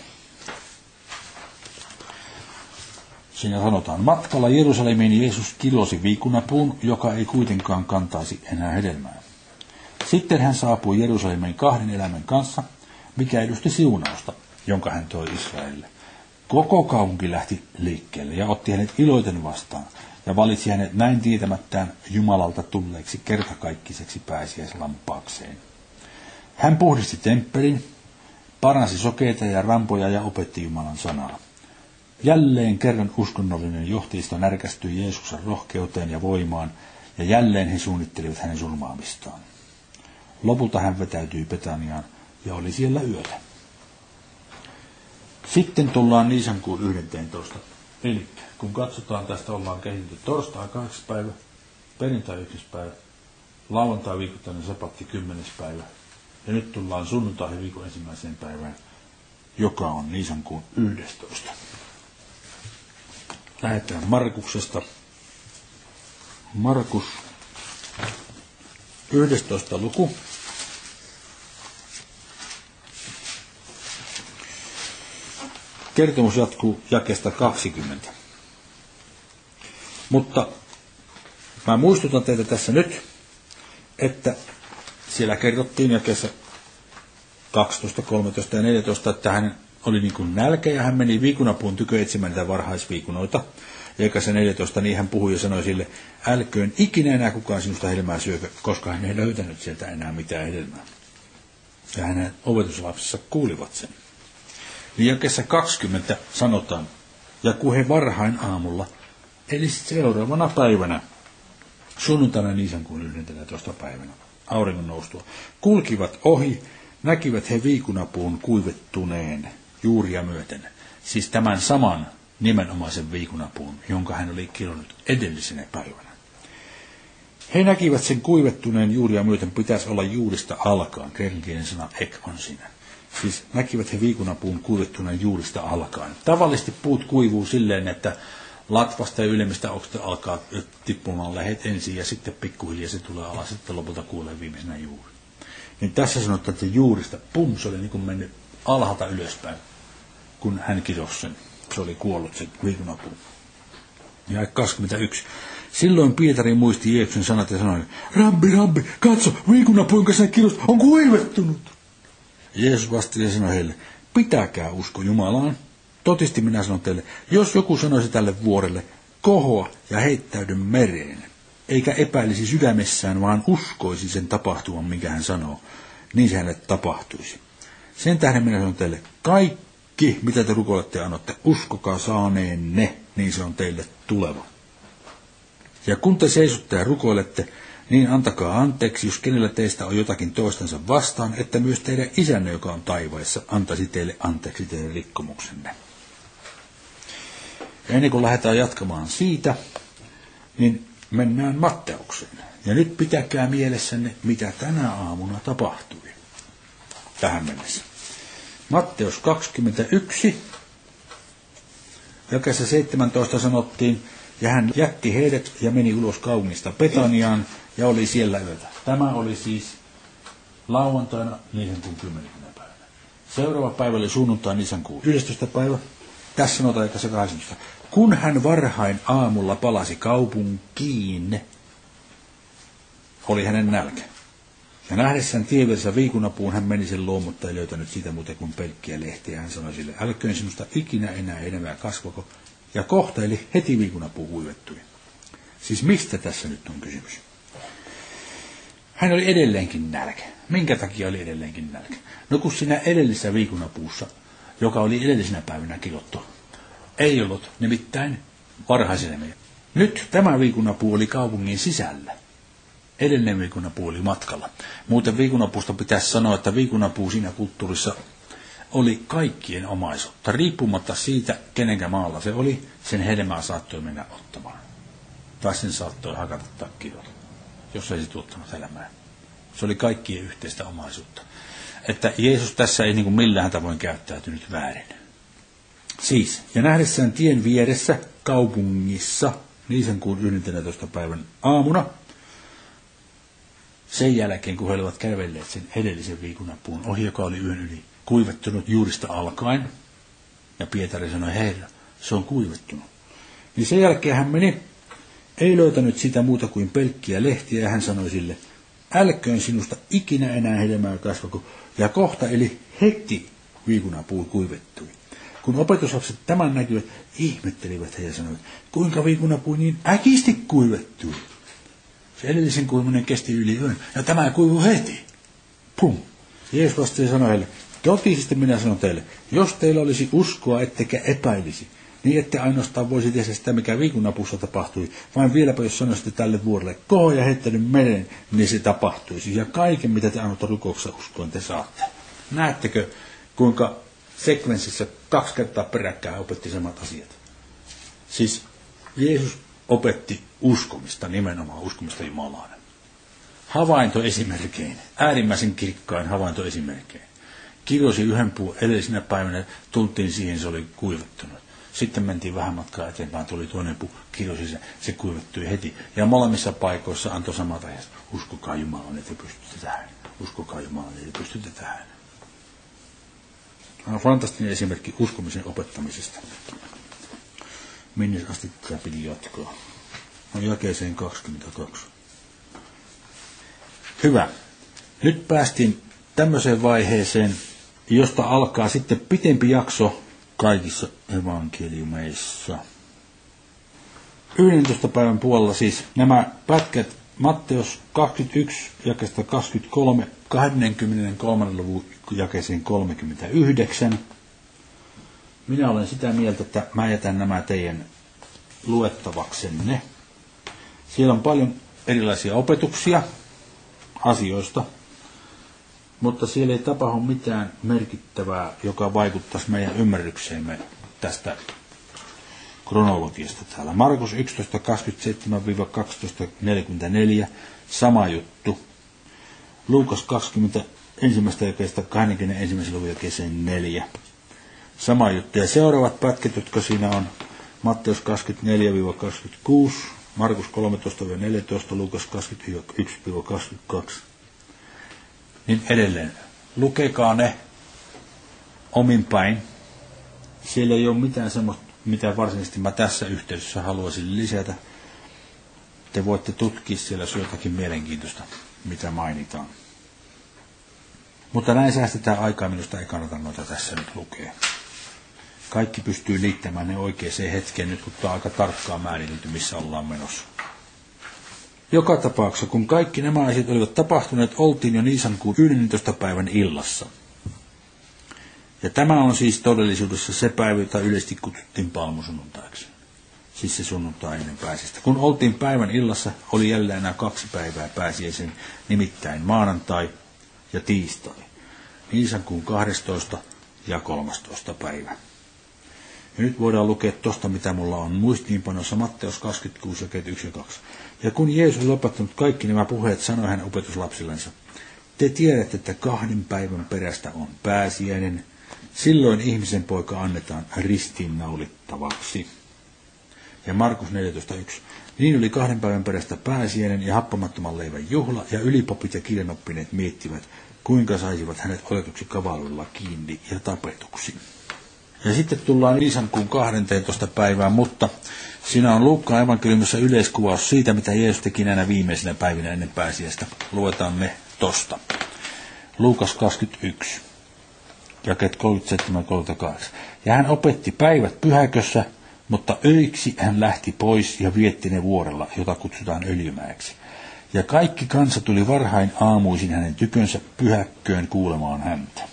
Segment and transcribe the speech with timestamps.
[3.34, 9.22] Siinä sanotaan, matkalla Jerusalemiin Jeesus kilosi viikunapuun, joka ei kuitenkaan kantaisi enää hedelmää.
[10.10, 12.62] Sitten hän saapui Jerusalemin kahden elämän kanssa,
[13.16, 14.32] mikä edusti siunausta,
[14.66, 15.91] jonka hän toi Israelille.
[16.52, 19.84] Koko kaupunki lähti liikkeelle ja otti hänet iloiten vastaan
[20.26, 25.56] ja valitsi hänet näin tietämättään Jumalalta tulleeksi kertakaikkiseksi pääsiäislampaakseen.
[26.56, 27.84] Hän puhdisti temppelin,
[28.60, 31.38] paransi sokeita ja rampoja ja opetti Jumalan sanaa.
[32.22, 36.72] Jälleen kerran uskonnollinen johtajisto närkästyi Jeesuksen rohkeuteen ja voimaan,
[37.18, 39.40] ja jälleen he suunnittelivat hänen surmaamistaan.
[40.42, 42.04] Lopulta hän vetäytyi Betaniaan
[42.46, 43.51] ja oli siellä yötä.
[45.54, 47.54] Sitten tullaan Niisankuun 11.
[48.04, 48.26] Eli
[48.58, 51.04] kun katsotaan, tästä ollaan kehitetty torstai 8.
[51.08, 51.32] päivä,
[51.98, 52.60] perjantai 9.
[52.72, 52.90] päivä,
[53.70, 55.44] lauantai viikoittainen sapatti 10.
[55.58, 55.82] päivä.
[56.46, 58.76] Ja nyt tullaan sunnuntai viikon ensimmäiseen päivään,
[59.58, 61.50] joka on Niisankuun 11.
[63.62, 64.82] Lähetään Markuksesta.
[66.54, 67.04] Markus
[69.12, 69.78] 11.
[69.78, 70.10] luku.
[75.94, 78.08] Kertomus jatkuu jakesta 20.
[80.10, 80.48] Mutta
[81.66, 83.02] mä muistutan teitä tässä nyt,
[83.98, 84.34] että
[85.08, 86.28] siellä kerrottiin jakessa
[87.52, 92.02] 12, 13 ja 14, että hän oli niin kuin nälkä ja hän meni viikunapuun tykö
[92.02, 93.44] etsimään niitä varhaisviikunoita.
[93.98, 95.86] Ja se 14, niin hän puhui ja sanoi sille,
[96.26, 100.84] älköön ikinä enää kukaan sinusta hedelmää syökö, koska hän ei löytänyt sieltä enää mitään hedelmää.
[101.96, 103.88] Ja hänen opetuslapsissa kuulivat sen.
[104.98, 106.88] Niin jakessa 20 sanotaan,
[107.42, 108.86] ja kun he varhain aamulla,
[109.48, 111.00] eli seuraavana päivänä,
[111.98, 113.72] sunnuntaina Niisankuun 11.
[113.72, 114.12] päivänä,
[114.46, 115.24] auringon noustua.
[115.60, 116.62] Kulkivat ohi,
[117.02, 119.48] näkivät he viikunapuun kuivettuneen
[119.82, 120.68] juuria myöten.
[121.04, 122.06] Siis tämän saman
[122.40, 126.12] nimenomaisen viikunapuun, jonka hän oli kilonnut edellisenä päivänä.
[127.54, 132.71] He näkivät sen kuivettuneen juuria myöten, pitäisi olla juurista alkaen, kreikankielinen sana ek on siinä.
[133.20, 136.12] Siis näkivät he viikunapuun kuivettuneen juurista alkaen.
[136.24, 138.16] Tavallisesti puut kuivuu silleen, että
[138.68, 140.38] latvasta ja ylemmistä oksista alkaa
[140.84, 145.12] tippumaan lähet ensin ja sitten pikkuhiljaa se tulee alas, sitten lopulta kuulee viimeisenä juuri.
[145.80, 148.30] Niin tässä sanotaan, että juurista, pum, se oli niin kuin mennyt
[148.64, 149.56] alhaalta ylöspäin,
[150.40, 151.36] kun hän kirosi sen.
[151.74, 153.12] Se oli kuollut se viikunapuu.
[154.28, 155.24] Ja 21.
[155.72, 157.80] Silloin Pietari muisti Jeesuksen sanat ja sanoi,
[158.16, 161.71] Rabbi, Rabbi, katso, viikunapuu, jonka sinä kirosit, on kuivettunut.
[162.54, 163.74] Jeesus vastasi ja sanoi heille,
[164.14, 165.56] pitäkää usko Jumalaan.
[166.04, 168.84] Totisti minä sanon teille, jos joku sanoisi tälle vuorelle,
[169.20, 171.24] kohoa ja heittäydy mereen,
[171.68, 175.60] eikä epäilisi sydämessään, vaan uskoisi sen tapahtuman, minkä hän sanoo,
[176.14, 177.40] niin se hänelle tapahtuisi.
[177.96, 183.42] Sen tähden minä sanon teille, kaikki, mitä te rukoilette ja annatte, uskokaa saaneenne, niin se
[183.42, 184.44] on teille tuleva.
[185.86, 187.48] Ja kun te seisotte ja rukoilette,
[187.90, 192.72] niin antakaa anteeksi, jos kenellä teistä on jotakin toistensa vastaan, että myös teidän isänne, joka
[192.72, 195.74] on taivaissa, antaisi teille anteeksi teidän rikkomuksenne.
[197.88, 199.54] Ja ennen kuin lähdetään jatkamaan siitä,
[200.58, 202.38] niin mennään Matteukseen.
[202.66, 205.98] Ja nyt pitäkää mielessänne, mitä tänä aamuna tapahtui
[207.20, 207.82] tähän mennessä.
[208.68, 210.36] Matteus 21,
[212.30, 214.02] jakessa 17 sanottiin,
[214.40, 218.66] ja hän jätti heidät ja meni ulos kaupungista Petaniaan ja oli siellä yötä.
[218.84, 219.64] Tämä oli siis
[220.68, 222.30] lauantaina niiden kuun 10.
[222.54, 222.74] päivänä.
[223.30, 225.46] Seuraava päivä oli sunnuntai Nisan kuun 11.
[225.46, 225.78] päivä.
[226.36, 227.56] Tässä sanotaan, että se 18.
[227.90, 231.40] Kun hän varhain aamulla palasi kaupunkiin,
[233.28, 234.02] oli hänen nälkä.
[234.90, 239.00] Ja nähdessään tieverssä viikunapuun hän meni sen luo, mutta ei löytänyt sitä muuta kuin pelkkiä
[239.00, 239.40] lehtiä.
[239.40, 242.24] Hän sanoi sille, älköön sinusta ikinä enää enemmän kasvako.
[242.74, 244.76] Ja kohta, eli heti viikunapuu huivettui.
[245.62, 247.20] Siis mistä tässä nyt on kysymys?
[249.02, 250.22] Hän oli edelleenkin nälkä.
[250.48, 251.96] Minkä takia oli edelleenkin nälkä?
[252.30, 254.06] No kun siinä edellisessä viikunapuussa,
[254.60, 256.22] joka oli edellisenä päivänä kilottu,
[256.98, 258.18] ei ollut nimittäin
[258.68, 259.26] varhaisena.
[259.74, 262.12] Nyt tämä viikunapuu oli kaupungin sisällä.
[262.98, 264.48] Edellinen viikunapuu oli matkalla.
[264.88, 267.94] Muuten viikunapuusta pitäisi sanoa, että viikunapuu siinä kulttuurissa
[268.72, 270.32] oli kaikkien omaisuutta.
[270.32, 274.58] Riippumatta siitä, kenenkä maalla se oli, sen hedelmää saattoi mennä ottamaan.
[275.40, 277.11] Tai sen saattoi hakata takkiolla,
[277.74, 278.90] jos ei tuottanut elämää.
[279.54, 281.22] Se oli kaikkien yhteistä omaisuutta.
[281.88, 284.84] Että Jeesus tässä ei niin kuin millään tavoin käyttäytynyt väärin.
[286.00, 289.32] Siis, ja nähdessään tien vieressä kaupungissa,
[289.68, 290.86] niisen kuun 11.
[290.86, 291.86] päivän aamuna,
[293.90, 298.68] sen jälkeen, kun he olivat kävelleet sen edellisen viikunapuun ohi, joka oli yön yli kuivettunut
[298.68, 299.68] juurista alkaen,
[300.58, 301.66] ja Pietari sanoi, herra,
[302.00, 302.84] se on kuivettunut.
[303.56, 304.60] Niin sen jälkeen hän meni,
[305.38, 308.36] ei löytänyt sitä muuta kuin pelkkiä lehtiä, ja hän sanoi sille,
[308.94, 311.42] älköön sinusta ikinä enää hedelmää kasvako.
[311.78, 313.26] Ja kohta, eli heti
[313.66, 314.86] viikunapuu kuivettui.
[315.42, 316.84] Kun opetuslapset tämän näkivät,
[317.18, 318.40] ihmettelivät he ja sanoivat,
[318.72, 321.14] kuinka viikunapuu niin äkisti kuivettui.
[322.22, 325.00] Se edellisen kuivuminen kesti yli yön, ja tämä kuivui heti.
[325.80, 325.96] Pum.
[326.52, 327.48] Jeesus vastasi sanoi heille,
[327.82, 329.02] totisesti minä sanon teille,
[329.32, 331.66] jos teillä olisi uskoa, ettekä epäilisi,
[332.04, 336.78] niin ette ainoastaan voisi tehdä sitä, mikä viikunapussa tapahtui, vaan vieläpä jos sanoisitte tälle vuorelle,
[336.88, 339.36] koho ja heittänyt meren, niin se tapahtuisi.
[339.36, 341.82] Ja kaiken, mitä te annatte rukouksessa uskoon, te saatte.
[342.30, 342.88] Näettekö,
[343.36, 343.76] kuinka
[344.16, 347.08] sekvenssissä kaksi kertaa peräkkäin opetti samat asiat?
[348.08, 348.42] Siis
[348.96, 349.38] Jeesus
[349.68, 352.50] opetti uskomista, nimenomaan uskomista Jumalaan.
[353.48, 357.04] Havaintoesimerkein, äärimmäisen kirkkain havaintoesimerkein.
[357.64, 361.41] Kirjosi yhden puun edellisenä päivänä, tultiin siihen, se oli kuivattunut.
[361.72, 365.74] Sitten mentiin vähän matkaa eteenpäin, tuli toinen puu, kirjosi se, se kuivattui heti.
[365.96, 367.88] Ja molemmissa paikoissa antoi samat ajat.
[368.12, 369.88] Uskokaa Jumalaan, että pystytte tähän.
[370.20, 371.84] Uskokaa Jumalaan, että pystytte tähän.
[373.84, 376.18] Tämä on fantastinen esimerkki uskomisen opettamisesta.
[377.96, 379.54] Minne asti tämä piti jatkaa?
[380.34, 381.86] No jakeeseen 22.
[384.02, 384.28] Hyvä.
[385.02, 385.82] Nyt päästiin
[386.16, 387.34] tämmöiseen vaiheeseen,
[387.90, 390.01] josta alkaa sitten pitempi jakso
[390.42, 390.88] kaikissa
[391.18, 392.58] evankeliumeissa.
[394.38, 394.88] 11.
[394.88, 401.52] päivän puolella siis nämä pätkät Matteus 21 jakesta 23, 23.
[401.52, 403.98] luvun jakeeseen 39.
[405.48, 407.84] Minä olen sitä mieltä, että mä jätän nämä teidän
[408.66, 409.82] luettavaksenne.
[410.88, 411.54] Siellä on paljon
[411.86, 413.02] erilaisia opetuksia,
[414.04, 414.64] asioista,
[416.02, 420.58] mutta siellä ei tapahdu mitään merkittävää, joka vaikuttaisi meidän ymmärrykseemme
[421.00, 421.36] tästä
[422.68, 423.72] kronologiasta täällä.
[423.72, 424.16] Markus 11.27-12.44,
[427.70, 428.58] sama juttu.
[429.68, 430.60] Luukas 20,
[431.02, 432.72] ensimmäistä jakeesta 21.
[432.72, 433.84] luvun jakeeseen 4.
[434.78, 435.38] Sama juttu.
[435.38, 437.06] Ja seuraavat pätkät, jotka siinä on
[437.62, 438.02] Matteus
[439.68, 439.72] 24-26,
[440.16, 440.50] Markus 13-14,
[441.70, 442.08] Luukas
[443.72, 443.76] 21-22.
[445.46, 446.12] Niin edelleen.
[446.56, 447.36] Lukekaa ne
[448.72, 449.38] omin päin.
[450.44, 454.54] Siellä ei ole mitään semmoista, mitä varsinaisesti mä tässä yhteydessä haluaisin lisätä.
[455.92, 458.22] Te voitte tutkia siellä jotakin mielenkiintoista,
[458.64, 459.46] mitä mainitaan.
[461.32, 464.32] Mutta näin säästetään aikaa, minusta ei kannata noita tässä nyt lukea.
[465.50, 469.86] Kaikki pystyy liittämään ne oikeaan hetkeen nyt, kun tämä on aika tarkkaan määritelty, missä ollaan
[469.86, 470.24] menossa.
[471.72, 475.92] Joka tapauksessa, kun kaikki nämä asiat olivat tapahtuneet, oltiin jo Niisankuun 11.
[475.92, 476.86] päivän illassa.
[478.62, 482.66] Ja tämä on siis todellisuudessa se päivä, jota yleisesti kutsuttiin palmusunnuntaiksi.
[483.34, 484.80] Siis se sunnuntai ennen pääsistä.
[484.82, 488.32] Kun oltiin päivän illassa, oli jälleen enää kaksi päivää pääsiäisen,
[488.68, 489.90] nimittäin maanantai
[490.52, 491.14] ja tiistai.
[491.92, 493.18] Niisankuun 12.
[493.66, 494.54] ja 13.
[494.54, 494.96] päivä.
[496.18, 500.60] Ja nyt voidaan lukea tuosta, mitä mulla on muistiinpanossa Matteus 26, jakeet 1 ja 2.
[501.02, 504.30] Ja kun Jeesus lopettanut kaikki nämä puheet, sanoi hän opetuslapsillensa,
[504.98, 508.24] te tiedätte, että kahden päivän perästä on pääsiäinen,
[508.74, 512.26] silloin ihmisen poika annetaan ristiinnaulittavaksi.
[513.46, 513.94] Ja Markus 14.1.
[514.98, 520.28] Niin oli kahden päivän perästä pääsiäinen ja happamattoman leivän juhla, ja ylipopit ja kirjanoppineet miettivät,
[520.64, 524.14] kuinka saisivat hänet otetuksi kavaluilla kiinni ja tapetuksi.
[525.04, 527.06] Ja sitten tullaan Iisankuun 12.
[527.06, 527.88] päivään, mutta
[528.46, 533.26] siinä on Luukkaan evankeliumissa yleiskuvaus siitä, mitä Jeesus teki näinä viimeisinä päivinä ennen pääsiäistä.
[533.52, 534.78] Luetaan ne tosta.
[535.78, 537.00] Luukas 21,
[538.06, 539.54] jaket 37-38.
[540.04, 541.84] Ja hän opetti päivät pyhäkössä,
[542.28, 546.72] mutta öiksi hän lähti pois ja vietti ne vuorella, jota kutsutaan öljymäeksi.
[547.34, 552.11] Ja kaikki kansa tuli varhain aamuisin hänen tykönsä pyhäkköön kuulemaan häntä.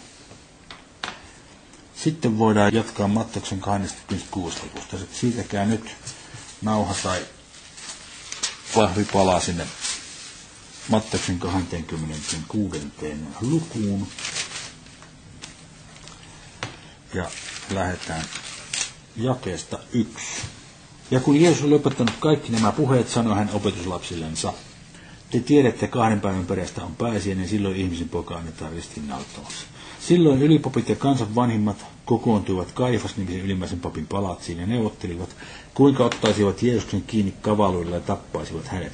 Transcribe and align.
Sitten 2.04 2.38
voidaan 2.38 2.74
jatkaa 2.74 3.08
Matteksen 3.08 3.60
26. 3.60 4.58
luvusta. 4.64 4.98
Siitäkään 5.14 5.70
nyt 5.70 5.96
nauha 6.62 6.96
tai 7.04 7.20
vahvi 8.76 9.06
palaa 9.14 9.40
sinne 9.40 9.68
Matteksen 10.90 11.40
26. 11.40 12.82
lukuun. 13.42 14.08
Ja 17.14 17.32
lähdetään 17.72 18.24
jakeesta 19.18 19.80
yksi. 19.94 20.42
Ja 21.12 21.20
kun 21.20 21.42
Jeesus 21.42 21.64
oli 21.64 21.72
lopettanut 21.72 22.16
kaikki 22.20 22.52
nämä 22.52 22.72
puheet, 22.72 23.10
sanoi 23.10 23.36
hän 23.36 23.50
opetuslapsillensa, 23.54 24.54
te 25.32 25.40
tiedätte 25.40 25.88
kahden 25.88 26.22
päivän 26.22 26.46
perästä 26.46 26.84
on 26.84 26.96
pääsiäinen, 26.96 27.48
silloin 27.50 27.76
ihmisen 27.76 28.10
poika 28.10 28.36
annetaan 28.36 28.72
ristiinnaulttavaksi. 28.72 29.66
Silloin 30.00 30.42
ylipopit 30.42 30.90
ja 30.90 30.96
kansan 30.96 31.36
vanhimmat 31.36 31.86
kokoontuivat 32.06 32.72
Kaifas-nimisen 32.72 33.42
ylimmäisen 33.42 33.80
papin 33.80 34.08
palatsiin 34.08 34.60
ja 34.60 34.68
neuvottelivat, 34.68 35.36
kuinka 35.74 36.06
ottaisivat 36.06 36.64
Jeesuksen 36.64 37.04
kiinni 37.08 37.34
kavaluilla 37.42 37.96
ja 37.96 38.02
tappaisivat 38.02 38.68
hänet. 38.68 38.94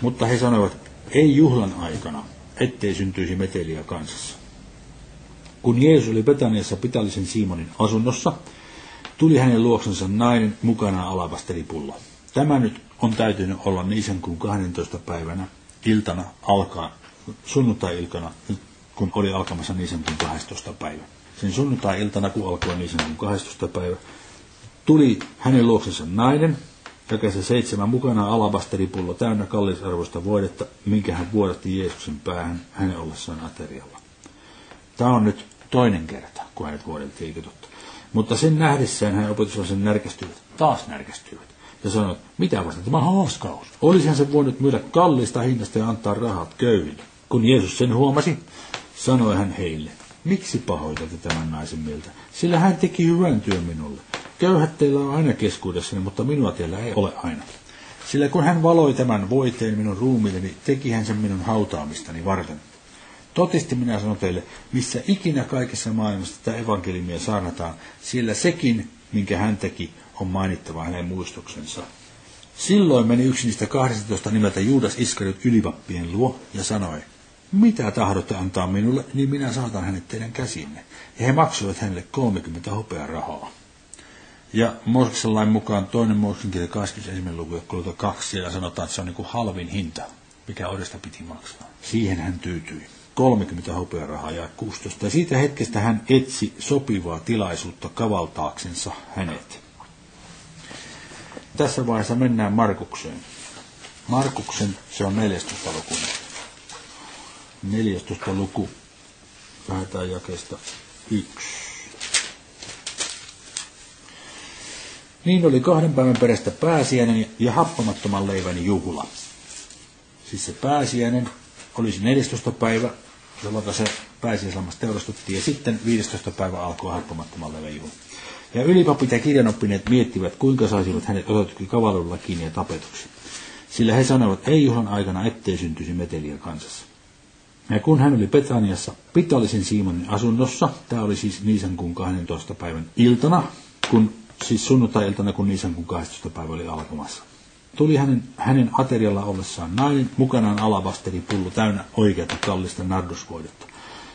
Mutta 0.00 0.26
he 0.26 0.38
sanoivat, 0.38 0.76
ei 1.10 1.36
juhlan 1.36 1.74
aikana, 1.80 2.24
ettei 2.60 2.94
syntyisi 2.94 3.36
meteliä 3.36 3.82
kansassa. 3.82 4.36
Kun 5.62 5.82
Jeesus 5.82 6.10
oli 6.10 6.22
Betaniassa 6.22 6.76
Pitallisen 6.76 7.26
Simonin 7.26 7.70
asunnossa, 7.78 8.32
tuli 9.18 9.38
hänen 9.38 9.62
luoksensa 9.62 10.08
nainen 10.08 10.58
mukana 10.62 11.08
alabasteripulla. 11.08 11.94
Tämä 12.34 12.58
nyt 12.58 12.80
on 13.02 13.14
täytynyt 13.14 13.58
olla 13.64 13.82
niisen 13.82 14.20
kuin 14.20 14.36
12 14.36 14.98
päivänä 14.98 15.46
iltana 15.86 16.24
alkaa, 16.42 16.96
sunnuntai-iltana, 17.46 18.32
kun 18.98 19.10
oli 19.14 19.32
alkamassa 19.32 19.72
niin 19.72 19.88
sanotun 19.88 20.16
12. 20.16 20.72
päivä. 20.72 21.02
Sen 21.40 21.52
sunnuntai-iltana, 21.52 22.30
kun 22.30 22.48
alkoi 22.48 22.76
niin 22.76 22.90
sanotun 22.90 23.16
12. 23.16 23.68
päivä, 23.68 23.96
tuli 24.86 25.18
hänen 25.38 25.66
luoksensa 25.66 26.04
nainen, 26.06 26.58
se 27.32 27.42
seitsemän 27.42 27.88
mukana 27.88 28.34
alabasteripullo 28.34 29.14
täynnä 29.14 29.46
kallisarvoista 29.46 30.24
voidetta, 30.24 30.66
minkä 30.86 31.14
hän 31.14 31.32
vuodatti 31.32 31.78
Jeesuksen 31.78 32.20
päähän 32.20 32.66
hänen 32.72 32.98
ollessaan 32.98 33.40
aterialla. 33.40 33.98
Tämä 34.96 35.10
on 35.10 35.24
nyt 35.24 35.46
toinen 35.70 36.06
kerta, 36.06 36.42
kun 36.54 36.66
hänet 36.66 36.86
vuodeltiin, 36.86 37.34
eikö? 37.36 37.50
Mutta 38.12 38.36
sen 38.36 38.58
nähdessään 38.58 39.14
hän 39.14 39.30
opetuslaisen 39.30 39.84
närkästyivät, 39.84 40.42
taas 40.56 40.88
närkästyivät, 40.88 41.48
ja 41.84 41.90
sanoivat, 41.90 42.18
mitä 42.38 42.64
vasta 42.64 42.80
tämä 42.80 43.00
haaskaus? 43.00 43.66
Olisihan 43.82 44.16
se 44.16 44.32
voinut 44.32 44.60
myydä 44.60 44.78
kallista 44.78 45.40
hinnasta 45.40 45.78
ja 45.78 45.88
antaa 45.88 46.14
rahat 46.14 46.54
köyhille. 46.54 47.02
Kun 47.28 47.44
Jeesus 47.44 47.78
sen 47.78 47.94
huomasi, 47.94 48.38
sanoi 48.98 49.36
hän 49.36 49.52
heille, 49.58 49.90
miksi 50.24 50.58
pahoitatte 50.58 51.16
tämän 51.16 51.50
naisen 51.50 51.78
mieltä? 51.78 52.10
Sillä 52.32 52.58
hän 52.58 52.76
teki 52.76 53.06
hyvän 53.06 53.40
työn 53.40 53.62
minulle. 53.62 54.00
Köyhät 54.38 54.78
teillä 54.78 55.00
on 55.00 55.14
aina 55.14 55.32
keskuudessani, 55.32 56.02
mutta 56.02 56.24
minua 56.24 56.52
teillä 56.52 56.78
ei 56.78 56.92
ole 56.96 57.12
aina. 57.22 57.42
Sillä 58.06 58.28
kun 58.28 58.44
hän 58.44 58.62
valoi 58.62 58.94
tämän 58.94 59.30
voiteen 59.30 59.78
minun 59.78 59.96
ruumiilleni, 59.96 60.54
teki 60.64 60.90
hän 60.90 61.06
sen 61.06 61.16
minun 61.16 61.40
hautaamistani 61.40 62.24
varten. 62.24 62.60
Totisti 63.34 63.74
minä 63.74 64.00
sanon 64.00 64.16
teille, 64.16 64.42
missä 64.72 65.02
ikinä 65.08 65.44
kaikessa 65.44 65.92
maailmassa 65.92 66.34
tätä 66.44 66.56
evankeliumia 66.56 67.20
saarnataan, 67.20 67.74
siellä 68.02 68.34
sekin, 68.34 68.90
minkä 69.12 69.38
hän 69.38 69.56
teki, 69.56 69.90
on 70.20 70.26
mainittava 70.26 70.84
hänen 70.84 71.04
muistuksensa. 71.04 71.82
Silloin 72.56 73.06
meni 73.06 73.24
yksi 73.24 73.46
niistä 73.46 73.66
12 73.66 74.30
nimeltä 74.30 74.60
Juudas 74.60 74.98
Iskariot 74.98 75.44
ylivappien 75.44 76.12
luo 76.12 76.40
ja 76.54 76.64
sanoi, 76.64 77.00
mitä 77.52 77.90
tahdotte 77.90 78.34
antaa 78.36 78.66
minulle, 78.66 79.04
niin 79.14 79.30
minä 79.30 79.52
saatan 79.52 79.84
hänet 79.84 80.08
teidän 80.08 80.32
käsinne. 80.32 80.84
Ja 81.18 81.26
he 81.26 81.32
maksoivat 81.32 81.78
hänelle 81.78 82.04
30 82.10 82.70
hopea 82.70 83.06
rahaa. 83.06 83.50
Ja 84.52 84.74
Mooseksen 84.84 85.34
lain 85.34 85.48
mukaan 85.48 85.86
toinen 85.86 86.16
Mooseksen 86.16 86.50
kirja 86.50 86.68
21. 86.68 87.30
luku, 87.36 87.56
ja 87.86 87.92
2, 87.96 88.30
siellä 88.30 88.50
sanotaan, 88.50 88.86
että 88.86 88.94
se 88.94 89.00
on 89.00 89.06
niin 89.06 89.14
kuin 89.14 89.28
halvin 89.28 89.68
hinta, 89.68 90.02
mikä 90.48 90.68
odesta 90.68 90.98
piti 90.98 91.22
maksaa. 91.22 91.68
Siihen 91.82 92.18
hän 92.18 92.38
tyytyi. 92.38 92.86
30 93.14 93.72
rahaa 94.06 94.30
ja 94.30 94.48
16. 94.56 95.06
Ja 95.06 95.10
siitä 95.10 95.38
hetkestä 95.38 95.80
hän 95.80 96.02
etsi 96.08 96.54
sopivaa 96.58 97.20
tilaisuutta 97.20 97.88
kavaltaaksensa 97.88 98.90
hänet. 99.16 99.60
Tässä 101.56 101.86
vaiheessa 101.86 102.14
mennään 102.14 102.52
Markukseen. 102.52 103.20
Markuksen, 104.08 104.76
se 104.90 105.04
on 105.04 105.16
14. 105.16 105.70
lukuinen. 105.76 106.27
14. 107.62 108.34
luku, 108.34 108.68
lähdetään 109.68 110.10
jakeesta 110.10 110.58
1. 111.10 111.28
Niin 115.24 115.46
oli 115.46 115.60
kahden 115.60 115.94
päivän 115.94 116.16
perästä 116.20 116.50
pääsiäinen 116.50 117.26
ja 117.38 117.52
happamattoman 117.52 118.26
leivän 118.26 118.64
juhla. 118.64 119.06
Siis 120.30 120.44
se 120.46 120.52
pääsiäinen 120.52 121.28
olisi 121.74 122.04
14. 122.04 122.50
päivä, 122.50 122.90
jolloin 123.44 123.74
se 123.74 123.84
pääsiäislammas 124.20 124.76
teurastettiin, 124.76 125.36
ja 125.36 125.42
sitten 125.44 125.80
15. 125.84 126.30
päivä 126.30 126.60
alkoi 126.60 126.92
happamattoman 126.92 127.52
levejuhla. 127.52 127.90
Ja 128.54 128.62
ylipapit 128.62 129.12
ja 129.12 129.18
kirjanoppineet 129.18 129.88
miettivät, 129.88 130.36
kuinka 130.36 130.68
saisivat 130.68 131.04
hänet 131.04 131.30
otetuksi 131.30 131.66
kavallilla 131.66 132.18
kiinni 132.18 132.44
ja 132.44 132.50
tapetuksi. 132.50 133.04
Sillä 133.70 133.94
he 133.94 134.04
sanoivat, 134.04 134.48
ei 134.48 134.64
juhlan 134.64 134.88
aikana 134.88 135.26
ettei 135.26 135.58
syntyisi 135.58 135.92
meteliä 135.92 136.36
kansassa. 136.36 136.87
Ja 137.70 137.80
kun 137.80 137.98
hän 137.98 138.14
oli 138.14 138.26
Petraniassa 138.26 138.92
Pitallisen 139.12 139.64
Simonin 139.64 140.10
asunnossa, 140.10 140.68
tämä 140.88 141.02
oli 141.02 141.16
siis 141.16 141.44
Niisankuun 141.44 141.94
12. 141.94 142.54
päivän 142.54 142.90
iltana, 142.96 143.42
kun, 143.90 144.12
siis 144.44 144.66
sunnuntai-iltana, 144.66 145.32
kun 145.32 145.48
Niisankuun 145.48 145.86
12. 145.86 146.30
päivä 146.30 146.52
oli 146.52 146.68
alkamassa. 146.68 147.22
Tuli 147.76 147.96
hänen, 147.96 148.22
hänen 148.36 148.70
aterialla 148.72 149.24
ollessaan 149.24 149.76
nainen, 149.76 150.10
mukanaan 150.16 150.58
alabasteripullo 150.58 151.50
täynnä 151.50 151.84
oikeata 151.96 152.36
kallista 152.46 152.84
nardusvoidetta. 152.84 153.66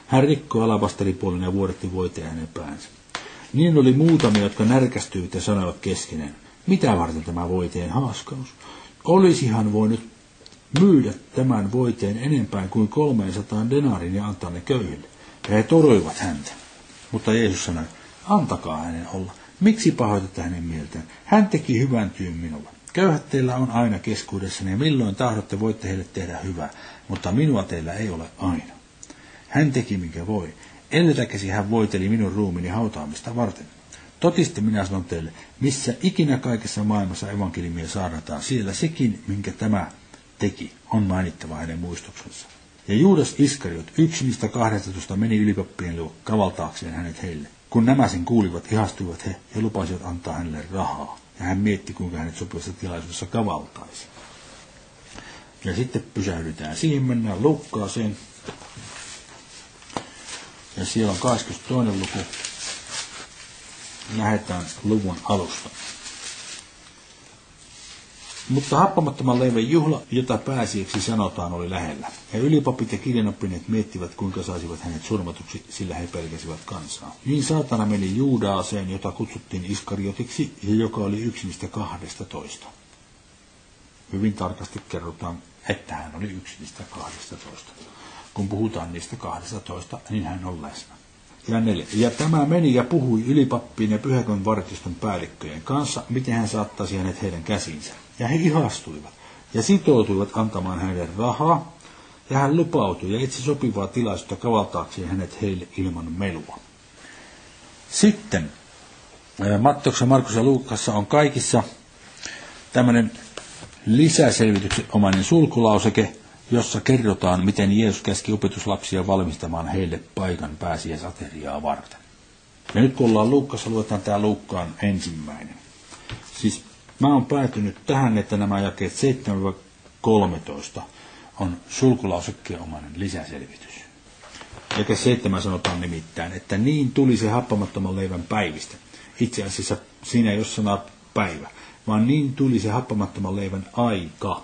Hän 0.08 0.24
rikkoi 0.24 0.64
alabasteripuolen 0.64 1.42
ja 1.42 1.54
vuodetti 1.54 1.94
voiteen 1.94 2.30
hänen 2.30 2.48
päänsä. 2.54 2.90
Niin 3.54 3.78
oli 3.78 3.94
muutamia, 3.94 4.44
jotka 4.44 4.66
närkästyivät 4.66 5.34
ja 5.34 5.42
sanoivat 5.42 5.78
keskenään, 5.82 6.36
mitä 6.68 6.98
varten 6.98 7.24
tämä 7.24 7.50
voiteen 7.50 7.90
haaskaus? 7.90 8.48
Olisihan 9.04 9.74
voinut 9.74 10.13
myydä 10.80 11.14
tämän 11.36 11.72
voiteen 11.72 12.18
enempään 12.18 12.70
kuin 12.70 12.88
300 12.88 13.70
denarin 13.70 14.16
ja 14.16 14.26
antaa 14.28 14.50
ne 14.50 14.62
köyhille. 14.62 15.08
Ja 15.50 15.56
he 15.56 15.64
toroivat 15.64 16.18
häntä. 16.18 16.52
Mutta 17.12 17.34
Jeesus 17.34 17.66
sanoi, 17.66 17.84
antakaa 18.30 18.78
hänen 18.78 19.08
olla. 19.14 19.32
Miksi 19.60 19.92
pahoitatte 19.92 20.42
hänen 20.42 20.64
mieltään? 20.64 21.04
Hän 21.26 21.48
teki 21.48 21.80
hyvän 21.80 22.10
työn 22.10 22.34
minulle. 22.34 22.70
Köyhät 22.94 23.30
teillä 23.30 23.56
on 23.56 23.72
aina 23.72 24.00
keskuudessani 24.00 24.72
ja 24.72 24.78
milloin 24.78 25.16
tahdotte 25.16 25.60
voitte 25.60 25.88
heille 25.88 26.06
tehdä 26.14 26.38
hyvää, 26.38 26.70
mutta 27.08 27.32
minua 27.32 27.64
teillä 27.64 27.94
ei 27.94 28.10
ole 28.10 28.26
aina. 28.38 28.74
Hän 29.50 29.72
teki 29.72 29.98
minkä 29.98 30.28
voi. 30.28 30.54
Edeltäkäsi 30.92 31.50
hän 31.50 31.70
voiteli 31.70 32.10
minun 32.10 32.34
ruumini 32.34 32.68
hautaamista 32.68 33.36
varten. 33.36 33.66
Totisesti 34.20 34.62
minä 34.62 34.86
sanon 34.86 35.04
teille, 35.04 35.34
missä 35.60 35.94
ikinä 36.04 36.38
kaikessa 36.38 36.84
maailmassa 36.84 37.32
evankeliumia 37.32 37.88
saarnataan, 37.88 38.42
siellä 38.42 38.74
sekin, 38.74 39.24
minkä 39.28 39.52
tämä 39.52 39.92
teki, 40.40 40.74
on 40.92 41.04
mainittava 41.04 41.56
hänen 41.56 41.80
muistuksensa. 41.80 42.48
Ja 42.88 42.96
Juudas 42.96 43.36
Iskariot, 43.40 43.92
yksi 43.98 44.26
niistä 44.26 44.48
12, 44.48 45.16
meni 45.16 45.38
ylipappien 45.38 45.96
luo 45.96 46.16
kavaltaakseen 46.24 46.94
hänet 46.94 47.24
heille. 47.24 47.48
Kun 47.70 47.86
nämä 47.86 48.08
sen 48.08 48.26
kuulivat, 48.26 48.72
ihastuivat 48.72 49.26
he 49.26 49.36
ja 49.56 49.62
lupasivat 49.62 50.06
antaa 50.06 50.34
hänelle 50.34 50.66
rahaa. 50.72 51.20
Ja 51.40 51.46
hän 51.46 51.58
mietti, 51.58 51.94
kuinka 51.94 52.18
hänet 52.18 52.38
sopivassa 52.38 52.74
tilaisuudessa 52.74 53.26
kavaltaisi. 53.26 54.08
Ja 55.66 55.76
sitten 55.76 56.04
pysähdytään 56.14 56.78
siihen, 56.78 57.04
mennään 57.04 57.44
Lukkaaseen. 57.44 58.18
Ja 60.78 60.86
siellä 60.86 61.12
on 61.12 61.20
22. 61.20 62.00
luku. 62.00 62.28
Lähdetään 64.18 64.66
luvun 64.84 65.18
alusta. 65.24 65.70
Mutta 68.50 68.78
happamattoman 68.78 69.40
leivän 69.40 69.70
juhla, 69.70 70.02
jota 70.12 70.38
pääsiäksi 70.38 71.02
sanotaan, 71.02 71.54
oli 71.54 71.70
lähellä. 71.70 72.08
Ja 72.34 72.40
ylipapit 72.40 72.92
ja 72.92 72.98
kirjanoppineet 72.98 73.68
miettivät, 73.68 74.16
kuinka 74.16 74.44
saisivat 74.44 74.80
hänet 74.80 75.04
surmatuksi, 75.04 75.66
sillä 75.70 75.96
he 75.96 76.08
pelkäsivät 76.08 76.60
kansaa. 76.66 77.16
Niin 77.26 77.44
saatana 77.44 77.86
meni 77.86 78.16
Juudaaseen, 78.16 78.90
jota 78.90 79.12
kutsuttiin 79.12 79.66
Iskariotiksi, 79.66 80.54
ja 80.64 80.76
joka 80.76 81.02
oli 81.02 81.22
yksi 81.22 81.48
niistä 81.48 81.68
kahdesta 81.68 82.26
toista. 82.26 82.66
Hyvin 84.12 84.34
tarkasti 84.34 84.82
kerrotaan, 84.90 85.38
että 85.70 85.96
hän 85.96 86.16
oli 86.16 86.32
yksi 86.32 86.56
niistä 86.60 86.84
kahdesta 86.84 87.36
toista. 87.36 87.72
Kun 88.34 88.48
puhutaan 88.48 88.94
niistä 88.94 89.16
kahdesta 89.16 89.60
toista, 89.60 90.00
niin 90.10 90.24
hän 90.24 90.46
on 90.46 90.62
läsnä. 90.62 90.96
Ja, 91.48 91.60
neljä. 91.60 91.86
ja 91.94 92.12
tämä 92.12 92.46
meni 92.46 92.74
ja 92.74 92.84
puhui 92.84 93.24
ylipappien 93.28 93.92
ja 93.92 93.98
pyhäkön 93.98 94.46
vartiston 94.46 94.96
päällikköjen 94.96 95.62
kanssa, 95.62 96.04
miten 96.10 96.34
hän 96.34 96.48
saattaisi 96.48 96.98
hänet 96.98 97.22
heidän 97.22 97.44
käsinsä. 97.44 97.94
Ja 98.20 98.28
he 98.28 98.36
ihastuivat 98.36 99.14
ja 99.54 99.64
sitoutuivat 99.64 100.30
antamaan 100.38 100.80
hänelle 100.80 101.08
rahaa, 101.18 101.74
ja 102.30 102.38
hän 102.38 102.58
lupautui 102.58 103.14
ja 103.14 103.20
etsi 103.24 103.42
sopivaa 103.42 103.88
tilaisuutta 103.88 104.36
kavaltaakseen 104.36 105.08
hänet 105.08 105.42
heille 105.42 105.68
ilman 105.78 106.12
melua. 106.12 106.60
Sitten 107.90 108.52
Mattoksessa, 109.60 110.06
Markus 110.06 110.36
ja 110.36 110.44
Luukassa 110.44 110.94
on 110.94 111.06
kaikissa 111.06 111.64
tämmöinen 112.74 113.12
lisäselvityksen 113.86 114.86
omainen 114.92 115.24
sulkulauseke, 115.24 116.16
jossa 116.52 116.82
kerrotaan, 116.82 117.46
miten 117.46 117.78
Jeesus 117.80 118.02
käski 118.02 118.32
opetuslapsia 118.32 119.08
valmistamaan 119.08 119.68
heille 119.68 120.00
paikan 120.16 120.58
pääsiäisateriaa 120.60 121.62
varten. 121.62 122.00
Ja 122.76 122.82
nyt 122.82 122.94
kun 122.96 123.10
ollaan 123.10 123.30
Luukkassa, 123.30 123.70
luetaan 123.70 124.02
tämä 124.02 124.20
Luukkaan 124.20 124.68
ensimmäinen. 124.82 125.56
Siis 126.42 126.64
mä 127.00 127.08
oon 127.14 127.26
päätynyt 127.26 127.78
tähän, 127.86 128.18
että 128.18 128.38
nämä 128.38 128.60
jakeet 128.60 128.94
7-13 130.78 130.82
on 131.40 131.58
sulkulausekkeenomainen 131.70 132.92
lisäselvitys. 132.96 133.84
Eikä 134.78 134.96
7 134.96 135.42
sanotaan 135.42 135.82
nimittäin, 135.82 136.32
että 136.34 136.58
niin 136.58 136.92
tuli 136.92 137.18
se 137.18 137.30
happamattoman 137.30 137.96
leivän 137.96 138.24
päivistä. 138.24 138.76
Itse 139.20 139.44
asiassa 139.44 139.78
siinä 140.04 140.32
ei 140.32 140.38
ole 140.38 140.46
sana 140.46 140.78
päivä, 141.14 141.50
vaan 141.88 142.08
niin 142.08 142.34
tuli 142.34 142.60
se 142.60 142.70
happamattoman 142.70 143.36
leivän 143.36 143.66
aika, 143.74 144.42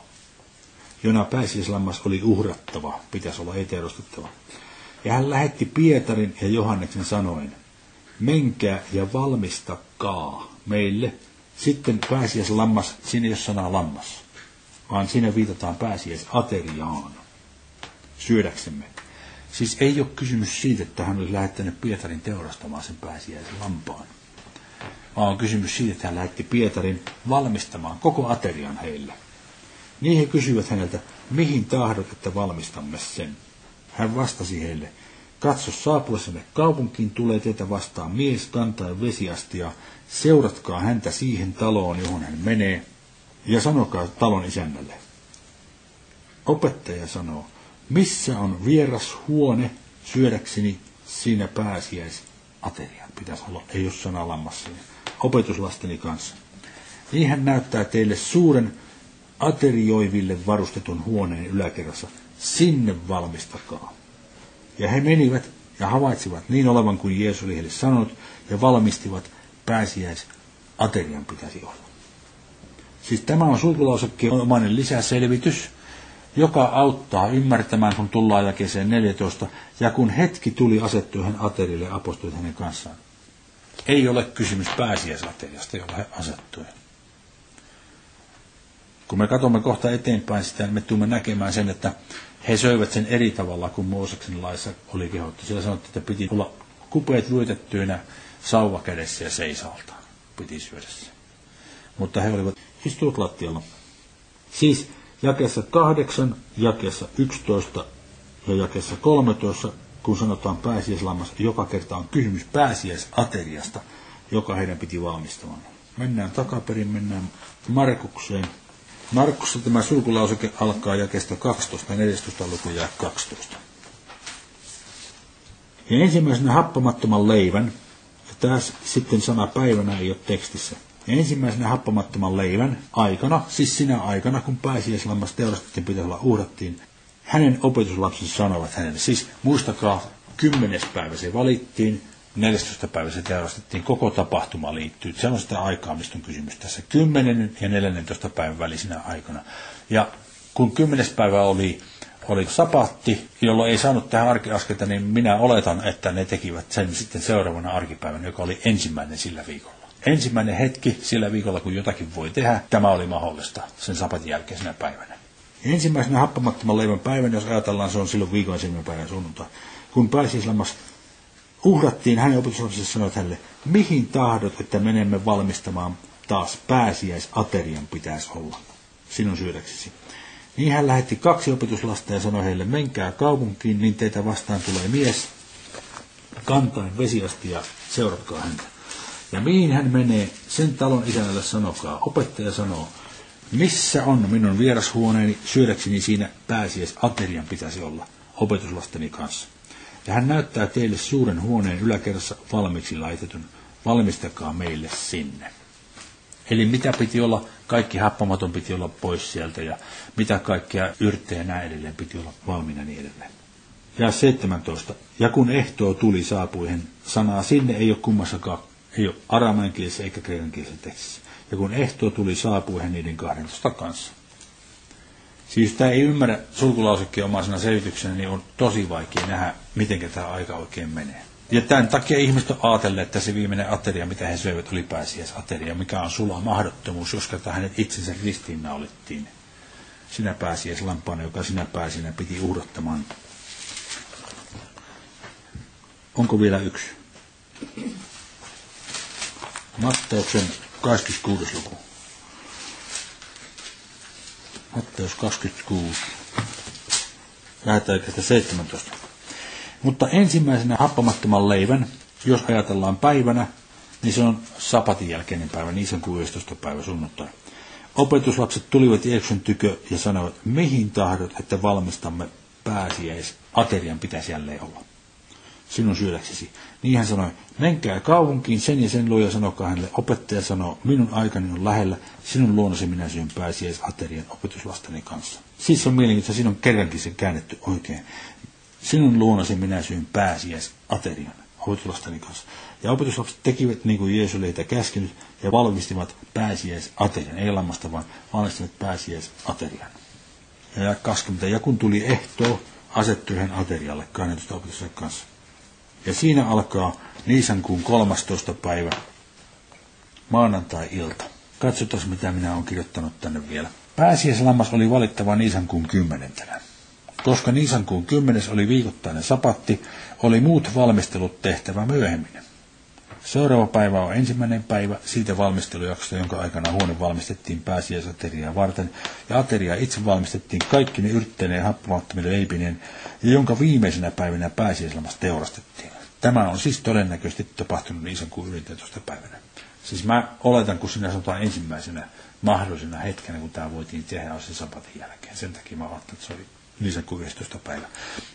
jona 1.03 1.25
pääsiäislammas 1.25 2.01
oli 2.05 2.21
uhrattava, 2.23 2.99
pitäisi 3.11 3.41
olla 3.41 3.55
eterostettava. 3.55 4.29
Ja 5.05 5.13
hän 5.13 5.29
lähetti 5.29 5.65
Pietarin 5.65 6.35
ja 6.41 6.47
Johanneksen 6.47 7.05
sanoen, 7.05 7.55
menkää 8.19 8.79
ja 8.93 9.13
valmistakaa 9.13 10.55
meille 10.65 11.13
sitten 11.57 11.99
pääsiäislammas, 12.09 12.95
siinä 13.03 13.25
ei 13.25 13.31
ole 13.31 13.37
sanaa 13.37 13.71
lammas, 13.71 14.21
vaan 14.91 15.07
siinä 15.07 15.35
viitataan 15.35 15.75
pääsiäisateriaan 15.75 17.11
syödäksemme. 18.17 18.85
Siis 19.51 19.77
ei 19.79 20.01
ole 20.01 20.09
kysymys 20.15 20.61
siitä, 20.61 20.83
että 20.83 21.03
hän 21.05 21.17
olisi 21.17 21.33
lähettänyt 21.33 21.81
Pietarin 21.81 22.21
teurastamaan 22.21 22.83
sen 22.83 22.95
pääsiäislampaan, 22.95 24.03
vaan 25.15 25.27
on 25.31 25.37
kysymys 25.37 25.77
siitä, 25.77 25.91
että 25.93 26.07
hän 26.07 26.15
lähetti 26.15 26.43
Pietarin 26.43 27.03
valmistamaan 27.29 27.99
koko 27.99 28.27
aterian 28.27 28.77
heille. 28.77 29.13
Niin 30.01 30.17
he 30.19 30.25
kysyivät 30.25 30.69
häneltä, 30.69 30.99
mihin 31.31 31.65
tahdot, 31.65 32.11
että 32.11 32.35
valmistamme 32.35 32.97
sen. 32.97 33.37
Hän 33.93 34.15
vastasi 34.15 34.61
heille, 34.61 34.91
katso 35.39 35.71
saapuessamme 35.71 36.43
kaupunkiin 36.53 37.11
tulee 37.11 37.39
teitä 37.39 37.69
vastaan 37.69 38.11
mies 38.11 38.45
kantaen 38.45 39.01
vesiastia 39.01 39.71
seuratkaa 40.09 40.79
häntä 40.79 41.11
siihen 41.11 41.53
taloon, 41.53 41.99
johon 41.99 42.21
hän 42.21 42.37
menee, 42.43 42.85
ja 43.45 43.61
sanokaa 43.61 44.07
talon 44.07 44.45
isännälle. 44.45 44.93
Opettaja 46.45 47.07
sanoo, 47.07 47.45
missä 47.89 48.39
on 48.39 48.65
vieras 48.65 49.17
huone 49.27 49.71
syödäkseni 50.05 50.79
siinä 51.05 51.47
pääsiäis 51.47 52.23
aterian. 52.61 53.09
Pitäisi 53.19 53.43
olla, 53.49 53.63
ei 53.69 53.83
ole 53.83 53.93
sana 53.93 54.27
lammassa. 54.27 54.69
Opetuslasteni 55.19 55.97
kanssa. 55.97 56.35
Niin 57.11 57.29
hän 57.29 57.45
näyttää 57.45 57.83
teille 57.83 58.15
suuren 58.15 58.73
aterioiville 59.39 60.37
varustetun 60.45 61.05
huoneen 61.05 61.45
yläkerrassa. 61.45 62.07
Sinne 62.39 62.95
valmistakaa. 63.07 63.93
Ja 64.79 64.89
he 64.89 65.01
menivät 65.01 65.49
ja 65.79 65.87
havaitsivat 65.87 66.43
niin 66.49 66.67
olevan 66.67 66.97
kuin 66.97 67.19
Jeesus 67.19 67.43
oli 67.43 67.55
heille 67.55 67.69
sanonut, 67.69 68.13
ja 68.49 68.61
valmistivat 68.61 69.31
pääsiäisaterian 69.65 71.25
pitäisi 71.25 71.59
olla. 71.63 71.89
Siis 73.03 73.21
tämä 73.21 73.45
on 73.45 73.59
sulkulausekkeen 73.59 74.75
lisäselvitys, 74.75 75.69
joka 76.35 76.63
auttaa 76.65 77.27
ymmärtämään, 77.29 77.95
kun 77.95 78.09
tullaan 78.09 78.45
jakeeseen 78.45 78.89
14, 78.89 79.47
ja 79.79 79.89
kun 79.91 80.09
hetki 80.09 80.51
tuli 80.51 80.79
asettua 80.81 81.23
hän 81.25 81.35
aterille 81.39 81.87
apostolit 81.91 82.35
hänen 82.35 82.53
kanssaan. 82.53 82.95
Ei 83.87 84.07
ole 84.07 84.23
kysymys 84.23 84.67
pääsiäisateriasta, 84.77 85.77
jolla 85.77 85.95
he 85.95 86.05
asettuivat. 86.19 86.75
Kun 89.09 89.19
me 89.19 89.27
katsomme 89.27 89.59
kohta 89.59 89.91
eteenpäin 89.91 90.43
sitä, 90.43 90.63
niin 90.63 90.73
me 90.73 90.81
tulemme 90.81 91.07
näkemään 91.07 91.53
sen, 91.53 91.69
että 91.69 91.93
he 92.47 92.57
söivät 92.57 92.91
sen 92.91 93.05
eri 93.05 93.31
tavalla 93.31 93.69
kuin 93.69 93.87
Mooseksen 93.87 94.41
laissa 94.41 94.69
oli 94.93 95.09
kehottu. 95.09 95.45
Siellä 95.45 95.63
sanottiin, 95.63 95.87
että 95.89 96.01
piti 96.01 96.27
olla 96.31 96.51
kupeet 96.89 97.29
lyötettyinä 97.29 97.99
sauva 98.43 98.79
kädessä 98.81 99.23
ja 99.23 99.29
seisalta 99.29 99.93
piti 100.37 100.59
syödä 100.59 100.85
se. 100.89 101.05
Mutta 101.97 102.21
he 102.21 102.33
olivat 102.33 102.55
istuut 102.85 103.17
lattialla. 103.17 103.61
Siis 104.51 104.87
jakeessa 105.21 105.61
8, 105.61 106.35
jakeessa 106.57 107.07
11 107.17 107.85
ja 108.47 108.55
jakeessa 108.55 108.95
13, 108.95 109.71
kun 110.03 110.17
sanotaan 110.17 110.57
pääsiäislammas, 110.57 111.33
joka 111.39 111.65
kerta 111.65 111.97
on 111.97 112.07
kysymys 112.07 112.43
pääsiäisateriasta, 112.43 113.79
joka 114.31 114.55
heidän 114.55 114.77
piti 114.77 115.01
valmistamaan. 115.01 115.59
Mennään 115.97 116.31
takaperin, 116.31 116.87
mennään 116.87 117.29
Markukseen 117.67 118.45
Markussa 119.11 119.59
tämä 119.59 119.81
sulkulauseke 119.81 120.51
alkaa 120.61 120.95
jakeesta 120.95 121.35
12, 121.35 121.95
14 121.95 122.47
luku 122.47 122.69
ja 122.69 122.87
12. 122.97 123.57
Ja 125.89 125.97
ensimmäisenä 126.03 126.51
happamattoman 126.53 127.27
leivän, 127.27 127.73
ja 128.29 128.33
taas 128.39 128.73
sitten 128.85 129.21
sana 129.21 129.47
päivänä 129.47 129.99
ei 129.99 130.09
ole 130.11 130.17
tekstissä. 130.27 130.75
Ja 131.07 131.13
ensimmäisenä 131.13 131.67
happamattoman 131.67 132.37
leivän 132.37 132.77
aikana, 132.93 133.41
siis 133.47 133.77
sinä 133.77 134.01
aikana, 134.01 134.41
kun 134.41 134.57
pääsiäislammas 134.57 135.31
teurastettiin, 135.33 135.85
pitäisi 135.85 136.05
olla 136.05 136.19
uhrattiin, 136.23 136.81
hänen 137.23 137.59
opetuslapsensa 137.63 138.35
sanovat 138.37 138.71
hänelle, 138.73 138.99
siis 138.99 139.27
muistakaa, 139.43 140.01
kymmenes 140.37 140.81
päivä 140.93 141.15
se 141.17 141.33
valittiin, 141.33 142.01
14. 142.35 142.87
päivä 142.87 143.11
se 143.11 143.21
teurastettiin, 143.21 143.83
koko 143.83 144.09
tapahtuma 144.09 144.75
liittyy. 144.75 145.13
Se 145.17 145.27
on 145.27 145.39
sitä 145.39 145.59
aikaa, 145.59 145.95
mistä 145.95 146.15
on 146.17 146.21
kysymys 146.21 146.55
tässä 146.55 146.81
10. 146.89 147.57
ja 147.61 147.69
14. 147.69 148.29
päivän 148.29 148.59
välisenä 148.59 149.01
aikana. 149.07 149.39
Ja 149.89 150.07
kun 150.53 150.71
10. 150.71 151.05
päivä 151.15 151.41
oli, 151.41 151.79
oli 152.27 152.45
sapatti, 152.45 153.27
jolloin 153.41 153.71
ei 153.71 153.77
saanut 153.77 154.09
tähän 154.09 154.27
arkiaskelta, 154.27 154.85
niin 154.85 155.03
minä 155.03 155.35
oletan, 155.35 155.87
että 155.87 156.11
ne 156.11 156.25
tekivät 156.25 156.71
sen 156.71 156.95
sitten 156.95 157.21
seuraavana 157.21 157.71
arkipäivänä, 157.71 158.27
joka 158.27 158.43
oli 158.43 158.59
ensimmäinen 158.65 159.17
sillä 159.17 159.43
viikolla. 159.47 159.75
Ensimmäinen 160.05 160.55
hetki 160.55 160.97
sillä 161.01 161.31
viikolla, 161.31 161.59
kun 161.59 161.75
jotakin 161.75 162.15
voi 162.15 162.29
tehdä, 162.29 162.61
tämä 162.69 162.91
oli 162.91 163.05
mahdollista 163.07 163.61
sen 163.77 163.95
sapatin 163.95 164.29
jälkeisenä 164.29 164.73
päivänä. 164.73 165.15
Ensimmäisenä 165.65 166.19
happamattoman 166.19 166.77
leivän 166.77 166.99
päivän, 166.99 167.33
jos 167.33 167.45
ajatellaan, 167.45 167.89
se 167.89 167.97
on 167.97 168.07
silloin 168.07 168.31
viikon 168.31 168.53
ensimmäinen 168.53 168.85
päivä 168.85 169.07
sunnuntai. 169.07 169.45
Kun 169.93 170.09
pääsiäislammas 170.09 170.75
uhrattiin, 171.63 172.19
hänen 172.19 172.37
opetuslapsensa 172.39 172.91
sanoi 172.93 173.11
hänelle, 173.15 173.39
mihin 173.65 174.07
tahdot, 174.07 174.61
että 174.61 174.79
menemme 174.79 175.25
valmistamaan 175.25 175.97
taas 176.27 176.57
pääsiäisaterian 176.67 177.87
pitäisi 177.87 178.29
olla 178.35 178.59
sinun 179.09 179.37
syödäksesi. 179.37 179.91
Niin 180.57 180.71
hän 180.73 180.87
lähetti 180.87 181.15
kaksi 181.15 181.51
opetuslasta 181.51 182.13
ja 182.13 182.19
sanoi 182.19 182.43
heille, 182.43 182.65
menkää 182.65 183.11
kaupunkiin, 183.11 183.81
niin 183.81 183.95
teitä 183.95 184.25
vastaan 184.25 184.61
tulee 184.61 184.87
mies, 184.87 185.27
kantain 186.45 186.91
ja 187.43 187.61
seuratkaa 187.89 188.39
häntä. 188.41 188.63
Ja 189.31 189.41
mihin 189.41 189.71
hän 189.71 189.87
menee, 189.91 190.29
sen 190.47 190.73
talon 190.73 191.03
isännälle 191.07 191.43
sanokaa. 191.43 191.97
Opettaja 192.01 192.51
sanoo, 192.51 192.87
missä 193.51 194.05
on 194.05 194.25
minun 194.29 194.59
vierashuoneeni, 194.59 195.37
syödäkseni 195.45 196.01
siinä 196.01 196.29
pääsiäisaterian 196.47 197.45
pitäisi 197.45 197.81
olla 197.83 198.07
opetuslasteni 198.37 199.09
kanssa. 199.09 199.47
Ja 200.07 200.13
hän 200.13 200.27
näyttää 200.27 200.67
teille 200.67 200.97
suuren 200.97 201.41
huoneen 201.41 201.79
yläkerrassa 201.79 202.35
valmiiksi 202.53 202.97
laitetun. 202.97 203.45
Valmistakaa 203.85 204.53
meille 204.53 204.89
sinne. 204.89 205.51
Eli 206.49 206.65
mitä 206.65 206.93
piti 206.99 207.21
olla, 207.21 207.45
kaikki 207.67 207.97
happamaton 207.97 208.51
piti 208.51 208.73
olla 208.73 208.87
pois 208.87 209.31
sieltä 209.31 209.61
ja 209.61 209.77
mitä 210.17 210.39
kaikkea 210.39 210.93
yrttejä 210.99 211.43
näin 211.43 211.67
edelleen 211.71 211.95
piti 211.95 212.17
olla 212.17 212.33
valmiina 212.47 212.83
niin 212.83 212.99
edelleen. 212.99 213.31
Ja 213.99 214.11
17. 214.11 214.93
Ja 215.19 215.29
kun 215.29 215.49
ehtoo 215.49 215.93
tuli 215.93 216.23
saapui 216.23 216.69
hän, 216.69 216.83
sanaa 217.05 217.43
sinne 217.43 217.73
ei 217.73 217.91
ole 217.91 217.99
kummassakaan, 218.01 218.59
ei 218.97 219.07
ole 219.07 219.15
aramean 219.29 219.71
kielessä 219.71 220.03
eikä 220.03 220.21
kreikan 220.21 220.51
kielessä 220.51 220.77
tekstissä. 220.81 221.21
Ja 221.51 221.57
kun 221.57 221.73
ehtoo 221.73 222.09
tuli 222.09 222.35
saapui 222.35 222.81
hän 222.81 222.93
niiden 222.93 223.17
12 223.17 223.69
kanssa. 223.69 224.11
Siis 225.49 225.73
tämä 225.73 225.91
ei 225.91 226.01
ymmärrä 226.01 226.39
sulkulausekkeen 226.51 227.25
omaisena 227.25 227.59
selityksenä, 227.59 228.13
niin 228.15 228.29
on 228.29 228.43
tosi 228.57 228.89
vaikea 228.89 229.27
nähdä, 229.27 229.53
miten 229.75 229.99
tämä 230.11 230.27
aika 230.27 230.55
oikein 230.55 230.89
menee. 230.89 231.21
Ja 231.51 231.61
tämän 231.61 231.87
takia 231.87 232.17
ihmiset 232.17 232.51
on 232.51 232.59
ajatelleet, 232.63 233.07
että 233.07 233.19
se 233.19 233.33
viimeinen 233.33 233.69
ateria, 233.73 234.05
mitä 234.05 234.27
he 234.27 234.37
söivät, 234.37 234.71
oli 234.71 234.83
pääsiäisateria, 234.83 235.75
mikä 235.75 236.01
on 236.01 236.09
sula 236.11 236.41
mahdottomuus, 236.41 237.13
jos 237.13 237.29
hänet 237.51 237.79
itsensä 237.79 238.13
ristiinnaulittiin 238.23 239.27
sinä 240.11 240.33
pääsiäislampaana, 240.33 241.23
joka 241.23 241.43
sinä 241.43 241.65
pääsinä 241.65 242.11
piti 242.11 242.39
uhdottamaan. 242.39 243.05
Onko 246.15 246.39
vielä 246.39 246.57
yksi? 246.57 246.85
Matteuksen 249.77 250.43
26. 250.81 251.55
luku. 251.55 251.88
Matteus 254.75 255.15
26. 255.15 255.99
Lähdetään 257.65 257.99
17. 258.19 258.91
Mutta 259.83 260.09
ensimmäisenä 260.09 260.75
happamattoman 260.79 261.49
leivän, 261.49 261.87
jos 262.25 262.41
ajatellaan 262.47 262.97
päivänä, 262.97 263.47
niin 264.03 264.13
se 264.13 264.23
on 264.23 264.39
sapatin 264.57 265.09
jälkeinen 265.09 265.49
päivä, 265.49 265.71
niin 265.71 265.87
se 265.87 265.95
on 265.95 266.01
16. 266.01 266.55
päivä 266.55 266.83
sunnuntai. 266.83 267.27
Opetuslapset 267.95 268.69
tulivat 268.69 269.05
Jeesuksen 269.05 269.41
tykö 269.41 269.77
ja 269.91 269.97
sanoivat, 269.97 270.33
mihin 270.45 270.91
tahdot, 270.91 271.33
että 271.39 271.61
valmistamme 271.61 272.27
pääsiäis, 272.63 273.35
aterian 273.53 273.99
pitäisi 273.99 274.31
jälleen 274.31 274.61
olla 274.61 274.88
sinun 275.69 275.95
syödäksesi. 275.95 276.49
Niin 276.83 276.97
hän 276.97 277.07
sanoi, 277.07 277.29
menkää 277.59 277.99
kaupunkiin 277.99 278.61
sen 278.61 278.83
ja 278.83 278.89
sen 278.89 279.09
luo 279.09 279.19
ja 279.19 279.31
sanokaa 279.31 279.69
hänelle. 279.69 279.89
Opettaja 279.93 280.41
sanoo, 280.41 280.77
minun 280.83 281.09
aikani 281.11 281.51
on 281.51 281.65
lähellä, 281.65 281.97
sinun 282.23 282.55
luonnosi 282.55 282.85
minä 282.85 283.09
syön 283.09 283.27
aterian 283.81 284.25
opetuslasteni 284.29 285.01
kanssa. 285.01 285.39
Siis 285.57 285.87
on 285.87 285.93
mielenkiintoista, 285.93 286.33
siinä 286.33 286.49
on 286.49 286.55
kerrankin 286.55 286.99
se 286.99 287.09
käännetty 287.09 287.57
oikein. 287.61 287.99
Sinun 288.81 289.19
luonnosi 289.19 289.55
minä 289.55 289.81
syön 289.81 290.07
aterian 290.89 291.33
opetuslasteni 291.59 292.19
kanssa. 292.19 292.43
Ja 292.83 292.91
opetuslapset 292.91 293.37
tekivät 293.43 293.85
niin 293.85 293.97
kuin 293.97 294.17
Jeesus 294.17 294.35
oli 294.35 294.45
heitä 294.45 294.63
käskenyt 294.63 295.11
ja 295.43 295.51
valmistivat 295.51 296.15
aterian, 296.97 297.37
ei 297.37 297.51
lammasta, 297.51 297.91
vaan 297.91 298.05
valmistivat 298.33 298.71
aterian. 299.45 299.89
Ja 300.77 300.95
20. 300.95 301.47
Ja 301.47 301.59
kun 301.59 301.77
tuli 301.77 302.05
ehto, 302.05 302.61
asettui 302.89 303.37
hän 303.37 303.51
aterialle 303.51 304.07
12 304.11 304.55
opetuslasten 304.55 304.89
kanssa. 304.95 305.25
Ja 306.09 306.15
siinä 306.15 306.47
alkaa 306.49 306.95
Niisankuun 307.25 307.83
13. 307.83 308.53
päivä, 308.53 308.89
maanantai-ilta. 310.29 311.23
Katsotaan, 311.59 312.09
mitä 312.09 312.31
minä 312.31 312.53
olen 312.53 312.63
kirjoittanut 312.63 313.21
tänne 313.21 313.49
vielä. 313.49 313.69
Pääsiäislammas 313.95 314.73
oli 314.73 314.89
valittava 314.89 315.35
Niisankuun 315.35 315.87
kymmenentenä. 315.87 316.61
Koska 317.23 317.51
Niisankuun 317.51 318.05
kymmenes 318.05 318.49
oli 318.49 318.67
viikoittainen 318.67 319.23
sapatti, 319.23 319.81
oli 320.23 320.39
muut 320.39 320.75
valmistelut 320.75 321.41
tehtävä 321.41 321.85
myöhemmin. 321.85 322.39
Seuraava 323.23 323.67
päivä 323.67 324.01
on 324.01 324.13
ensimmäinen 324.15 324.63
päivä 324.63 324.95
siitä 325.05 325.37
valmistelujaksosta, 325.37 326.15
jonka 326.15 326.37
aikana 326.39 326.71
huone 326.71 326.99
valmistettiin 326.99 327.61
pääsiäisateriaa 327.61 328.55
varten, 328.55 328.89
ja 329.29 329.39
ateria 329.39 329.75
itse 329.75 330.05
valmistettiin 330.05 330.61
kaikki 330.71 331.01
ne 331.01 331.09
yrtteineen 331.09 331.63
happamattomille 331.63 332.31
leipineen, 332.31 332.81
ja 333.23 333.31
jonka 333.31 333.59
viimeisenä 333.59 334.11
päivänä 334.11 334.49
pääsiäislamassa 334.49 335.19
teurastettiin. 335.19 335.98
Tämä 336.21 336.49
on 336.49 336.59
siis 336.59 336.79
todennäköisesti 336.79 337.43
tapahtunut 337.43 338.03
niin 338.03 338.17
kuin 338.29 338.53
11. 338.53 338.99
päivänä. 338.99 339.37
Siis 339.83 340.03
mä 340.03 340.27
oletan, 340.43 340.79
kun 340.79 340.89
sinä 340.89 341.09
sanotaan 341.09 341.43
ensimmäisenä 341.43 342.07
mahdollisena 342.41 342.97
hetkenä, 342.97 343.39
kun 343.39 343.49
tämä 343.49 343.71
voitiin 343.71 344.03
tehdä, 344.03 344.33
on 344.33 344.41
se 344.41 344.53
sapatin 344.53 344.99
jälkeen. 344.99 345.37
Sen 345.37 345.53
takia 345.53 345.77
mä 345.77 345.89
ajattelin, 345.89 346.13
että 346.13 346.27
se 346.27 346.33
oli 346.33 346.45
niin 346.79 347.03
kuin 347.03 347.23
11. 347.23 347.57
päivä. 347.63 347.87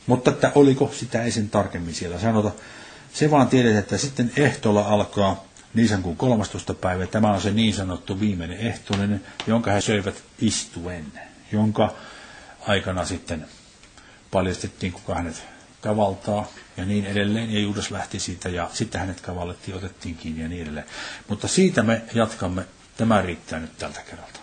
Mutta 0.07 0.30
että 0.30 0.53
oliko 0.55 0.93
sitä 0.95 1.22
ei 1.22 1.30
sen 1.30 1.51
tarkemmin 1.51 1.95
siellä 1.95 2.18
sanota. 2.18 2.51
Se 3.12 3.30
vaan 3.30 3.49
tiedetään, 3.49 3.78
että 3.78 3.99
sitten 3.99 4.32
ehtolla 4.37 4.82
alkaa 4.82 5.45
niin 5.74 6.03
kuin 6.03 6.16
13. 6.16 6.74
päivä. 6.74 7.07
Tämä 7.07 7.32
on 7.32 7.41
se 7.41 7.51
niin 7.51 7.74
sanottu 7.74 8.20
viimeinen 8.20 8.59
ehtoollinen, 8.59 9.22
jonka 9.47 9.70
he 9.70 9.80
söivät 9.80 10.22
istuen, 10.41 11.07
jonka 11.53 11.95
aikana 12.66 13.05
sitten 13.05 13.47
paljastettiin, 14.30 14.93
kuka 14.93 15.14
hänet 15.14 15.53
kavaltaa 15.85 16.47
ja 16.76 16.85
niin 16.85 17.07
edelleen. 17.07 17.53
Ja 17.55 17.61
Juudas 17.61 17.91
lähti 17.91 18.20
siitä 18.20 18.49
ja 18.49 18.70
sitten 18.72 19.01
hänet 19.01 19.20
kavallettiin, 19.20 19.76
otettiin 19.76 20.16
kiinni 20.16 20.43
ja 20.43 20.49
niin 20.49 20.62
edelleen. 20.62 20.87
Mutta 21.28 21.49
siitä 21.49 21.82
me 21.82 22.03
jatkamme. 22.14 22.66
Tämä 22.97 23.22
riittää 23.22 23.61
nyt 23.61 23.78
tältä 23.78 24.01
kerralta. 24.11 24.34